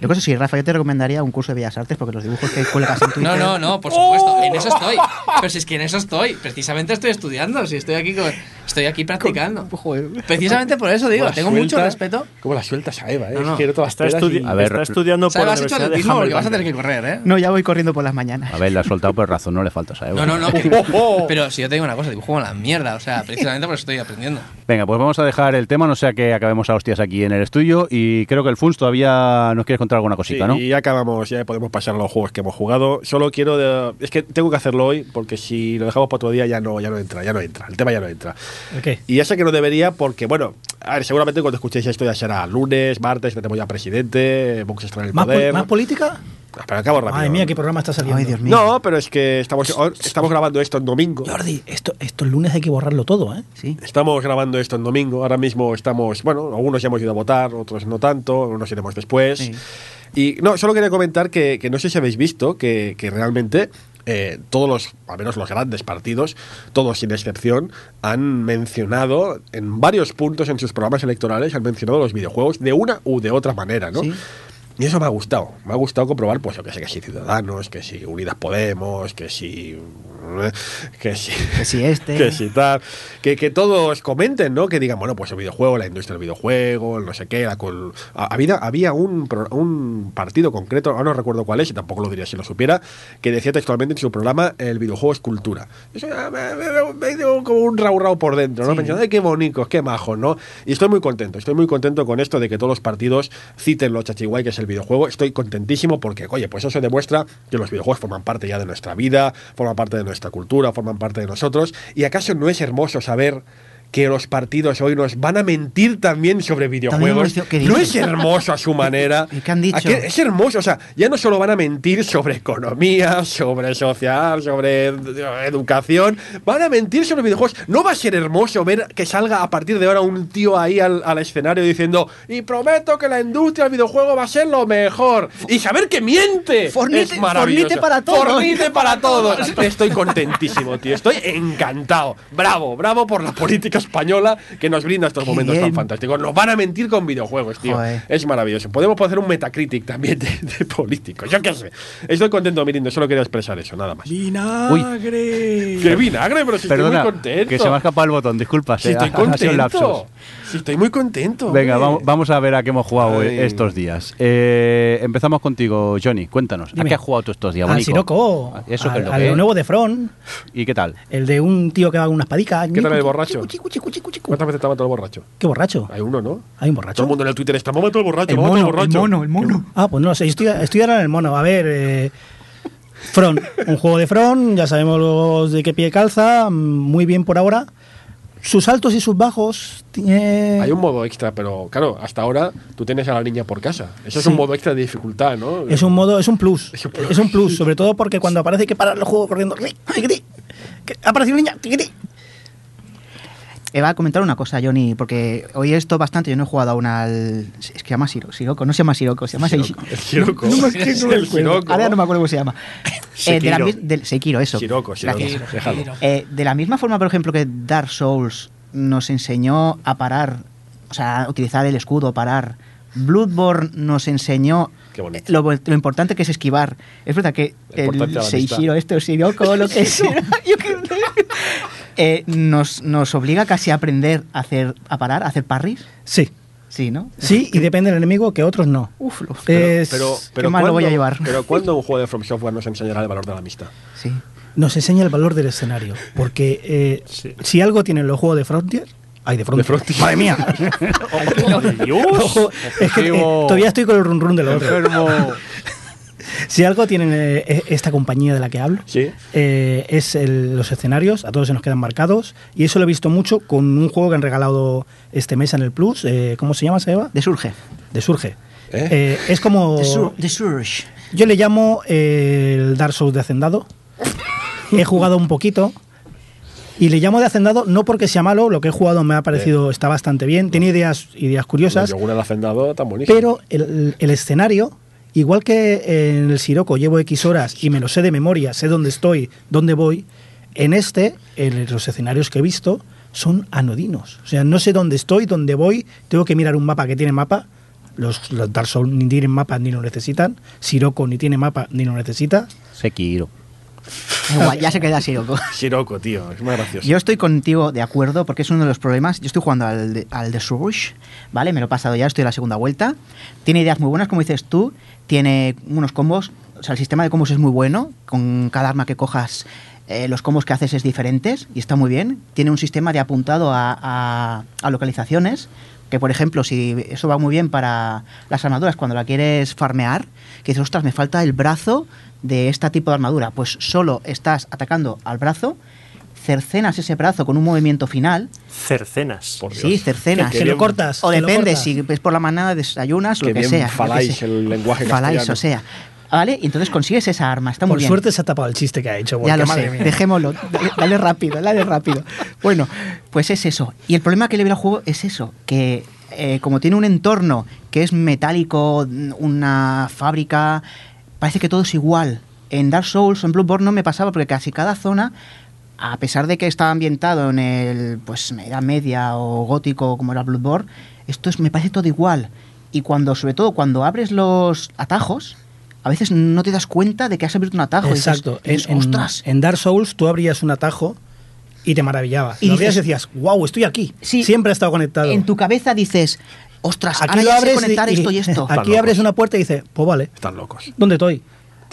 [0.00, 2.22] Yo creo que sí, Rafa, yo te recomendaría un curso de Bellas Artes porque los
[2.22, 3.22] dibujos que cuelgas en Twitter...
[3.22, 4.96] No, no, no, por supuesto, en eso estoy.
[5.40, 8.30] Pero si es que en eso estoy, precisamente estoy estudiando, si estoy aquí con,
[8.66, 9.66] estoy aquí practicando.
[10.26, 11.84] Precisamente por eso digo, ¿Cómo la tengo mucho suelta?
[11.86, 12.26] respeto.
[12.40, 13.30] ¿Cómo la sueltas a Eva?
[13.30, 13.34] eh?
[13.34, 13.56] No, no.
[13.56, 16.46] Te las Está, estudi- A ver, está estudiando por la Has hecho de porque vas
[16.46, 17.20] a tener que correr, ¿eh?
[17.24, 18.52] No, ya voy corriendo por las mañanas.
[18.52, 20.26] A ver, le has soltado por razón, no le faltas a Eva.
[20.26, 20.52] No, no, no.
[20.52, 21.26] que- Oh, oh.
[21.26, 23.74] Pero si yo te digo una cosa, dibujo como la mierda, o sea, precisamente por
[23.74, 24.40] eso estoy aprendiendo.
[24.68, 27.30] Venga, pues vamos a dejar el tema, no sea que acabemos a hostias aquí en
[27.30, 27.86] el estudio.
[27.88, 30.58] Y creo que el Funs todavía nos quieres contar alguna cosita, Sí, ¿no?
[30.58, 32.98] Y ya acabamos, ya podemos pasar a los juegos que hemos jugado.
[33.04, 33.56] Solo quiero.
[33.56, 36.60] de- es que tengo que hacerlo hoy porque si lo dejamos para otro día ya
[36.60, 37.66] no, ya no entra, ya no entra.
[37.68, 38.34] El tema ya no entra.
[38.74, 38.98] ¿El qué?
[39.06, 42.14] Y ya sé que no debería porque, bueno, a ver, seguramente cuando escuchéis esto ya
[42.14, 45.52] será lunes, martes, tenemos ya presidente, Vox estará en el ¿Más, pol- poder.
[45.52, 46.20] más política?
[46.60, 47.16] Espera, acabo rápido.
[47.16, 48.18] Madre mía, qué programa está saliendo.
[48.18, 48.56] Ay, Dios mío.
[48.56, 49.74] No, pero es que estamos,
[50.04, 51.24] estamos grabando esto en domingo.
[51.26, 53.42] Jordi, esto, esto el lunes hay que borrarlo todo, ¿eh?
[53.54, 53.76] Sí.
[53.82, 55.22] Estamos grabando esto en domingo.
[55.22, 58.94] Ahora mismo estamos, bueno, algunos ya hemos ido a votar, otros no tanto, unos iremos
[58.94, 59.38] después.
[59.38, 59.52] Sí.
[60.14, 63.70] Y no, solo quería comentar que, que no sé si habéis visto que, que realmente
[64.06, 66.36] eh, todos los, al menos los grandes partidos,
[66.72, 67.72] todos sin excepción,
[68.02, 73.00] han mencionado en varios puntos en sus programas electorales, han mencionado los videojuegos de una
[73.04, 74.02] u de otra manera, ¿no?
[74.02, 74.14] Sí.
[74.78, 75.52] Y eso me ha gustado.
[75.64, 79.14] Me ha gustado comprobar, pues, yo que sé, que si Ciudadanos, que si Unidas Podemos,
[79.14, 79.78] que si.
[81.00, 81.32] que si.
[81.56, 82.16] Que si este...
[82.18, 82.82] que si tal.
[83.22, 84.68] Que, que todos comenten, ¿no?
[84.68, 87.44] Que digan, bueno, pues el videojuego, la industria del videojuego, el no sé qué.
[87.44, 91.72] La col- Ha- había, había un, un partido concreto, ahora no recuerdo cuál es, y
[91.72, 92.82] tampoco lo diría si lo supiera,
[93.22, 95.68] que decía textualmente en su programa: el videojuego es cultura.
[95.94, 98.72] Eso ya me, dio como un rau rau por dentro, ¿no?
[98.72, 98.76] Sí.
[98.76, 100.36] Pensando, ay, qué bonitos, qué majos, ¿no?
[100.66, 103.92] Y estoy muy contento, estoy muy contento con esto de que todos los partidos citen
[103.94, 105.08] lo chachiguay que es el videojuego.
[105.08, 108.94] Estoy contentísimo porque, oye, pues eso demuestra que los videojuegos forman parte ya de nuestra
[108.94, 111.74] vida, forman parte de nuestra cultura, forman parte de nosotros.
[111.94, 113.42] ¿Y acaso no es hermoso saber
[113.90, 117.08] que los partidos hoy nos van a mentir también sobre videojuegos?
[117.10, 119.26] hemos dicho- ¿qué ¿No es hermoso a su manera?
[119.32, 119.76] ¿Y qué han dicho?
[119.78, 123.74] ¿A qué- Es hermoso, o sea, ya no solo van a mentir sobre economía, sobre
[123.74, 127.56] social, sobre ed- educación, van a mentir sobre videojuegos.
[127.68, 130.80] ¿No va a ser hermoso ver que salga a partir de ahora un tío ahí
[130.80, 134.66] al, al escenario diciendo y prometo que la industria del videojuego va a ser lo
[134.66, 135.28] mejor?
[135.48, 136.70] Y saber que miente.
[136.70, 137.68] Fornite- es maravilloso.
[137.68, 138.24] fornite para todos.
[138.32, 139.48] Fornite para todos.
[139.58, 140.94] Estoy contentísimo, tío.
[140.94, 142.16] Estoy encantado.
[142.32, 146.20] Bravo, bravo por la política española que nos brinda estos momentos tan fantásticos.
[146.20, 147.74] Nos van a mentir con videojuegos, tío.
[147.76, 148.02] Joder.
[148.08, 148.70] Es maravilloso.
[148.70, 150.28] Podemos hacer un Metacritic también de,
[150.58, 151.30] de políticos.
[151.30, 151.70] Yo qué sé.
[152.08, 152.90] Estoy contento, Mirindo.
[152.90, 154.08] Solo quería expresar eso, nada más.
[154.08, 155.78] ¡Vinagre!
[155.82, 156.44] ¡Qué vinagre!
[156.44, 157.48] Pero si Perdona, estoy muy contento.
[157.48, 158.78] que se me ha escapado el botón, disculpa.
[158.78, 160.06] Si eh, estoy contento.
[160.50, 161.50] Si estoy muy contento.
[161.52, 163.38] Venga, vamos, vamos a ver a qué hemos jugado Ay.
[163.40, 164.14] estos días.
[164.18, 166.26] Eh, empezamos contigo, Johnny.
[166.28, 166.70] Cuéntanos.
[166.78, 167.86] ¿A qué has jugado tú estos días, Al bonico?
[167.90, 168.52] Siroco.
[168.54, 170.10] Ah, ¿Eso al, es lo al que nuevo de Front.
[170.54, 170.94] ¿Y qué tal?
[171.10, 172.68] El de un tío que va con unas padicas.
[172.72, 173.42] ¿Qué tal el borracho?
[174.22, 175.22] ¿Cuántas veces te ha matado el borracho?
[175.38, 175.88] Qué borracho.
[175.92, 176.40] Hay uno, ¿no?
[176.58, 177.02] Hay un Todo borracho.
[177.02, 178.84] el mundo en el Twitter está, ha matado el borracho, El mono, el borracho.
[178.86, 179.64] el mono, el mono.
[179.74, 180.26] Ah, pues no lo sé.
[180.26, 181.36] Estoy, estoy ahora en el mono.
[181.36, 182.10] A ver, eh,
[183.12, 183.40] Front.
[183.66, 184.56] Un juego de Front.
[184.56, 186.48] Ya sabemos los de qué pie calza.
[186.50, 187.66] Muy bien por ahora.
[188.42, 189.84] Sus altos y sus bajos.
[189.90, 190.60] Tiene...
[190.60, 193.90] Hay un modo extra, pero claro, hasta ahora tú tienes a la niña por casa.
[194.04, 195.66] Eso es un modo extra de dificultad, ¿no?
[195.68, 196.70] Es un modo, es un plus.
[196.72, 197.10] Es un plus.
[197.10, 199.56] Es un plus, sobre todo porque cuando aparece hay que parar el juego corriendo.
[199.56, 201.58] Ha aparecido una niña.
[203.76, 206.86] Eva, a comentar una cosa, Johnny, porque hoy esto bastante, yo no he jugado aún
[206.86, 207.46] al...
[207.60, 209.64] Es que se llama Siro, Siroco, no se llama Siroco, se llama El
[209.98, 210.46] Siroco.
[210.46, 211.26] No, me- El no me acuerdo.
[211.26, 211.72] Siroco.
[211.72, 212.54] Ahora no me acuerdo cómo se llama.
[213.26, 214.40] Eh, de la Sekiro.
[214.40, 214.58] eso.
[214.58, 215.18] Siroco, Siroco.
[216.02, 220.40] Eh, de la misma forma, por ejemplo, que Dark Souls nos enseñó a parar,
[220.90, 222.56] o sea, a utilizar el escudo, parar.
[222.94, 224.70] Bloodborne nos enseñó
[225.28, 226.76] lo, lo importante que es esquivar.
[227.04, 230.22] Es verdad que el la Seishiro, este o Siroko, lo que sea.
[230.46, 230.74] yo que
[231.96, 235.84] eh, nos, nos obliga casi a aprender a hacer a parar, a hacer parries.
[236.04, 236.30] Sí,
[236.68, 237.10] Sí, ¿no?
[237.16, 238.90] sí, y depende del enemigo que otros no.
[238.98, 241.18] Uf, lo- Es- Pero, pero mal lo voy a ¿cuándo- llevar.
[241.24, 243.66] Pero ¿cuándo un juego de From Software nos enseñará el valor de la amistad?
[243.94, 244.12] sí.
[244.56, 245.92] nos enseña el valor del escenario.
[246.14, 247.34] Porque eh, Sí.
[247.42, 248.86] si algo tienen los juegos de Frontier.
[249.24, 249.78] Ay, de Frontier.
[250.00, 250.36] ¡Madre mía!
[252.20, 252.50] Ojo,
[252.80, 254.76] es que eh, todavía estoy con el run run del otro.
[254.78, 255.08] Enfermo.
[256.48, 259.10] Si algo tienen eh, eh, esta compañía de la que hablo, Sí.
[259.32, 262.34] eh, es el- los escenarios, a todos se nos quedan marcados.
[262.54, 265.62] Y eso lo he visto mucho con un juego que han regalado este mes en
[265.62, 266.04] el Plus.
[266.04, 267.10] eh, ¿Cómo se llama, Seba?
[267.12, 267.52] De Surge.
[267.92, 268.36] De Surge.
[268.72, 268.88] ¿Eh?
[268.90, 269.78] Eh, es como.
[269.78, 270.84] De, Sur- de Surge.
[271.12, 273.66] Yo le llamo eh, el Dark Souls de Hacendado.
[274.72, 275.72] he jugado un poquito.
[276.78, 279.22] Y le llamo de Hacendado no porque sea malo, lo que he jugado me ha
[279.22, 283.14] parecido está bastante bien, tiene ideas, ideas curiosas, yogur al hacendado tan buenísimo.
[283.16, 284.72] pero el, el escenario,
[285.16, 288.68] igual que en el Siroco llevo X horas y me lo sé de memoria, sé
[288.68, 290.04] dónde estoy, dónde voy,
[290.54, 292.80] en este, en los escenarios que he visto,
[293.12, 294.20] son anodinos.
[294.24, 297.12] O sea, no sé dónde estoy, dónde voy, tengo que mirar un mapa que tiene
[297.12, 297.46] mapa.
[297.96, 300.36] Los, los Dark ni tienen mapa ni lo necesitan.
[300.60, 302.46] Siroco ni tiene mapa ni lo necesita.
[302.74, 303.30] Sekiro.
[304.32, 305.36] Igual, ya se queda Siroco.
[305.56, 306.86] Shiroko, tío, es muy gracioso.
[306.86, 309.20] Yo estoy contigo de acuerdo porque es uno de los problemas.
[309.20, 310.94] Yo estoy jugando al de, al de Surge,
[311.32, 311.52] ¿vale?
[311.52, 312.94] Me lo he pasado ya, estoy en la segunda vuelta.
[313.44, 314.72] Tiene ideas muy buenas, como dices tú.
[315.06, 316.32] Tiene unos combos.
[316.58, 317.92] O sea, el sistema de combos es muy bueno.
[318.06, 319.46] Con cada arma que cojas,
[319.88, 322.20] eh, los combos que haces es diferentes y está muy bien.
[322.34, 325.48] Tiene un sistema de apuntado a, a- a localizaciones.
[325.90, 330.04] Que, por ejemplo, si eso va muy bien para las armaduras, cuando la quieres farmear,
[330.42, 331.86] que dices, ostras, me falta el brazo
[332.22, 333.30] de este tipo de armadura.
[333.30, 335.56] Pues solo estás atacando al brazo
[336.24, 338.28] cercenas ese brazo con un movimiento final.
[338.50, 339.36] Cercenas.
[339.40, 339.62] Por Dios.
[339.62, 340.32] Sí, cercenas.
[340.32, 341.04] Se bien- lo cortas.
[341.04, 341.62] O depende, cortas.
[341.62, 343.68] si es por la mañana desayunas, lo que bien sea.
[343.68, 345.32] faláis el lenguaje Faláis, castellano.
[345.32, 345.62] o sea.
[346.10, 346.38] ¿Vale?
[346.40, 347.88] Y entonces consigues esa arma, está muy Por bien.
[347.88, 349.20] suerte se ha tapado el chiste que ha hecho.
[349.26, 349.84] Ya lo madre sé, mía.
[349.84, 350.32] dejémoslo.
[350.52, 352.02] Dale, dale rápido, dale rápido.
[352.42, 352.68] Bueno,
[353.10, 353.74] pues es eso.
[353.88, 356.84] Y el problema que le veo al juego es eso, que eh, como tiene un
[356.84, 358.86] entorno que es metálico,
[359.18, 360.62] una fábrica,
[361.18, 362.20] parece que todo es igual.
[362.50, 365.12] En Dark Souls o en Bloodborne no me pasaba porque casi cada zona,
[365.78, 370.22] a pesar de que estaba ambientado en el, pues, Edad Media o gótico como era
[370.22, 370.70] Bloodborne,
[371.08, 372.28] esto es, me parece todo igual.
[372.72, 375.36] Y cuando, sobre todo, cuando abres los atajos,
[375.86, 377.88] a veces no te das cuenta de que has abierto un atajo.
[377.90, 378.40] Exacto.
[378.44, 379.22] y dices, en, ¡Ostras!
[379.24, 380.96] en Dark Souls tú abrías un atajo
[381.64, 382.36] y te maravillaba.
[382.40, 383.94] Y lo dices- decías, wow, estoy aquí.
[384.00, 384.24] Sí.
[384.24, 385.12] Siempre ha estado conectado.
[385.12, 386.18] En tu cabeza dices,
[386.60, 388.46] ostras, aquí ahora lo ya sé abres conectar y, esto y esto.
[388.50, 388.78] Aquí locos.
[388.78, 390.72] abres una puerta y dices, pues vale, Están locos.
[390.76, 391.22] ¿dónde estoy?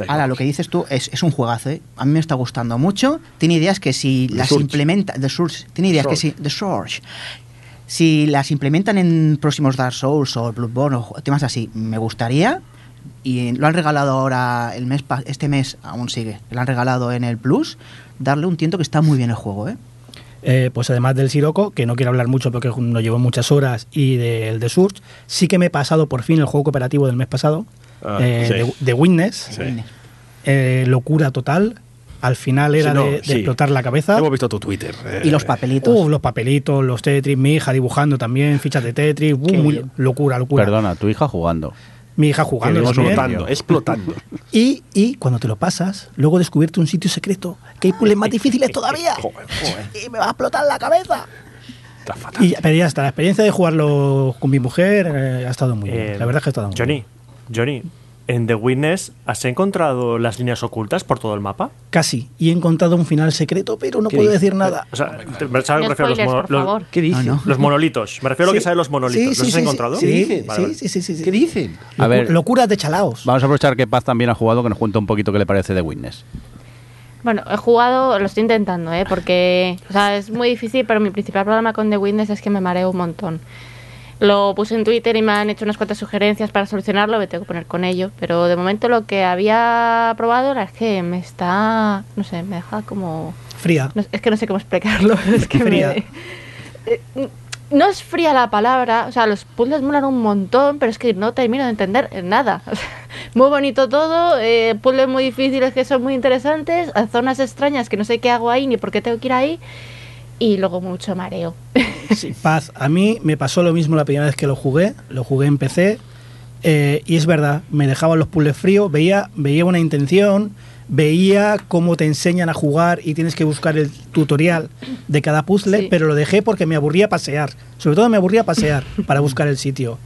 [0.08, 1.82] Ahora, lo que dices tú es, es un juegazo, ¿eh?
[1.98, 3.20] A mí me está gustando mucho.
[3.38, 4.64] Tiene ideas que si The las Surge.
[4.64, 5.14] implementa...
[5.14, 5.66] The Surge.
[5.74, 6.32] Tiene ideas que si...
[6.32, 7.02] The Surge.
[7.86, 12.62] Si las implementan en próximos Dark Souls o Bloodborne o temas así, me gustaría.
[13.24, 16.40] Y lo han regalado ahora el mes pa- este mes, aún sigue.
[16.52, 17.78] Lo han regalado en el Plus.
[18.20, 19.78] Darle un tiento que está muy bien el juego, ¿eh?
[20.46, 23.88] Eh, pues además del Siroco, que no quiero hablar mucho porque no llevo muchas horas,
[23.94, 27.16] y del The Surge, sí que me he pasado por fin el juego cooperativo del
[27.16, 27.66] mes pasado,
[28.04, 28.54] Ah, eh, sí.
[28.54, 29.36] de, de Witness.
[29.52, 29.62] Sí.
[30.46, 31.76] Eh, locura total.
[32.22, 33.32] Al final era Sí, no, de, de sí.
[33.34, 34.18] explotar la cabeza.
[34.18, 34.96] Hemos visto tu Twitter.
[35.06, 35.94] eh, Y los papelitos.
[35.94, 40.40] Uh, los papelitos, los Tetris, mi hija dibujando también, fichas de Tetris, uh, muy- locura,
[40.40, 40.64] locura.
[40.64, 41.74] Perdona, tu hija jugando.
[42.16, 44.14] Mi hija jugando explotando, explotando.
[44.52, 48.30] Y, y cuando te lo pasas, luego descubierto un sitio secreto, que hay puzzles más
[48.30, 49.16] difíciles todavía.
[49.16, 51.26] Joder, joder, Y me va a explotar la cabeza.
[52.00, 52.44] está fatal.
[52.46, 55.90] Y pero ya está, la experiencia de jugarlo con mi mujer eh, ha estado muy
[55.90, 56.02] bien.
[56.02, 57.06] Eh, La verdad es que ha estado muy Johnny, bien.
[57.56, 57.84] Johnny,
[58.28, 61.72] en The Witness, ¿has encontrado las líneas ocultas por todo el mapa?
[61.90, 62.30] Casi.
[62.38, 64.88] Y he encontrado un final secreto, pero no ¿Qué puedo decir nada.
[64.92, 66.84] O sea, te- me refiero No a los, spoilers, los-.
[66.90, 67.02] ¿Qué?
[67.10, 67.42] No, no.
[67.46, 68.20] los monolitos.
[68.24, 69.22] Me refiero a lo que de los monolitos.
[69.22, 69.96] Sí, ¿Los sí, has sí, encontrado?
[69.98, 70.46] Sí, ¿Qué sí, dices?
[70.48, 70.74] Vale, vale.
[70.74, 71.24] sí, sí, sí, sí.
[71.24, 71.78] ¿Qué dicen?
[71.98, 72.30] A ver.
[72.32, 73.26] Locuras de chalaos.
[73.26, 75.46] Vamos a aprovechar que Paz también ha jugado, que nos cuenta un poquito qué le
[75.46, 76.24] parece de Witness.
[77.24, 79.06] Bueno, he jugado, lo estoy intentando, ¿eh?
[79.08, 82.50] porque o sea, es muy difícil, pero mi principal problema con The Witness es que
[82.50, 83.40] me mareo un montón.
[84.20, 87.44] Lo puse en Twitter y me han hecho unas cuantas sugerencias para solucionarlo, me tengo
[87.44, 92.04] que poner con ello, pero de momento lo que había probado era que me está,
[92.16, 93.34] no sé, me deja como...
[93.58, 93.92] Fría.
[93.96, 95.96] no- es que no sé cómo explicarlo, es que me- Fría.
[96.86, 97.02] Eh,
[97.72, 101.14] no es fría la palabra, o sea, los puzzles molan un montón, pero es que
[101.16, 102.62] no termino de entender nada.
[102.72, 102.88] O sea,
[103.36, 108.04] muy bonito todo, eh, puzzles muy difíciles que son muy interesantes, zonas extrañas que no
[108.06, 109.60] sé qué hago ahí ni por qué tengo que ir ahí,
[110.44, 111.56] y luego mucho mareo.
[112.16, 115.24] Sí, Paz, a mí me pasó lo mismo la primera vez que lo jugué, lo
[115.24, 115.98] jugué en PC,
[116.62, 120.52] eh, y es verdad, me dejaban los puzzles fríos, veía, veía una intención,
[120.90, 124.70] veía cómo te enseñan a jugar y tienes que buscar el tutorial
[125.08, 125.88] de cada puzzle, Sí.
[125.90, 129.58] pero lo dejé porque me aburría pasear, sobre todo me aburría pasear para buscar el
[129.58, 129.98] sitio.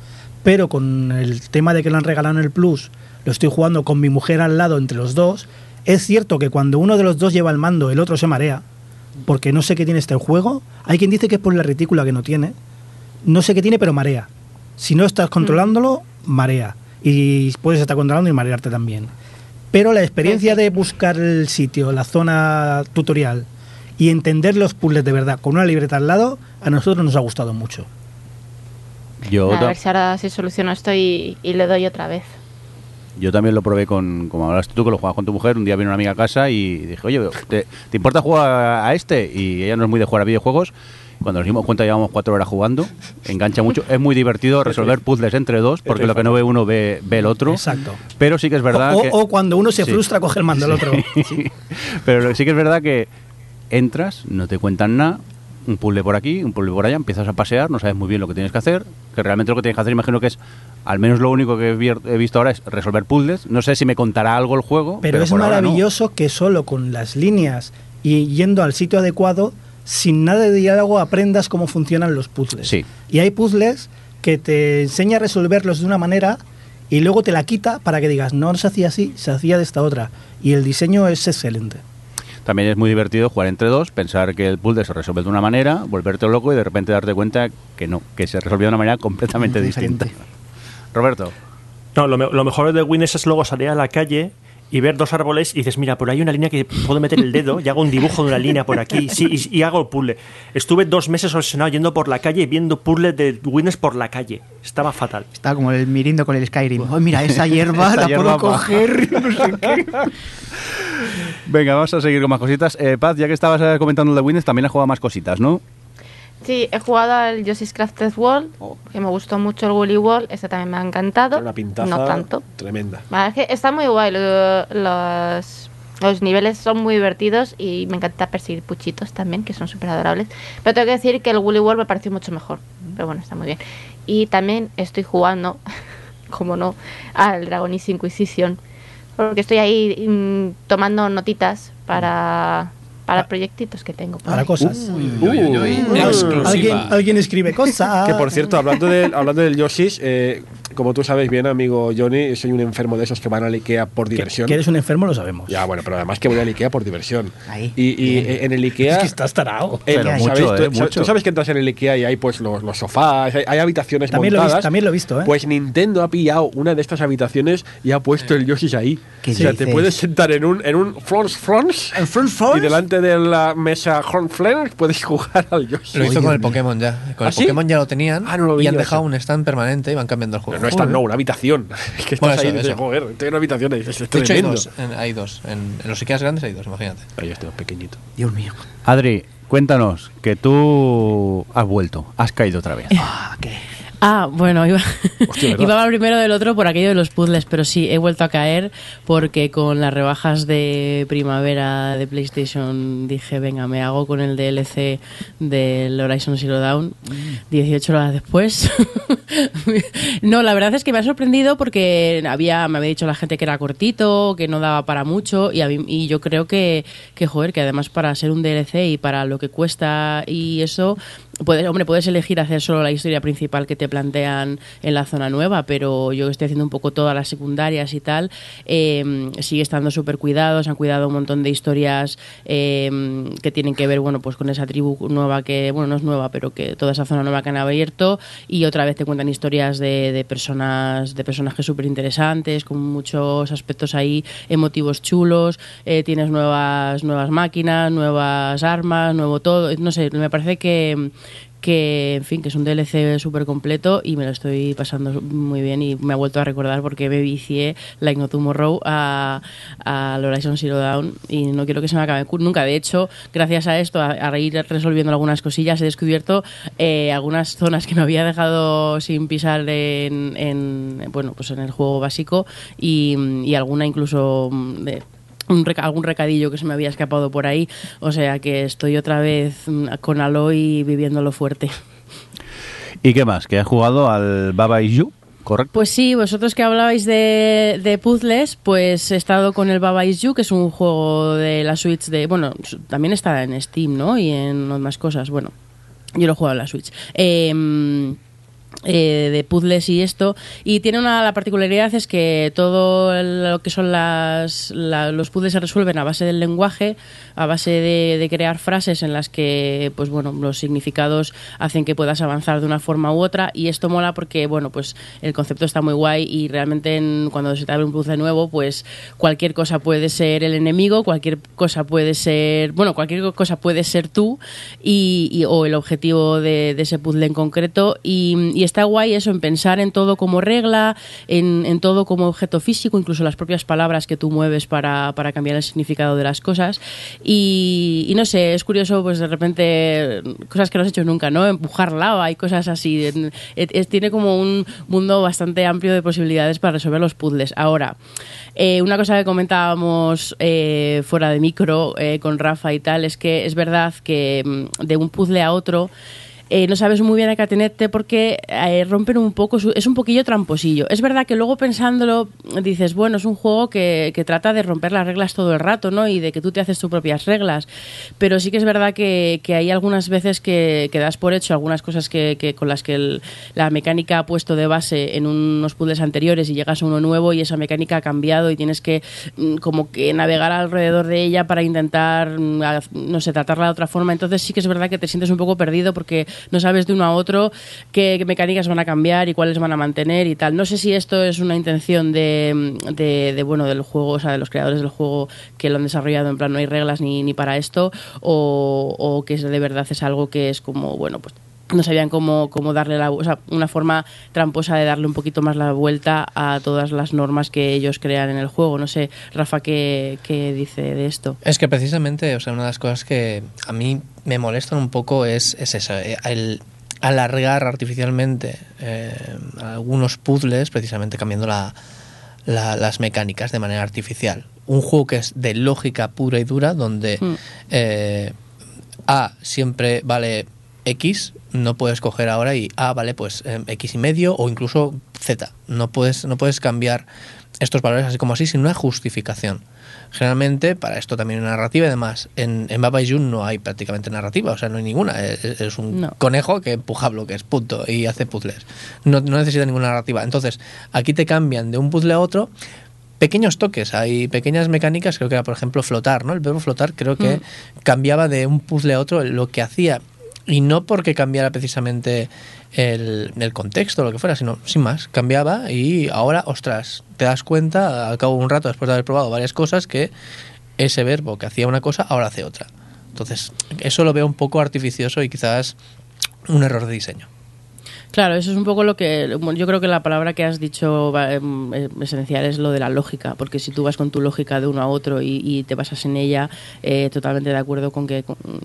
[0.43, 2.89] Pero con el tema de que lo han regalado en el Plus,
[3.25, 5.47] lo estoy jugando con mi mujer al lado entre los dos,
[5.83, 8.61] es cierto que cuando uno de los dos lleva el mando, el otro se marea.
[9.25, 10.61] Porque no sé qué tiene este juego.
[10.83, 12.53] Hay quien dice que es por la retícula que no tiene.
[13.25, 14.29] No sé qué tiene, pero marea.
[14.75, 16.75] Si no estás controlándolo, marea.
[17.03, 19.07] Y puedes estar controlando y marearte también.
[19.71, 23.45] Pero la experiencia de buscar el sitio, la zona tutorial
[23.97, 27.19] y entender los puzzles de verdad con una libreta al lado, a nosotros nos ha
[27.19, 27.85] gustado mucho.
[29.31, 32.23] Yo, A ver si ahora sí soluciono esto y, y le doy otra vez.
[33.19, 35.57] Yo también lo probé con, como hablaste tú, que lo jugabas con tu mujer.
[35.57, 38.93] Un día vino una amiga a casa y dije, oye, ¿te, te importa jugar a
[38.93, 39.31] este?
[39.33, 40.73] Y ella no es muy de jugar a videojuegos.
[41.21, 42.85] Cuando nos dimos cuenta llevamos cuatro horas jugando.
[43.25, 43.83] Engancha mucho.
[43.89, 47.19] Es muy divertido resolver puzzles entre dos, porque lo que no ve uno ve, ve
[47.19, 47.53] el otro.
[47.53, 47.95] Exacto.
[48.19, 49.09] Pero sí que es verdad o, que...
[49.11, 49.91] o cuando uno se Sí.
[49.91, 50.91] frustra, coge el mando al otro.
[52.05, 53.07] Pero lo- sí que es verdad que
[53.69, 55.19] entras, no te cuentan nada,
[55.65, 58.21] un puzzle por aquí, un puzzle por allá, empiezas a pasear, no sabes muy bien
[58.21, 58.85] lo que tienes que hacer,
[59.15, 60.39] que realmente lo que tienes que hacer imagino que es,
[60.87, 63.45] al menos lo único que he visto ahora es resolver puzzles.
[63.47, 65.67] No sé si me contará algo el juego, Pero, es por ahora no.
[65.69, 67.73] maravilloso que solo con las líneas
[68.03, 69.51] y yendo al sitio adecuado,
[69.83, 72.69] sin nada de diálogo, aprendas cómo funcionan los puzzles.
[72.69, 72.85] Sí.
[73.09, 73.89] Y hay puzzles
[74.21, 76.37] que te enseña a resolverlos de una manera
[76.89, 79.63] y luego te la quita para que digas, no se hacía así, se hacía de
[79.63, 80.09] esta otra.
[80.41, 81.77] Y el diseño es excelente.
[82.45, 85.41] También es muy divertido jugar entre dos, pensar que el puzzle se resuelve de una
[85.41, 88.77] manera, volverte loco y de repente darte cuenta que no, que se resolvió de una
[88.77, 90.07] manera completamente distinta.
[90.93, 91.31] Roberto,
[91.95, 94.31] No, lo, me- lo mejor de Wines es luego salir a la calle
[94.69, 97.19] y ver dos árboles y dices, mira, por ahí hay una línea que puedo meter
[97.21, 99.79] el dedo y hago un dibujo de una línea por aquí sí, y, y hago
[99.79, 100.17] el puzzle.
[100.53, 104.09] Estuve dos meses obsesionado yendo por la calle y viendo puzzles de Wines por la
[104.09, 104.41] calle.
[104.61, 105.25] Estaba fatal.
[105.31, 106.81] Estaba como el mirindo con el Skyrim.
[106.81, 109.09] Oh, mira, esa hierba la hierba puedo pa- coger.
[109.21, 109.85] No sé qué.
[111.47, 112.77] venga, vamos a seguir con más cositas.
[112.79, 115.39] Eh, Paz, ya que estabas eh, comentando el de Winnes, también has jugado más cositas,
[115.39, 115.61] ¿no?
[116.47, 118.51] Sí, he jugado al Yoshi's Crafted World,
[118.93, 121.37] que me gustó mucho el Woolly World, ese también me ha encantado.
[121.39, 122.41] Una pintaza no tanto.
[122.55, 123.01] tremenda.
[123.09, 125.69] Vale, es que está muy guay, lo- los,
[126.01, 130.29] los niveles son muy divertidos y me encanta perseguir puchitos también, que son súper adorables.
[130.63, 132.59] Pero tengo que decir que el Woolly World me pareció mucho mejor,
[132.95, 133.59] pero bueno, está muy bien.
[134.05, 135.57] Y también estoy jugando,
[136.29, 136.75] como no,
[137.13, 138.57] al Dragon's Inquisition,
[139.17, 142.71] porque estoy ahí mm, tomando notitas para,
[143.07, 144.17] para proyectitos que tengo.
[144.17, 144.45] Para ahí.
[144.45, 144.91] cosas.
[144.93, 145.99] Uy, uy, uy, uy.
[145.99, 146.49] Exclusiva.
[146.49, 148.05] Alguien, alguien escribe cosas.
[148.05, 150.43] Que por cierto, hablando del, hablando del Yoshi's, eh,
[150.77, 153.87] como tú sabes bien, amigo Johnny, soy un enfermo de esos que van al Ikea
[153.87, 154.47] por diversión.
[154.47, 155.49] que eres un enfermo, lo sabemos.
[155.49, 157.31] Ya, bueno, pero además que voy al Ikea por diversión.
[157.49, 157.73] Ahí.
[157.75, 158.93] Y, y, eh, en el Ikea.
[158.93, 159.79] Es que estás tarao.
[159.85, 160.21] eh, Pero ¿sabes?
[160.21, 160.99] mucho, Tú- eh, sabes- mucho.
[161.01, 163.59] Tú sabes que entras en el Ikea y hay pues los, los sofás, hay, hay
[163.59, 164.57] habitaciones También lo, montadas.
[164.59, 165.23] visto, también lo he visto, ¿eh?
[165.25, 168.99] Pues Nintendo ha pillado una de estas habitaciones y ha puesto el Yoshi's ahí.
[169.21, 172.59] ¿Qué o sea, te puedes sentar en un, en un front front ¿En front y
[172.59, 175.97] delante de la mesa front flare puedes jugar al Yoshi.
[175.97, 176.39] Lo hizo Oye, con el.
[176.41, 177.13] Pokémon ya.
[177.17, 177.41] Con ¿Ah, el sí?
[177.41, 179.05] Pokémon ya lo tenían Ah, no lo vi y han dejado eso.
[179.07, 180.66] un stand permanente y van cambiando el juego.
[180.67, 181.67] No es tan, no, una habitación.
[181.97, 184.01] Es que estás Bueno, eso, ahí y dices, joder, estoy en una habitación y dices,
[184.01, 184.69] es De hecho, hay dos.
[184.77, 185.41] en- hay dos.
[185.45, 187.01] En, en los Ikeas grandes hay dos, imagínate.
[187.17, 187.97] Ahí estoy pequeñito.
[188.15, 188.53] Dios mío.
[188.85, 192.87] Adri, cuéntanos, que tú has vuelto, has caído otra vez.
[192.97, 193.57] Ah, qué.
[193.99, 194.79] Ah, bueno, iba,
[195.57, 198.71] iba primero del otro por aquello de los puzzles, pero sí, he vuelto a caer
[199.05, 204.99] porque con las rebajas de primavera de PlayStation dije, venga, me hago con el DLC
[205.39, 206.93] del Horizon Zero Dawn
[207.49, 208.69] 18 horas después.
[210.21, 213.37] no, la verdad es que me ha sorprendido porque había, me había dicho la gente
[213.37, 216.85] que era cortito, que no daba para mucho y, a mí- y yo creo que,
[217.15, 220.97] que, joder, que además para ser un DLC y para lo que cuesta y eso,
[221.45, 225.29] puedes, hombre, puedes elegir hacer solo la historia principal que te plantean en la zona
[225.29, 228.31] nueva, pero yo que estoy haciendo un poco todas las secundarias y tal,
[228.65, 232.89] eh, sigue estando súper cuidados, han cuidado un montón de historias eh,
[233.41, 236.31] que tienen que ver, bueno, pues con esa tribu nueva que, bueno, no es nueva,
[236.31, 239.77] pero que toda esa zona nueva que han abierto y otra vez te cuentan historias
[239.77, 246.29] de, de personas, de personajes súper interesantes, con muchos aspectos ahí emotivos chulos, eh, tienes
[246.29, 251.11] nuevas, nuevas máquinas, nuevas armas, nuevo todo, no sé, me parece que
[251.67, 255.61] que en fin que es un DLC súper completo y me lo estoy pasando muy
[255.61, 259.41] bien y me ha vuelto a recordar porque me vicié Like No Tomorrow a,
[259.83, 262.63] a Horizon Zero Dawn y no quiero que se me acabe nunca.
[262.63, 266.41] De hecho gracias a esto a, a ir resolviendo algunas cosillas he descubierto
[266.77, 271.71] eh, algunas zonas que me había dejado sin pisar en, en, bueno pues en el
[271.71, 272.45] juego básico
[272.77, 275.03] y, y alguna incluso mm, de
[275.49, 277.67] un reca- algún recadillo que se me había escapado por ahí.
[277.99, 281.69] O sea que estoy otra vez mm, con Aloy viviéndolo fuerte.
[283.03, 283.47] ¿Y qué más?
[283.47, 285.11] ¿Que has jugado al Baba Is You?
[285.43, 285.71] ¿Correcto?
[285.73, 290.21] Pues sí, vosotros que hablabais de, de puzzles, pues he estado con el Baba Is
[290.21, 292.27] You, que es un juego de la Switch de...
[292.27, 292.51] Bueno,
[292.87, 294.17] también está en Steam, ¿no?
[294.17, 295.29] Y en más cosas.
[295.29, 295.51] Bueno,
[296.15, 296.91] yo lo he jugado en la Switch.
[297.13, 298.13] Eh,
[298.83, 300.35] eh, de puzzles y esto.
[300.63, 305.53] Y tiene una la particularidad es que todo lo que son las, la- los puzzles
[305.53, 306.95] se resuelven a base del lenguaje,
[307.35, 312.21] a base de, crear frases en las que, pues bueno, los significados hacen que puedas
[312.21, 313.51] avanzar de una forma u otra.
[313.53, 317.55] Y esto mola porque, bueno, pues el concepto está muy guay y realmente en- cuando
[317.55, 318.85] se te abre un puzzle nuevo, pues
[319.17, 324.07] cualquier cosa puede ser el enemigo, cualquier cosa puede ser, bueno, cualquier cosa puede ser
[324.07, 324.39] tú
[324.83, 327.97] y, o el objetivo de, ese puzzle en concreto.
[328.67, 330.95] Está guay eso, en pensar en todo como regla,
[331.27, 335.31] en, en todo como objeto físico, incluso las propias palabras que tú mueves para, para
[335.31, 336.79] cambiar el significado de las cosas.
[337.23, 341.31] Y, y no sé, es curioso, pues de repente, cosas que no has hecho nunca,
[341.31, 341.47] ¿no?
[341.47, 343.07] Empujar lava y cosas así.
[343.07, 347.53] En- es- tiene como un mundo bastante amplio de posibilidades para resolver los puzzles.
[347.55, 347.95] Ahora,
[348.55, 353.17] eh, una cosa que comentábamos eh, fuera de micro eh, con Rafa y tal es
[353.17, 355.89] que es verdad que mm, de un puzzle a otro
[356.49, 359.85] eh, no sabes muy bien a qué atenerte porque eh, rompen un poco, su- es
[359.87, 360.87] un poquillo tramposillo.
[360.89, 362.29] Es verdad que luego pensándolo
[362.63, 365.91] dices, bueno, es un juego que, que trata de romper las reglas todo el rato,
[365.91, 366.07] ¿no?
[366.07, 367.67] Y de que tú te haces tus propias reglas.
[368.17, 371.53] Pero sí que es verdad que, que hay algunas veces que, que das por hecho
[371.53, 373.19] algunas cosas que, con las que
[373.55, 377.33] la mecánica ha puesto de base en unos puzzles anteriores y llegas a uno nuevo
[377.33, 379.03] y esa mecánica ha cambiado y tienes que
[379.37, 382.61] mm, como que navegar alrededor de ella para intentar, mm,
[382.93, 384.13] no sé, tratarla de otra forma.
[384.13, 386.93] Entonces sí que es verdad que te sientes un poco perdido porque no sabes de
[386.93, 387.51] uno a otro
[387.91, 390.55] qué, mecánicas van a cambiar y cuáles van a mantener y tal.
[390.55, 394.31] No sé si esto es una intención de, de, de, bueno del juego, o sea,
[394.31, 397.23] de los creadores del juego que lo han desarrollado en plan no hay reglas ni,
[397.23, 397.91] ni para esto
[398.21, 401.35] o, o que de verdad es algo que es como, bueno, pues
[401.75, 405.41] no sabían cómo, cómo darle la, o sea, una forma tramposa de darle un poquito
[405.41, 408.77] más la vuelta a todas las normas que ellos crean en el juego.
[408.77, 411.35] No sé, Rafa, ¿qué, qué dice de esto?
[411.41, 414.89] Es que precisamente, o sea, una de las cosas que a mí me molestan un
[414.89, 416.61] poco es, es eso, eh, el
[417.01, 419.13] alargar artificialmente eh,
[419.61, 421.73] algunos puzzles, precisamente cambiando la,
[422.45, 424.45] la- las mecánicas de manera artificial.
[424.65, 427.33] Un juego que es de lógica pura y dura, donde Mm.
[427.71, 428.33] eh,
[429.07, 430.45] A siempre vale
[430.83, 434.93] X, no puedes coger ahora y A vale pues eh, X y medio o incluso
[435.19, 435.51] Z.
[435.67, 437.05] No puedes, no puedes cambiar
[437.59, 439.61] estos valores así como así sin una justificación.
[440.11, 442.29] Generalmente, para esto también hay una narrativa y demás.
[442.35, 445.23] En, en Baba y Jun no hay prácticamente narrativa, o sea, no hay ninguna.
[445.23, 446.13] Es, es un No.
[446.17, 448.65] conejo que empuja bloques, punto, y hace puzzles.
[449.03, 450.23] No, no necesita ninguna narrativa.
[450.23, 450.59] Entonces,
[450.91, 452.49] aquí te cambian de un puzzle a otro
[453.19, 456.33] pequeños toques, hay pequeñas mecánicas, creo que era por ejemplo flotar, ¿no?
[456.33, 457.41] El verbo flotar creo que
[457.81, 460.01] cambiaba de un puzzle a otro lo que hacía.
[460.45, 462.29] Y no porque cambiara precisamente
[462.77, 467.43] el, el contexto lo que fuera, sino sin más, cambiaba y ahora, ostras, te das
[467.43, 470.11] cuenta al cabo de un rato después de haber probado varias cosas que
[470.77, 472.67] ese verbo que hacía una cosa ahora hace otra.
[473.09, 475.75] Entonces, eso lo veo un poco artificioso y quizás
[476.47, 477.27] un error de diseño.
[478.11, 481.13] Claro, eso es un poco lo que yo creo que la palabra que has dicho
[481.19, 484.59] em, eh, esencial es lo de la lógica, porque si tú vas con tu lógica
[484.59, 486.49] de uno a otro y, y te basas en ella,
[486.81, 488.23] eh, totalmente de acuerdo con que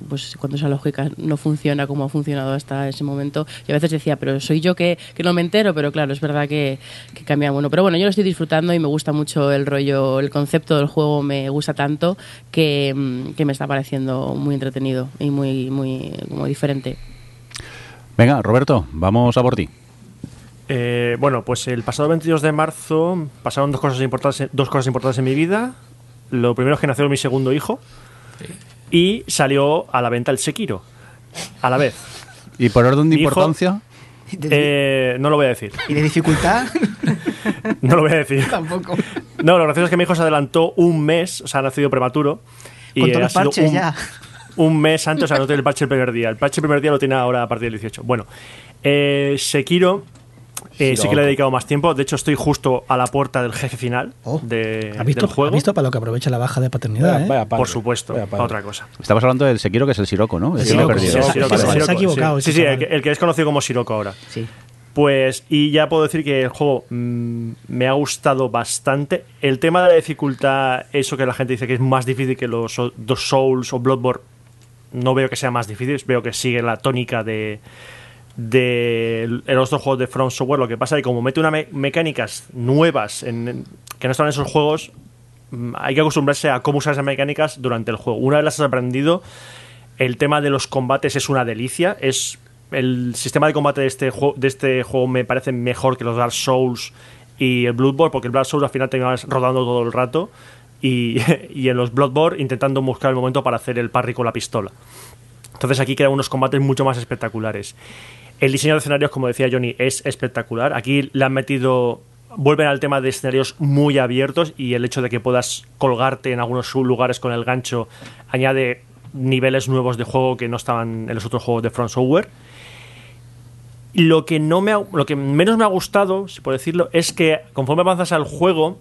[0.09, 3.91] pues cuando esa lógica no funciona como ha funcionado hasta ese momento, yo a veces
[3.91, 6.79] decía, pero soy yo que, que no me entero, pero claro, es verdad que,
[7.13, 7.69] que cambia bueno.
[7.69, 10.87] Pero bueno, yo lo estoy disfrutando y me gusta mucho el rollo, el concepto del
[10.87, 12.17] juego me gusta tanto
[12.51, 16.97] que, mm, que me está pareciendo muy entretenido y muy, muy como diferente.
[18.23, 19.69] Venga, Roberto, vamos a por ti.
[20.69, 25.19] Eh, bueno, pues el pasado 22 de marzo pasaron dos cosas importantes, dos cosas importantes
[25.19, 25.73] en mi vida.
[26.31, 27.81] Lo primero es que nació mi segundo hijo
[28.93, 30.83] y salió a la venta el Sekiro
[31.63, 31.97] a la vez.
[32.59, 33.81] ¿Y por orden de Mi hijo- importancia?
[34.41, 35.73] Eh, no lo voy a decir.
[35.89, 36.67] ¿Y de dificultad?
[37.81, 38.49] No lo voy a decir.
[38.49, 38.95] Tampoco.
[39.43, 41.91] No, lo gracioso es que mi hijo se adelantó un mes, o sea, ha nacido
[41.91, 42.41] prematuro.
[42.97, 43.95] Con todos los sido parches un, ya.
[44.57, 46.29] Un mes antes, o sea, no tiene el parche el primer día.
[46.29, 48.03] El parche el primer día lo tiene ahora a partir del 18.
[48.03, 48.27] Bueno,
[48.83, 50.05] eh, Sekiro
[50.79, 51.93] eh, sí que le he dedicado más tiempo.
[51.95, 54.41] De hecho, estoy justo a la puerta del jefe final Oh.
[54.43, 55.51] de, ¿Ha visto, del juego.
[55.51, 57.13] ha visto para lo que aprovecha la baja de paternidad?
[57.15, 57.29] Vaya- eh?
[57.29, 58.45] vaya padre, Por supuesto, vaya padre.
[58.45, 58.87] otra cosa.
[59.01, 60.57] Estamos hablando del Sekiro, que es el Siroco, ¿no?
[60.57, 61.13] El Sirocco, perdido.
[61.13, 63.11] sí, Sí, sí, Sirocco, se- se ha Sirocco, equivocado Sí, sí, el que, el que
[63.11, 64.15] es conocido como Sirocco ahora.
[64.29, 64.47] Sí.
[64.95, 69.25] Pues, y ya puedo decir que el juego mm, me ha gustado bastante.
[69.41, 72.47] El tema de la dificultad, eso que la gente dice que es más difícil que
[72.47, 74.23] los dos Souls o Bloodborne,
[74.93, 77.61] no veo que sea más difícil, veo que sigue la tónica de
[78.37, 80.59] de los otros juegos de From Software.
[80.59, 83.65] Lo que pasa es que como mete unas me- mecánicas nuevas en-
[83.99, 84.91] que no están en esos juegos,
[85.51, 88.19] mm, hay que acostumbrarse a cómo usar esas mecánicas durante el juego.
[88.19, 89.23] Una vez las has aprendido,
[89.99, 91.97] el tema de los combates es una delicia.
[92.01, 92.39] Es
[92.71, 96.17] el sistema de combate de este juego, de este juego me parece mejor que los
[96.17, 96.93] Dark Souls
[97.39, 100.31] y el Bloodborne, porque el Dark Souls al final te vas rodando todo el rato
[101.55, 104.73] y, en los Bloodborne intentando buscar el momento para hacer el parry con la pistola.
[105.53, 107.77] Entonces aquí quedan unos combates mucho más espectaculares.
[108.41, 110.73] El diseño de escenarios, como decía Johnny, es espectacular.
[110.75, 112.03] Aquí le han metido
[112.37, 116.41] vuelven al tema de escenarios muy abiertos y el hecho de que puedas colgarte en
[116.41, 117.89] algunos lugares con el gancho
[118.31, 118.83] añade
[119.13, 122.29] niveles nuevos de juego que no estaban en los otros juegos de Front Software.
[123.95, 127.13] Lo que, no me ha- lo que menos me ha gustado, si puedo decirlo, es
[127.13, 128.79] que conforme avanzas al juego,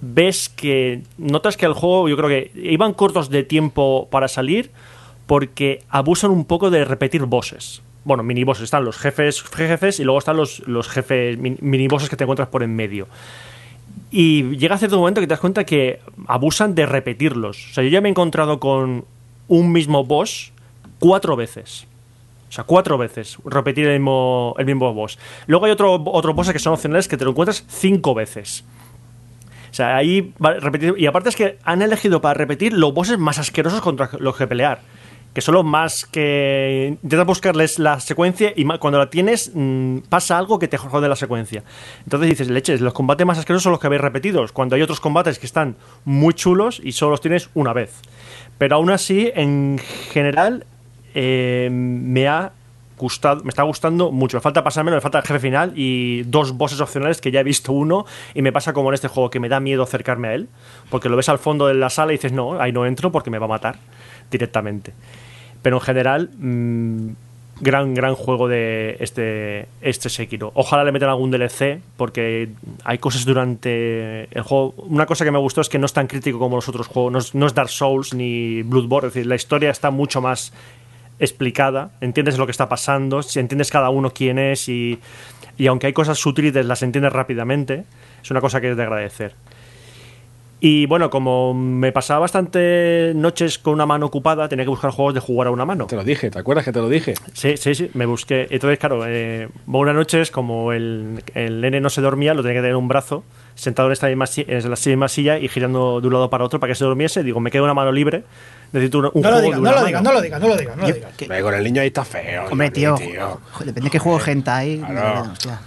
[0.00, 4.70] ves que notas que el juego, yo creo que iban cortos de tiempo para salir
[5.26, 7.82] porque abusan un poco de repetir bosses.
[8.04, 11.88] Bueno, mini bosses, están los jefes, jefes y luego están los, los jefes min- mini
[11.88, 13.08] bosses que te encuentras por en medio.
[14.10, 15.98] Y llega a cierto momento que te das cuenta que
[16.28, 17.70] abusan de repetirlos.
[17.70, 19.04] O sea, yo ya me he encontrado con
[19.48, 20.52] un mismo boss
[21.00, 21.86] cuatro veces.
[22.48, 25.18] O sea, cuatro veces repetir el mismo, el mismo boss.
[25.48, 28.64] Luego hay otro, otro bosses que son opcionales que te lo encuentras cinco veces.
[29.76, 30.56] O sea, ahí va.
[30.96, 34.46] Y aparte es que han elegido para repetir los bosses más asquerosos contra los que
[34.46, 34.80] pelear.
[35.34, 36.96] Que son los más que.
[37.02, 41.14] Intentas buscarles la secuencia y cuando la tienes mm, pasa algo que te jode la
[41.14, 41.62] secuencia.
[42.04, 44.50] Entonces dices, leches, los combates más asquerosos son los que habéis repetidos.
[44.50, 45.76] Cuando hay otros combates que están
[46.06, 48.00] muy chulos y solo los tienes una vez.
[48.56, 49.78] Pero aún así, en
[50.10, 50.64] general,
[51.14, 52.52] eh, me ha
[53.42, 54.36] me está gustando mucho.
[54.36, 57.44] Me falta pasármelo, me falta el jefe final y dos bosses opcionales que ya he
[57.44, 60.34] visto uno y me pasa como en este juego que me da miedo acercarme a
[60.34, 60.48] él
[60.90, 63.30] porque lo ves al fondo de la sala y dices no, ahí no entro porque
[63.30, 63.76] me va a matar
[64.30, 64.92] directamente.
[65.62, 67.08] Pero en general, mm,
[67.60, 70.52] gran, gran juego de este, este Sekiro.
[70.54, 72.50] Ojalá le metan algún DLC porque
[72.84, 74.74] hay cosas durante el juego.
[74.76, 77.12] Una cosa que me gustó es que no es tan crítico como los otros juegos.
[77.12, 79.08] No es, no es Dark Souls ni Bloodborne.
[79.08, 80.52] Es decir, la historia está mucho más
[81.18, 84.98] explicada, entiendes lo que está pasando, si entiendes cada uno quién es y,
[85.56, 87.84] y aunque hay cosas sutiles las entiendes rápidamente,
[88.22, 89.34] es una cosa que es de agradecer.
[90.58, 95.12] Y bueno, como me pasaba bastante noches con una mano ocupada, tenía que buscar juegos
[95.12, 95.86] de jugar a una mano.
[95.86, 97.14] Te lo dije, ¿te acuerdas que te lo dije?
[97.34, 98.46] Sí, sí, sí, me busqué.
[98.50, 102.60] Entonces, claro, eh, buenas noches, como el, el nene no se dormía, lo tenía que
[102.60, 103.22] tener en un brazo,
[103.54, 106.58] sentado en, esta misma, en la misma silla y girando de un lado para otro
[106.58, 107.22] para que se durmiese.
[107.22, 108.24] Digo, me queda una mano libre,
[108.78, 110.02] necesito un, un No lo de no lo digas, mano.
[110.02, 112.44] no lo digas, no lo digas, no lo con el niño ahí está feo.
[112.50, 112.96] Hombre, tío,
[113.60, 114.18] depende de qué juego.
[114.18, 115.30] Claro.
[115.32, 115.60] hostia.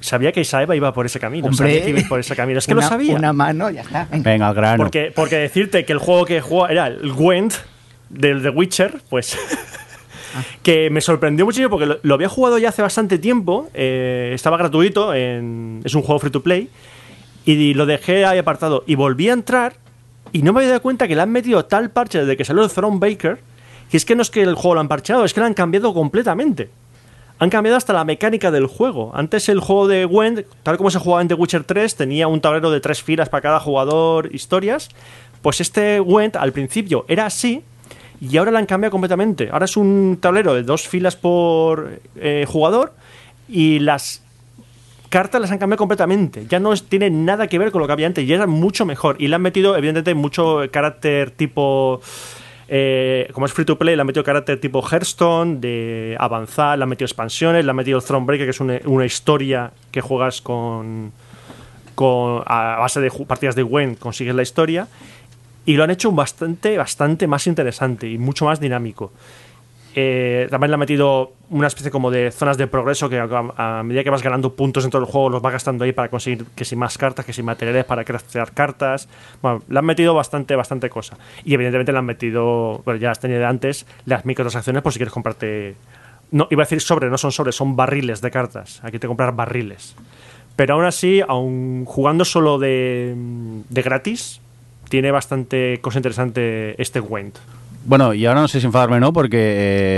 [0.00, 2.58] Sabía que Isaeva iba por ese camino, Hombre, sabía que iba por ese camino.
[2.58, 3.14] Es que una, lo sabía.
[3.16, 4.06] Una mano, ya está.
[4.10, 4.30] Venga.
[4.30, 4.76] Venga, al grano.
[4.76, 7.54] Porque, porque decirte que el juego que jugaba era el Gwent
[8.08, 9.36] del The Witcher, pues.
[10.62, 13.68] que me sorprendió muchísimo porque lo, lo había jugado ya hace bastante tiempo.
[13.74, 16.68] eh, estaba gratuito, en- es un juego free to play.
[17.44, 18.84] Y lo dejé ahí apartado.
[18.86, 19.74] Y volví a entrar
[20.32, 22.64] y no me había dado cuenta que le han metido tal parche desde que salió
[22.64, 23.38] el Throne Baker.
[23.90, 25.54] Que es que no es que el juego lo han parcheado, es que lo han
[25.54, 26.70] cambiado completamente.
[27.38, 29.12] Han cambiado hasta la mecánica del juego.
[29.14, 32.40] Antes el juego de Gwent, tal como se jugaba en The Witcher 3, tenía un
[32.40, 34.88] tablero de tres filas para cada jugador, historias.
[35.42, 37.62] Pues este Gwent al principio era así
[38.20, 39.50] y ahora lo han cambiado completamente.
[39.52, 42.94] Ahora es un tablero de dos filas por eh, jugador
[43.48, 44.22] y las
[45.08, 46.46] cartas las han cambiado completamente.
[46.48, 49.16] Ya no tiene nada que ver con lo que había antes y era mucho mejor.
[49.18, 52.00] Y le han metido, evidentemente, mucho carácter tipo.
[52.68, 56.84] eh, como es free to play, le han metido carácter tipo Hearthstone, de avanzar, le
[56.84, 61.12] han metido expansiones, le han metido Thronebreaker, que es una, una historia que juegas con.
[61.94, 64.88] con a base de partidas de Gwent, consigues la historia.
[65.64, 69.12] Y lo han hecho bastante, bastante más interesante y mucho más dinámico.
[69.98, 73.82] Eh, también le ha metido una especie como de zonas de progreso que a, a
[73.82, 76.66] medida que vas ganando puntos dentro del juego los vas gastando ahí para conseguir que
[76.66, 79.08] si más cartas, que si materiales para craftear cartas.
[79.40, 81.16] Bueno, le han metido bastante, bastante cosa.
[81.44, 84.98] Y evidentemente le han metido, bueno, ya las tenía de antes, las microtransacciones por si
[84.98, 85.76] quieres comprarte...
[86.30, 88.80] No, iba a decir sobre, no son sobres, son barriles de cartas.
[88.84, 89.96] Aquí te comprar barriles.
[90.56, 93.14] Pero aún así, aun jugando solo de,
[93.70, 94.42] de gratis,
[94.90, 97.38] tiene bastante cosa interesante este Gwent.
[97.86, 99.36] Bueno, y ahora no sé si enfadarme o no, porque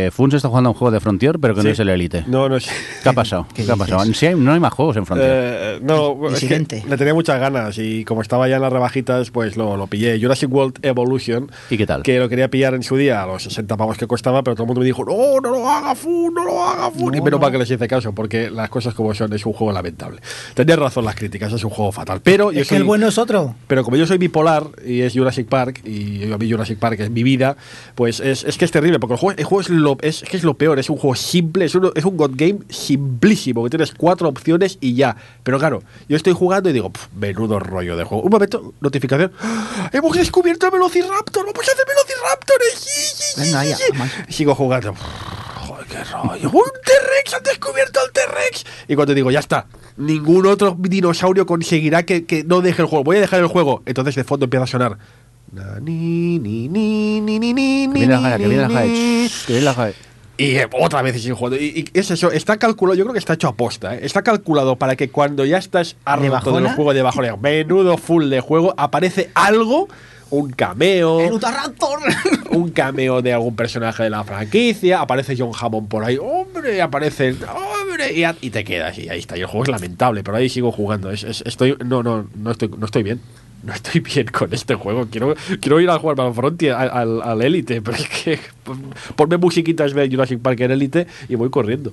[0.07, 2.25] eh, Funs está jugando a un juego de Frontier, pero que no es el Elite.
[2.27, 2.69] No, no es.
[3.03, 3.47] ¿Qué ha pasado?
[3.55, 4.05] ¿Qué ¿Qué, ha pasado?
[4.13, 5.31] Sí, hay- no hay más juegos en Frontier.
[5.33, 6.85] Eh, no, es que Disidente.
[6.89, 10.21] le tenía muchas ganas y como estaba ya en las rebajitas, pues lo, lo pillé.
[10.21, 11.51] Jurassic World Evolution.
[11.71, 12.03] ¿Y qué tal?
[12.03, 14.65] Que lo quería pillar en su día a los 60 pavos que costaba, pero todo
[14.65, 17.15] el mundo me dijo, no, no lo haga Fun, no lo haga Fun.
[17.15, 19.73] y menos mal que les hice caso, porque las cosas como son, es un juego
[19.73, 20.21] lamentable.
[20.55, 22.21] Tenías razón las críticas, es un juego fatal.
[22.23, 23.55] Pero yo Es que soy- el bueno es otro.
[23.67, 27.11] pero como yo soy bipolar y es Jurassic Park, y a mí Jurassic Park es
[27.11, 27.57] mi vida,
[27.95, 30.29] pues es, es que es terrible, porque el juego, el juego es, lo, es, es
[30.29, 33.65] que es lo peor, es un juego simple, es un, es un God Game simplísimo,
[33.65, 35.17] que tienes cuatro opciones y ya.
[35.43, 38.23] Pero claro, yo estoy jugando y digo, "Pf, menudo rollo de juego.
[38.25, 39.33] Un momento, notificación.
[39.41, 39.91] ¡Ah!
[39.93, 41.47] ¡Hemos descubierto el Velociraptor!
[41.47, 43.35] ¡Vamos a hacer Velociraptores!
[43.37, 43.77] Venga, ya,
[44.29, 44.95] sigo jugando.
[45.67, 46.51] Joder, qué rollo.
[46.51, 47.35] ¡Un T-Rex!
[47.35, 48.65] ¡Han descubierto al T-Rex!
[48.89, 53.05] Y cuando digo, ya está, ningún otro dinosaurio conseguirá que, que no deje el juego.
[53.05, 53.83] Voy a dejar el juego.
[53.87, 54.99] Entonces de fondo empieza a sonar.
[55.83, 59.27] Ni, ni, ni, ni, ni, ni, Que viene la ni, Jae, que viene la ni.
[59.29, 59.95] Shh, Que viene la Jae.
[60.41, 61.57] Y eh, otra vez sin jugando.
[61.57, 64.01] Y, y es eso, está calculado, yo creo que está hecho a posta, ¿eh?
[64.03, 66.23] está calculado para que cuando ya estás harto
[66.53, 69.89] del juego de bajona, menudo full de juego, aparece algo,
[70.31, 71.99] un cameo, ¡El Utahraptor!
[72.51, 77.35] un cameo de algún personaje de la franquicia, aparece John Hammond por ahí, hombre, aparece,
[77.81, 79.37] hombre, y, a- y te quedas y ahí está.
[79.37, 81.11] Y el juego es lamentable, pero ahí sigo jugando.
[81.11, 83.21] Es- es- estoy, no, no, no estoy, no estoy bien.
[83.69, 85.07] No estoy bien con este juego.
[85.11, 88.95] Quiero, quiero ir a jugar para Frontier, al, al, al Elite, pero es que pon-
[89.15, 91.93] ponme musiquitas de Jurassic Park en Elite y voy corriendo.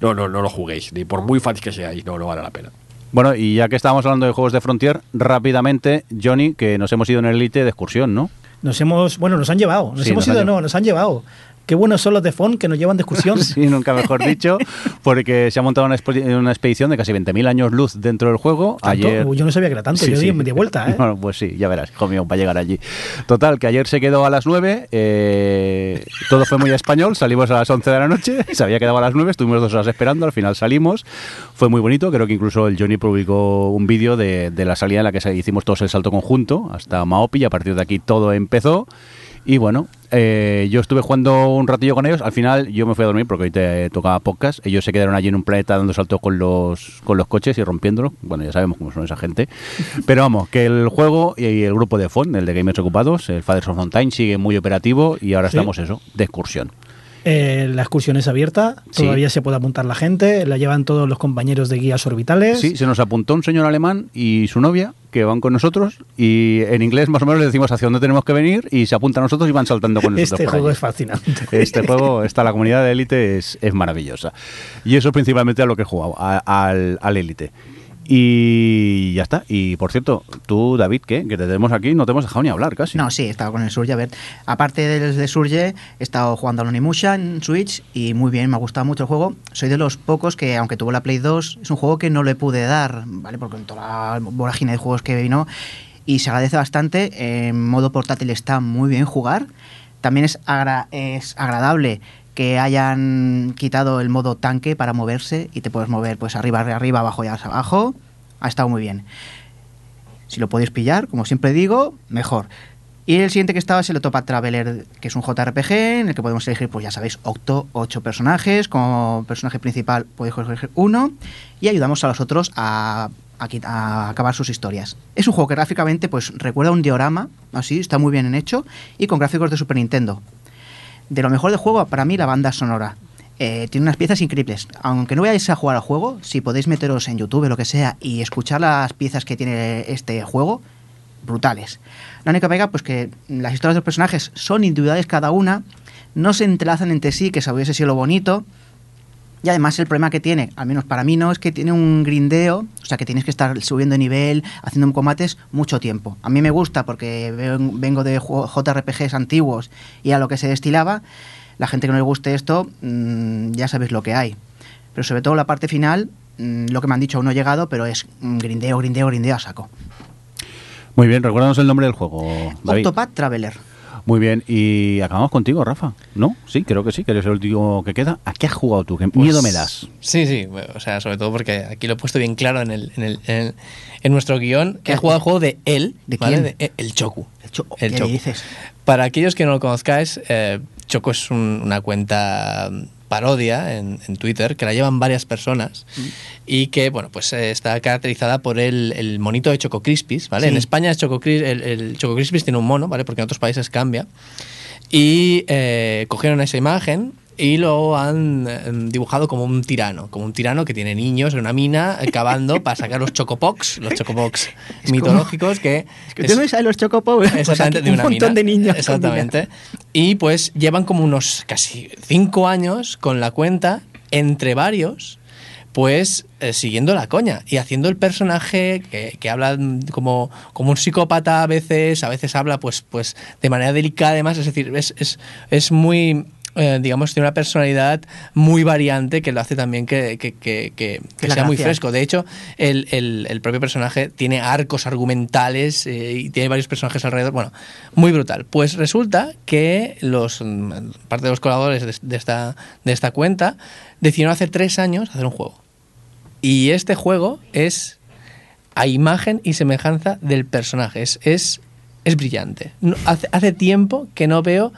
[0.00, 2.50] No, no, no lo juguéis, ni por muy fans que seáis, no, no vale la
[2.50, 2.70] pena.
[3.10, 7.08] Bueno, y ya que estábamos hablando de juegos de Frontier, rápidamente, Johnny, que nos hemos
[7.10, 8.30] ido en el Elite de excursión, ¿no?
[8.60, 9.92] Nos hemos, bueno, nos han llevado.
[9.94, 11.22] Nos Sí, hemos nos ido, no, nos han llevado.
[11.68, 13.38] Qué buenos son los de Fon que nos llevan de excursión.
[13.48, 14.56] Sí, nunca mejor dicho,
[15.02, 18.78] porque se ha montado una, expedición de casi 20.000 años luz dentro del juego.
[18.80, 19.06] ¿Tanto?
[19.06, 20.26] Ayer, Uy, yo no sabía que era tanto, Sí, yo sí.
[20.26, 20.94] di media vuelta, ¿eh?
[20.96, 22.80] Bueno, pues sí, ya verás, hijo mío, para llegar allí.
[23.26, 27.54] Total, que ayer se quedó a las 9, eh, todo fue muy español, salimos a
[27.54, 30.24] las 11 de la noche, se había quedado a las 9, estuvimos dos horas esperando,
[30.24, 31.04] al final salimos,
[31.54, 35.00] fue muy bonito, creo que incluso el Johnny publicó un vídeo de, de la salida
[35.00, 37.98] en la que hicimos todos el salto conjunto hasta Maopi y a partir de aquí
[37.98, 38.86] todo empezó.
[39.44, 42.22] Y bueno, eh, yo estuve jugando un ratillo con ellos.
[42.22, 44.64] Al final yo me fui a dormir porque hoy te tocaba podcast.
[44.66, 47.64] Ellos se quedaron allí en un planeta dando saltos con los, con los coches y
[47.64, 48.12] rompiéndolo.
[48.22, 49.48] Bueno, ya sabemos cómo son esa gente.
[50.06, 53.42] Pero vamos, que el juego y el grupo de FON, el de Gamers Ocupados, el
[53.42, 55.56] Fathers of Mountain, sigue muy operativo y ahora Sí.
[55.56, 56.72] estamos eso, de excursión.
[57.24, 59.02] Eh, la excursión es abierta, Sí.
[59.02, 62.60] todavía se puede apuntar la gente, la llevan todos los compañeros de guías orbitales.
[62.60, 66.60] Sí, se nos apuntó un señor alemán y su novia que van con nosotros y
[66.68, 69.22] en inglés más o menos le decimos hacia dónde tenemos que venir y se apuntan
[69.22, 70.32] a nosotros y van saltando con nosotros.
[70.40, 71.32] este por juego es fascinante.
[71.52, 74.32] Este juego, está la comunidad de élite es, es maravillosa.
[74.84, 76.38] Y eso principalmente a lo que he jugado, a-
[77.00, 77.50] al élite.
[78.10, 79.44] Y ya está.
[79.48, 81.26] Y por cierto, tú, David, ¿qué?
[81.28, 82.96] Que te tenemos aquí, no te hemos dejado ni hablar casi.
[82.96, 83.92] No, sí, he estado con el Surge.
[83.92, 84.08] A ver,
[84.46, 88.56] aparte del de Surge, he estado jugando al Onimusha en Switch y muy bien, me
[88.56, 89.36] ha gustado mucho el juego.
[89.52, 92.22] Soy de los pocos que, aunque tuvo la Play 2, es un juego que no
[92.22, 93.36] le pude dar, ¿vale?
[93.36, 95.46] Porque en toda la vorágine de juegos que vino
[96.06, 97.46] y se agradece bastante.
[97.48, 99.46] En modo portátil está muy bien jugar.
[100.00, 102.00] También es, agra- es agradable
[102.38, 107.00] que hayan quitado el modo tanque para moverse y te puedes mover pues arriba, arriba,
[107.00, 107.96] abajo y abajo.
[108.38, 109.02] Ha estado muy bien.
[110.28, 112.46] Si lo podéis pillar, como siempre digo, mejor.
[113.06, 116.14] Y el siguiente que estaba es el Octopath Traveler, que es un JRPG en el
[116.14, 118.68] que podemos elegir, pues ya sabéis, octo, ocho personajes.
[118.68, 121.10] Como personaje principal podéis elegir uno
[121.60, 123.08] y ayudamos a los otros a,
[123.40, 124.96] a acabar sus historias.
[125.16, 128.64] Es un juego que gráficamente pues recuerda un diorama, así, está muy bien hecho,
[128.96, 130.22] y con gráficos de Super Nintendo.
[131.10, 132.96] De lo mejor del juego, para mí, la banda sonora.
[133.38, 134.66] Eh, tiene unas piezas increíbles.
[134.82, 137.96] Aunque no vayáis a jugar al juego, si podéis meteros en YouTube lo que sea
[138.00, 140.60] y escuchar las piezas que tiene este juego,
[141.24, 141.78] brutales.
[142.24, 145.62] La única pega, pues que las historias de los personajes son individuales cada una,
[146.14, 148.44] no se entrelazan entre sí, que eso hubiese sido lo bonito.
[149.42, 152.02] Y además el problema que tiene, al menos para mí no, es que tiene un
[152.02, 156.16] grindeo, o sea que tienes que estar subiendo de nivel, haciendo combates mucho tiempo.
[156.22, 159.70] A mí me gusta porque ven- vengo de JRPGs antiguos
[160.02, 161.02] y a lo que se destilaba.
[161.58, 164.36] La gente que no le guste esto, mm, ya sabéis lo que hay.
[164.94, 166.08] Pero sobre todo la parte final,
[166.38, 169.06] mm, lo que me han dicho aún no he llegado, pero es mm, grindeo, grindeo,
[169.06, 169.68] grindeo a saco.
[170.96, 172.86] Muy bien, recuérdanos el nombre del juego, David.
[172.86, 173.54] Octopath Traveler.
[174.08, 175.92] Muy bien, y acabamos contigo, Rafa.
[176.14, 176.34] ¿No?
[176.46, 178.18] Sí, creo que sí, que eres el último que queda.
[178.24, 178.96] ¿A qué has jugado tú?
[178.96, 179.86] ¿Qué Pues, miedo me das?
[180.00, 182.70] Sí, sí, bueno, o sea, sobre todo porque aquí lo he puesto bien claro en,
[182.70, 183.54] el, en, el, en, el-
[184.02, 186.36] en nuestro guion, que he jugado el juego de él, ¿De ¿vale?
[186.40, 186.56] quién?
[186.56, 187.26] De- eh, el Choku.
[187.44, 188.10] El cho- El ¿qué Choku.
[188.12, 188.42] dices?
[188.86, 192.70] Para aquellos que no lo conozcáis, eh, Choco es un- una cuenta
[193.08, 195.86] parodia en, en Twitter que la llevan varias personas
[196.46, 200.46] y que bueno pues eh, está caracterizada por el, el monito de Choco Crispies, ¿vale?
[200.46, 200.50] Sí.
[200.52, 203.04] En España es Choco Cris- el, el Choco Crispies tiene un mono, ¿vale?
[203.04, 204.06] Porque en otros países cambia.
[204.90, 208.60] Y eh, cogieron esa imagen y lo han eh,
[208.90, 212.76] dibujado como un tirano, como un tirano que tiene niños en una mina cavando para
[212.76, 214.50] sacar los chocopox, los chocopox
[214.84, 215.86] Es mitológicos que...
[216.08, 217.30] Es que usted no sabe los Chocopops.
[217.30, 218.34] Pues aquí de un una montón mina.
[218.34, 218.76] de niños.
[218.76, 219.48] Exactamente.
[219.92, 225.18] Y pues llevan como unos casi cinco años con la cuenta, entre varios,
[225.72, 229.56] pues eh, siguiendo la coña y haciendo el personaje que, que habla
[229.92, 234.38] como, como un psicópata a veces, a veces habla pues, pues de manera delicada además,
[234.38, 235.18] es decir, es, es,
[235.50, 236.26] es muy...
[236.58, 238.02] eh, digamos, tiene una personalidad
[238.34, 241.90] muy variante que lo hace también que, que, que, sea muy fresco.
[241.92, 242.26] De hecho,
[242.58, 247.32] el, el- el propio personaje tiene arcos argumentales eh, y tiene varios personajes alrededor.
[247.32, 247.52] Bueno,
[247.94, 248.44] muy brutal.
[248.44, 250.72] Pues resulta que los mm,
[251.08, 253.56] parte de los colaboradores de, de esta, de esta cuenta
[254.00, 255.62] decidieron hace tres años hacer un juego.
[256.42, 257.98] Y este juego es
[258.74, 261.02] a imagen y semejanza del personaje.
[261.02, 261.60] Es, es,
[262.04, 262.72] es brillante.
[262.80, 264.72] No- hace, hace tiempo que no veo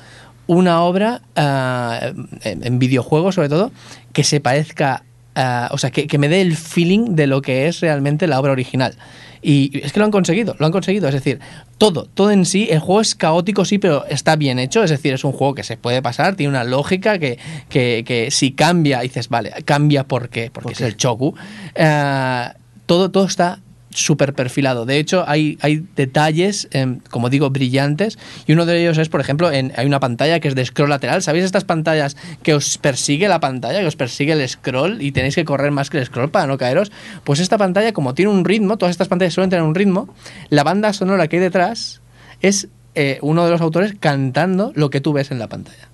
[0.51, 2.13] una obra ah,
[2.43, 3.71] en, videojuegos sobre todo
[4.13, 5.05] que se parezca,
[5.37, 8.41] ah, o sea, que, que me dé el feeling de lo que es realmente la
[8.41, 8.97] obra original.
[9.43, 11.07] Y es que lo han conseguido, lo han conseguido.
[11.07, 11.39] Es decir,
[11.79, 14.83] todo, todo en sí, el juego es caótico, sí, pero está bien hecho.
[14.83, 18.33] Es decir, es un juego que se puede pasar, tiene una lógica que, que, que
[18.33, 20.51] si cambia, dices, vale, cambia ¿por qué?
[20.53, 21.35] Porque es el Choku.
[21.77, 22.49] Eh,
[22.87, 23.61] todo, todo está
[23.91, 24.87] súper perfilado.
[24.87, 28.19] De hecho, hay, hay detalles, em, como digo, brillantes.
[28.47, 30.91] Y uno de ellos es, por ejemplo, en, hay una pantalla que es de scroll
[30.91, 31.23] lateral.
[31.23, 35.35] ¿Sabéis estas pantallas que os persigue la pantalla, que os persigue el scroll y tenéis
[35.35, 36.93] que correr más que el scroll para no caeros?
[37.25, 40.15] Pues esta pantalla, como tiene un ritmo, todas estas pantallas suelen tener un ritmo,
[40.49, 42.01] la banda sonora que hay detrás
[42.41, 45.90] es eh, uno de los autores cantando lo que tú ves en la pantalla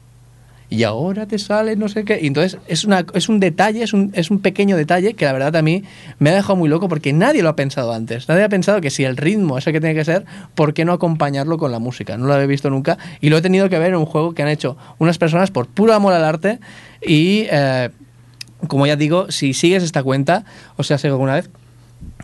[0.68, 2.18] y ahora te sale no sé qué.
[2.20, 5.32] Y entonces es, una, es un detalle, es un, es un pequeño detalle que la
[5.32, 5.84] verdad a mí
[6.18, 8.28] me ha dejado muy loco porque nadie lo ha pensado antes.
[8.28, 10.24] Nadie ha pensado que si el ritmo es el que tiene que ser,
[10.55, 12.16] ¿por qué no acompañarlo con la música?
[12.16, 14.43] No lo había visto nunca y lo he tenido que ver en un juego que
[14.43, 16.60] han hecho unas personas por puro amor al arte
[17.01, 17.47] y...
[17.51, 17.90] eh,
[18.68, 20.44] como ya digo, si sigues esta cuenta,
[20.76, 21.51] o sea, si alguna vez,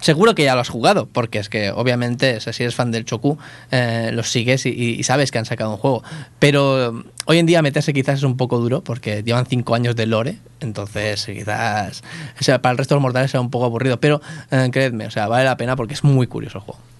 [0.03, 3.39] Seguro que ya lo has jugado, porque es que obviamente si eres fan del Choku,
[3.71, 6.03] eh, los sigues y, sabes que han sacado un juego.
[6.41, 9.95] Pero eh, hoy en día meterse quizás es un poco duro, porque llevan cinco años
[9.95, 12.03] de lore, entonces quizás
[12.41, 14.01] o sea, para el resto de los mortales será un poco aburrido.
[14.01, 14.21] Pero
[14.51, 16.92] eh, creedme, o sea, vale la pena porque es muy curioso el juego.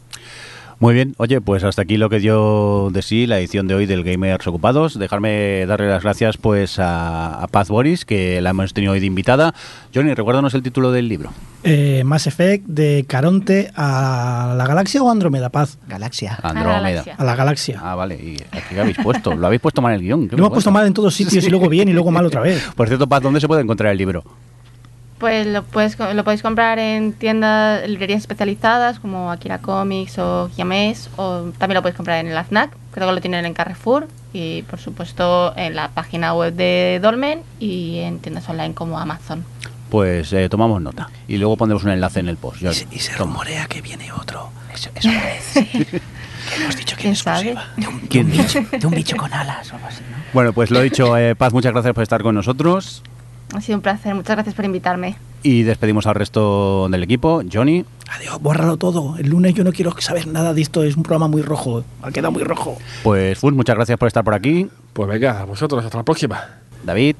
[0.83, 3.87] Muy bien, oye, pues hasta aquí lo que dio de sí la edición de hoy
[3.87, 4.99] del Gamers Ocupados.
[4.99, 9.07] Dejarme darle las gracias pues a, a Paz Boris, que la hemos tenido hoy de
[9.07, 9.55] invitada.
[9.95, 11.31] Johnny, recuérdanos el título del libro.
[11.63, 15.79] Eh, Mass Effect de Caronte a la galaxia o Andrómeda, Paz.
[15.87, 16.41] Galaxia.
[16.43, 17.05] Andrómeda.
[17.17, 17.79] A la galaxia.
[17.81, 18.17] Ah, vale.
[18.17, 18.37] ¿Y
[18.69, 19.37] qué habéis puesto?
[19.37, 20.29] ¿Lo habéis puesto mal en el guion?
[20.33, 22.61] Lo hemos puesto mal en todos sitios y luego bien y luego mal otra vez.
[22.75, 24.25] Por cierto, Paz, ¿dónde se puede encontrar el libro?
[25.23, 30.51] Pues lo, puedes, co- lo podéis comprar en tiendas, librerías especializadas como Akira Comics o
[30.53, 34.09] Giamés, o también lo podéis comprar en el FNAC, creo que lo tienen en Carrefour,
[34.33, 39.45] y por supuesto en la página web de Dolmen y en tiendas online como Amazon.
[39.91, 41.09] Pues eh, tomamos nota.
[41.29, 42.61] Y luego pondremos un enlace en el post.
[42.91, 44.51] Y se rumorea que viene otro.
[44.75, 46.01] Eso, eso parece.
[46.61, 47.53] hemos dicho que ¿Quién es sabe?
[47.53, 47.65] exclusiva.
[47.77, 48.29] De un, ¿Quién?
[48.81, 50.17] de un bicho con alas o algo así, ¿no?
[50.33, 53.05] Bueno, pues lo dicho, eh, Paz, muchas gracias por estar con nosotros.
[53.53, 55.17] Ha sido un placer, muchas gracias por invitarme.
[55.43, 57.43] Y despedimos al resto del equipo.
[57.53, 59.17] Johnny, Adiós, bórralo todo.
[59.17, 60.85] El lunes yo no quiero saber nada de esto.
[60.85, 61.83] Es un programa muy rojo.
[62.03, 62.77] Ha quedado muy rojo.
[63.03, 64.69] pues Fun, muchas gracias por estar por aquí.
[64.93, 66.45] Pues venga, a vosotros, hasta la próxima.
[66.85, 67.17] David,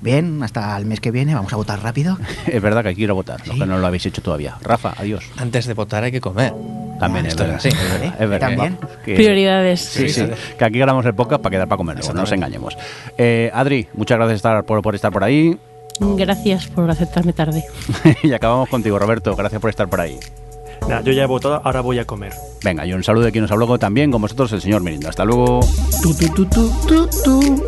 [0.00, 2.16] Bien, hasta el mes que viene vamos a votar rápido.
[2.46, 3.60] es verdad que hay que ir a votar, los Sí.
[3.60, 4.56] que no lo habéis hecho todavía.
[4.62, 5.24] Rafa, adiós.
[5.36, 6.52] Antes de votar hay que comer.
[6.98, 7.58] También Ah, es esto verdad.
[7.64, 7.76] es así.
[7.76, 8.48] es verdad, es verdad.
[8.48, 8.78] También.
[9.04, 9.80] Que- Prioridades.
[9.80, 10.24] Sí, sí,
[10.58, 12.76] que aquí grabamos el podcast para quedar para comer, luego, no nos engañemos.
[13.16, 15.56] Eh, Adri, muchas gracias estar por, por estar por ahí.
[15.98, 17.62] Gracias por aceptarme tarde.
[18.22, 19.34] y acabamos contigo, Roberto.
[19.36, 20.18] Gracias por estar por ahí.
[20.88, 22.32] Nada, yo ya he votado, ahora voy a comer.
[22.64, 25.08] Venga, y un saludo de quien nos habló también con vosotros, el señor Mirindo.
[25.10, 25.60] Hasta luego.
[26.02, 27.64] Tu, tu, tu, tu, tu, tu.